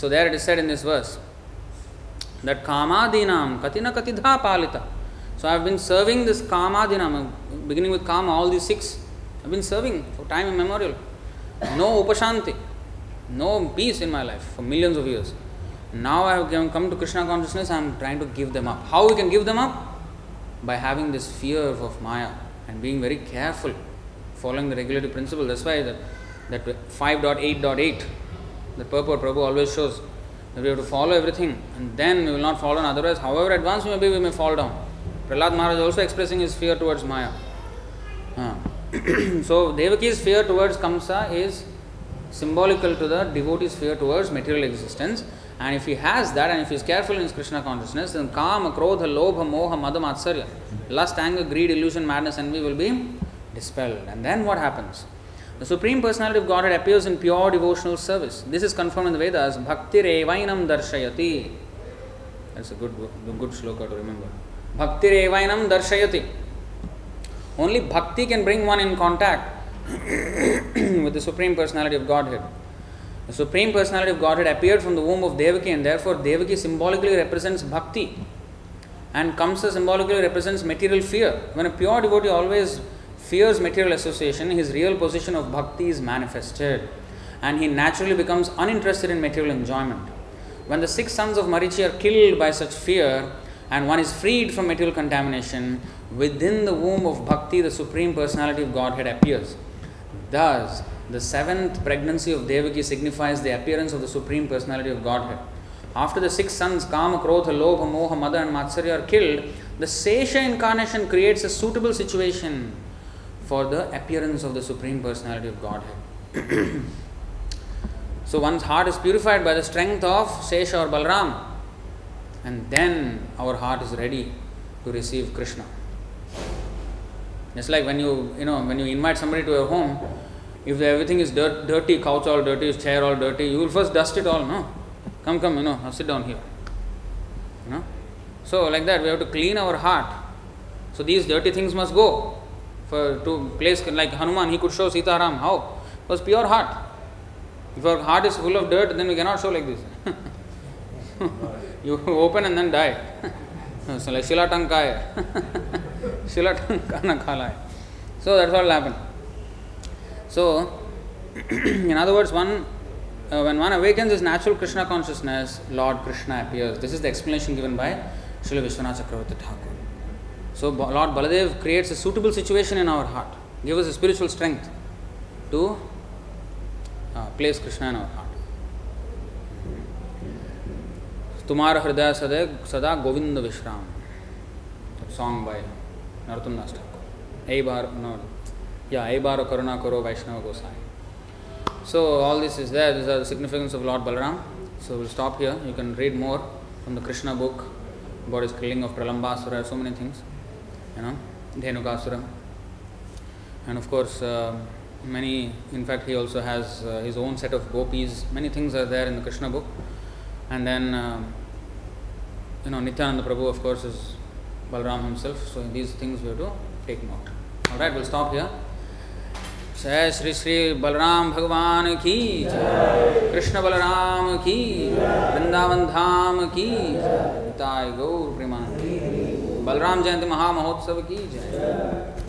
So 0.00 0.08
there 0.08 0.26
it 0.28 0.34
is 0.34 0.42
said 0.42 0.58
in 0.58 0.68
this 0.68 0.84
verse 0.84 1.18
that 2.44 2.64
कामादीना 2.66 3.38
कति 3.64 3.80
न 3.80 3.90
कति 3.96 4.12
धा 4.12 4.36
Palita. 4.44 4.80
So 5.40 5.48
I 5.48 5.58
been 5.58 5.76
serving 5.86 6.24
this 6.26 6.40
कामादीना 6.50 7.08
beginning 7.68 7.92
with 7.92 8.06
kama 8.06 8.28
all 8.30 8.50
the 8.50 8.60
six 8.60 8.94
I 9.44 9.50
been 9.50 9.62
serving 9.62 10.02
for 10.16 10.28
time 10.28 10.52
memorial 10.58 10.94
no 11.78 11.88
upashanti 12.00 12.54
no 13.30 13.58
peace 13.76 14.02
in 14.02 14.10
my 14.10 14.26
life 14.26 14.54
for 14.56 14.64
millions 14.66 14.96
of 14.96 15.08
years 15.08 15.32
now 15.94 16.24
I 16.26 16.38
have 16.52 16.68
come 16.74 16.90
to 16.90 16.96
Krishna 16.96 17.24
consciousness 17.26 17.70
I 17.70 17.78
am 17.78 17.92
trying 17.98 18.20
to 18.20 18.26
give 18.36 18.52
them 18.52 18.70
up 18.70 18.86
how 18.92 19.08
you 19.08 19.16
can 19.16 19.28
give 19.30 19.44
them 19.44 19.58
up 19.64 19.72
by 20.66 20.76
having 20.80 21.10
this 21.12 21.26
fear 21.40 21.82
of 21.86 22.02
maya 22.02 22.28
and 22.68 22.80
being 22.82 23.00
very 23.02 23.16
careful 23.24 23.74
following 24.44 24.68
the 24.68 24.76
regulative 24.76 25.12
principle. 25.12 25.46
That's 25.46 25.64
why 25.64 25.82
that, 25.82 25.96
that 26.50 26.64
5.8.8 26.64 28.04
the 28.76 28.84
purport 28.84 29.20
Prabhu 29.22 29.42
always 29.48 29.74
shows 29.74 30.00
that 30.54 30.62
we 30.62 30.68
have 30.68 30.78
to 30.78 30.84
follow 30.84 31.12
everything 31.12 31.62
and 31.76 31.96
then 31.96 32.24
we 32.24 32.32
will 32.32 32.46
not 32.48 32.60
fall 32.60 32.74
down. 32.74 32.84
Otherwise, 32.84 33.18
however 33.18 33.52
advanced 33.52 33.86
we 33.86 33.92
may 33.92 33.98
be, 33.98 34.10
we 34.10 34.18
may 34.18 34.32
fall 34.32 34.54
down. 34.54 34.72
Prahlad 35.28 35.56
Maharaj 35.56 35.78
also 35.78 36.02
expressing 36.02 36.40
his 36.40 36.54
fear 36.54 36.76
towards 36.76 37.04
Maya. 37.04 37.30
Uh. 38.36 38.54
so 39.50 39.72
Devaki's 39.80 40.20
fear 40.20 40.44
towards 40.44 40.76
Kamsa 40.76 41.32
is 41.32 41.64
symbolical 42.30 42.94
to 42.96 43.08
the 43.08 43.24
devotee's 43.38 43.74
fear 43.74 43.96
towards 43.96 44.30
material 44.30 44.64
existence. 44.64 45.24
And 45.58 45.74
if 45.74 45.86
he 45.86 45.94
has 45.94 46.32
that, 46.34 46.50
and 46.50 46.60
if 46.60 46.68
he 46.68 46.74
is 46.74 46.82
careful 46.82 47.14
in 47.16 47.22
his 47.22 47.32
Krishna 47.32 47.62
consciousness, 47.62 48.12
then 48.12 48.28
Kama, 48.28 48.72
Krodha, 48.72 49.06
Lobha, 49.18 49.44
Moha, 49.54 49.80
Mada, 49.80 50.00
Matsarya, 50.00 50.46
lust, 50.88 51.16
anger, 51.16 51.44
greed, 51.44 51.70
illusion, 51.70 52.04
madness, 52.06 52.38
envy 52.38 52.60
will 52.60 52.74
be 52.74 52.90
dispelled. 53.54 54.08
And 54.08 54.24
then 54.24 54.44
what 54.44 54.58
happens? 54.58 55.04
The 55.58 55.66
Supreme 55.66 56.02
Personality 56.02 56.40
of 56.40 56.48
Godhead 56.48 56.72
appears 56.72 57.06
in 57.06 57.16
pure 57.16 57.50
devotional 57.50 57.96
service. 57.96 58.42
This 58.48 58.62
is 58.62 58.72
confirmed 58.72 59.06
in 59.06 59.12
the 59.12 59.18
Vedas. 59.18 59.56
Bhakti 59.56 60.02
revainam 60.02 60.66
darshayati. 60.66 61.52
That's 62.54 62.72
a 62.72 62.74
good, 62.74 62.92
good 63.38 63.50
shloka 63.50 63.88
to 63.88 63.96
remember. 63.96 64.26
Bhakti 64.76 65.08
revainam 65.08 65.68
darshayati. 65.68 66.26
Only 67.56 67.80
bhakti 67.80 68.26
can 68.26 68.42
bring 68.42 68.66
one 68.66 68.80
in 68.80 68.96
contact 68.96 69.64
with 69.88 71.12
the 71.12 71.20
Supreme 71.20 71.54
Personality 71.54 71.96
of 71.96 72.08
Godhead. 72.08 72.42
The 73.28 73.32
Supreme 73.32 73.72
Personality 73.72 74.10
of 74.10 74.20
Godhead 74.20 74.48
appeared 74.48 74.82
from 74.82 74.96
the 74.96 75.00
womb 75.00 75.22
of 75.22 75.38
Devaki, 75.38 75.70
and 75.70 75.86
therefore 75.86 76.16
Devaki 76.16 76.56
symbolically 76.56 77.14
represents 77.16 77.62
bhakti, 77.62 78.18
and 79.14 79.34
Kamsa 79.34 79.70
symbolically 79.70 80.20
represents 80.20 80.64
material 80.64 81.00
fear. 81.00 81.40
When 81.54 81.64
a 81.64 81.70
pure 81.70 82.00
devotee 82.02 82.28
always 82.28 82.80
fears 83.28 83.58
material 83.58 83.94
association, 83.94 84.50
his 84.50 84.72
real 84.72 84.96
position 84.96 85.34
of 85.34 85.50
bhakti 85.50 85.88
is 85.88 86.00
manifested, 86.00 86.88
and 87.40 87.58
he 87.58 87.66
naturally 87.66 88.14
becomes 88.14 88.50
uninterested 88.58 89.10
in 89.10 89.20
material 89.20 89.54
enjoyment. 89.54 90.08
When 90.66 90.80
the 90.80 90.88
six 90.88 91.12
sons 91.12 91.38
of 91.38 91.46
Marichi 91.46 91.88
are 91.88 91.98
killed 91.98 92.38
by 92.38 92.50
such 92.50 92.74
fear, 92.74 93.32
and 93.70 93.88
one 93.88 93.98
is 93.98 94.12
freed 94.12 94.52
from 94.52 94.66
material 94.66 94.94
contamination, 94.94 95.80
within 96.14 96.64
the 96.64 96.74
womb 96.74 97.06
of 97.06 97.24
bhakti, 97.24 97.60
the 97.62 97.70
Supreme 97.70 98.14
Personality 98.14 98.62
of 98.62 98.74
Godhead 98.74 99.06
appears. 99.06 99.56
Thus, 100.30 100.82
the 101.10 101.20
seventh 101.20 101.82
pregnancy 101.82 102.32
of 102.32 102.46
Devaki 102.46 102.82
signifies 102.82 103.42
the 103.42 103.54
appearance 103.54 103.92
of 103.92 104.00
the 104.00 104.08
Supreme 104.08 104.48
Personality 104.48 104.90
of 104.90 105.02
Godhead. 105.02 105.38
After 105.96 106.20
the 106.20 106.30
six 106.30 106.52
sons, 106.52 106.84
Kama, 106.84 107.18
Krodha, 107.18 107.52
Lobha, 107.52 107.86
Moha, 107.90 108.18
Mada, 108.18 108.42
and 108.42 108.50
Matsarya 108.50 108.98
are 109.00 109.06
killed, 109.06 109.44
the 109.78 109.86
Sesha 109.86 110.42
incarnation 110.42 111.08
creates 111.08 111.44
a 111.44 111.48
suitable 111.48 111.94
situation 111.94 112.72
for 113.46 113.64
the 113.66 113.90
appearance 113.94 114.42
of 114.42 114.54
the 114.54 114.62
Supreme 114.62 115.02
Personality 115.02 115.48
of 115.48 115.60
Godhead. 115.60 115.94
so, 118.24 118.40
one's 118.40 118.62
heart 118.62 118.88
is 118.88 118.96
purified 118.98 119.44
by 119.44 119.54
the 119.54 119.62
strength 119.62 120.02
of 120.04 120.28
Sesha 120.28 120.86
or 120.86 120.88
Balram, 120.90 121.44
and 122.44 122.68
then 122.70 123.26
our 123.38 123.56
heart 123.56 123.82
is 123.82 123.92
ready 123.92 124.32
to 124.84 124.92
receive 124.92 125.32
Krishna. 125.34 125.64
Just 127.54 127.68
like 127.68 127.84
when 127.84 128.00
you, 128.00 128.34
you 128.38 128.44
know, 128.44 128.64
when 128.64 128.78
you 128.78 128.86
invite 128.86 129.16
somebody 129.16 129.44
to 129.44 129.50
your 129.50 129.66
home, 129.66 129.98
if 130.66 130.80
everything 130.80 131.20
is 131.20 131.30
dirt, 131.30 131.66
dirty, 131.66 132.00
couch 132.00 132.26
all 132.26 132.42
dirty, 132.42 132.72
chair 132.72 133.04
all 133.04 133.14
dirty, 133.14 133.46
you 133.46 133.58
will 133.58 133.68
first 133.68 133.92
dust 133.92 134.16
it 134.16 134.26
all, 134.26 134.44
no? 134.44 134.66
Come, 135.24 135.38
come, 135.38 135.58
you 135.58 135.62
know, 135.62 135.78
sit 135.90 136.06
down 136.06 136.24
here. 136.24 136.38
You 137.66 137.74
know? 137.74 137.84
So, 138.44 138.68
like 138.68 138.84
that, 138.86 139.02
we 139.02 139.08
have 139.08 139.18
to 139.20 139.26
clean 139.26 139.56
our 139.56 139.76
heart. 139.76 140.12
So, 140.94 141.02
these 141.02 141.26
dirty 141.26 141.50
things 141.50 141.74
must 141.74 141.94
go. 141.94 142.38
For 142.94 143.18
to 143.26 143.32
place 143.58 143.84
like 144.00 144.10
Hanuman, 144.10 144.50
he 144.50 144.58
could 144.58 144.70
show 144.70 144.88
Sita 144.88 145.16
Ram. 145.20 145.36
How? 145.44 145.54
It 146.04 146.08
was 146.08 146.20
pure 146.20 146.46
heart. 146.46 146.68
If 147.76 147.84
our 147.84 147.98
heart 147.98 148.24
is 148.24 148.36
full 148.36 148.56
of 148.56 148.70
dirt, 148.70 148.96
then 148.96 149.08
we 149.08 149.16
cannot 149.16 149.40
show 149.40 149.50
like 149.50 149.66
this. 149.66 149.80
you 151.84 151.94
open 152.06 152.44
and 152.44 152.56
then 152.56 152.70
die. 152.70 152.94
so, 153.98 154.12
like 154.12 154.22
Shila 154.22 154.48
Tanka 154.48 154.78
Shila 156.28 156.54
Tanka 156.54 157.24
khala 157.24 157.52
So, 158.20 158.36
that's 158.36 158.52
what 158.52 158.62
will 158.62 158.70
happen. 158.70 158.94
So, 160.28 160.78
in 161.50 161.96
other 161.96 162.14
words, 162.14 162.30
one 162.30 162.64
uh, 163.32 163.42
when 163.42 163.58
one 163.58 163.72
awakens 163.72 164.12
his 164.12 164.22
natural 164.22 164.54
Krishna 164.54 164.86
consciousness, 164.86 165.60
Lord 165.68 165.96
Krishna 166.04 166.46
appears. 166.46 166.78
This 166.78 166.92
is 166.92 167.00
the 167.00 167.08
explanation 167.08 167.56
given 167.56 167.76
by 167.76 167.90
Srila 168.42 168.62
Vishwanath 168.68 169.02
Chakravarti 169.02 169.36
Thakur. 169.46 169.63
So, 170.63 170.69
Lord 170.69 171.11
Baladev 171.11 171.61
creates 171.61 171.91
a 171.91 171.95
suitable 171.95 172.33
situation 172.33 172.77
in 172.77 172.89
our 172.89 173.05
heart, 173.05 173.33
give 173.65 173.77
us 173.77 173.87
a 173.87 173.93
spiritual 173.93 174.29
strength 174.29 174.69
to 175.51 175.77
uh, 177.15 177.25
place 177.37 177.59
Krishna 177.59 177.89
in 177.89 177.95
our 177.95 178.07
heart. 178.07 178.25
तुम्हारा 181.49 181.79
हृदय 181.81 182.13
सदा 182.13 182.39
सदा 182.71 182.93
गोविंद 183.03 183.37
विश्राम 183.45 183.85
song 185.11 185.43
by 185.43 185.61
Narottam 186.27 186.55
Das 186.55 186.71
Thakur. 186.71 186.99
A 187.47 187.61
bar, 187.61 187.91
no, 187.93 188.19
yeah, 188.89 189.05
A 189.05 189.19
bar 189.19 189.37
Karuna 189.37 189.81
Karo 189.81 190.01
Vaishnava 190.01 190.41
Gosai. 190.41 190.71
So 191.83 192.19
all 192.19 192.39
this 192.39 192.57
is 192.59 192.71
there. 192.71 192.93
These 192.93 193.07
are 193.07 193.19
the 193.19 193.25
significance 193.25 193.73
of 193.73 193.83
Lord 193.83 194.01
Balaram. 194.01 194.39
So 194.79 194.97
we'll 194.97 195.07
stop 195.07 195.39
here. 195.39 195.55
You 195.65 195.73
can 195.73 195.95
read 195.95 196.15
more 196.15 196.41
from 196.83 196.95
the 196.95 197.01
Krishna 197.01 197.35
book 197.35 197.65
about 198.27 198.43
his 198.43 198.51
killing 198.53 198.83
of 198.83 198.91
Pralambasura, 198.91 199.65
so 199.65 199.75
many 199.75 199.95
things. 199.95 200.21
You 200.95 201.01
know, 201.01 201.17
Dhenukasura. 201.57 202.23
And 203.67 203.77
of 203.77 203.89
course, 203.89 204.21
uh, 204.21 204.55
many, 205.05 205.51
in 205.71 205.85
fact, 205.85 206.07
he 206.07 206.15
also 206.15 206.41
has 206.41 206.85
uh, 206.85 207.01
his 207.01 207.17
own 207.17 207.37
set 207.37 207.53
of 207.53 207.71
gopis. 207.71 208.25
Many 208.31 208.49
things 208.49 208.75
are 208.75 208.85
there 208.85 209.07
in 209.07 209.15
the 209.15 209.21
Krishna 209.21 209.49
book. 209.49 209.65
And 210.49 210.65
then, 210.65 210.93
uh, 210.93 211.23
you 212.65 212.71
know, 212.71 212.79
Nityananda 212.79 213.23
Prabhu, 213.23 213.49
of 213.49 213.61
course, 213.61 213.83
is 213.83 214.15
Balaram 214.71 215.03
himself. 215.03 215.47
So 215.47 215.67
these 215.67 215.91
things 215.93 216.21
we 216.21 216.29
have 216.29 216.37
to 216.37 216.51
take 216.87 217.03
note. 217.03 217.29
Alright, 217.71 217.93
we'll 217.93 218.05
stop 218.05 218.33
here. 218.33 218.49
जय 219.83 220.11
श्री 220.11 220.33
श्री 220.33 220.73
बलराम 220.83 221.31
भगवान 221.31 221.95
की 221.95 222.43
जय 222.43 223.29
कृष्ण 223.33 223.61
बलराम 223.63 224.35
की 224.37 224.59
वृंदावन 224.95 225.85
धाम 225.85 226.45
की 226.57 226.69
जय 227.61 227.93
गौर 227.97 228.35
प्रेमान 228.35 228.65
बलराम 229.64 230.02
जयंती 230.02 230.26
महामहोत्सव 230.26 231.00
की 231.02 231.16
जय। 231.28 232.23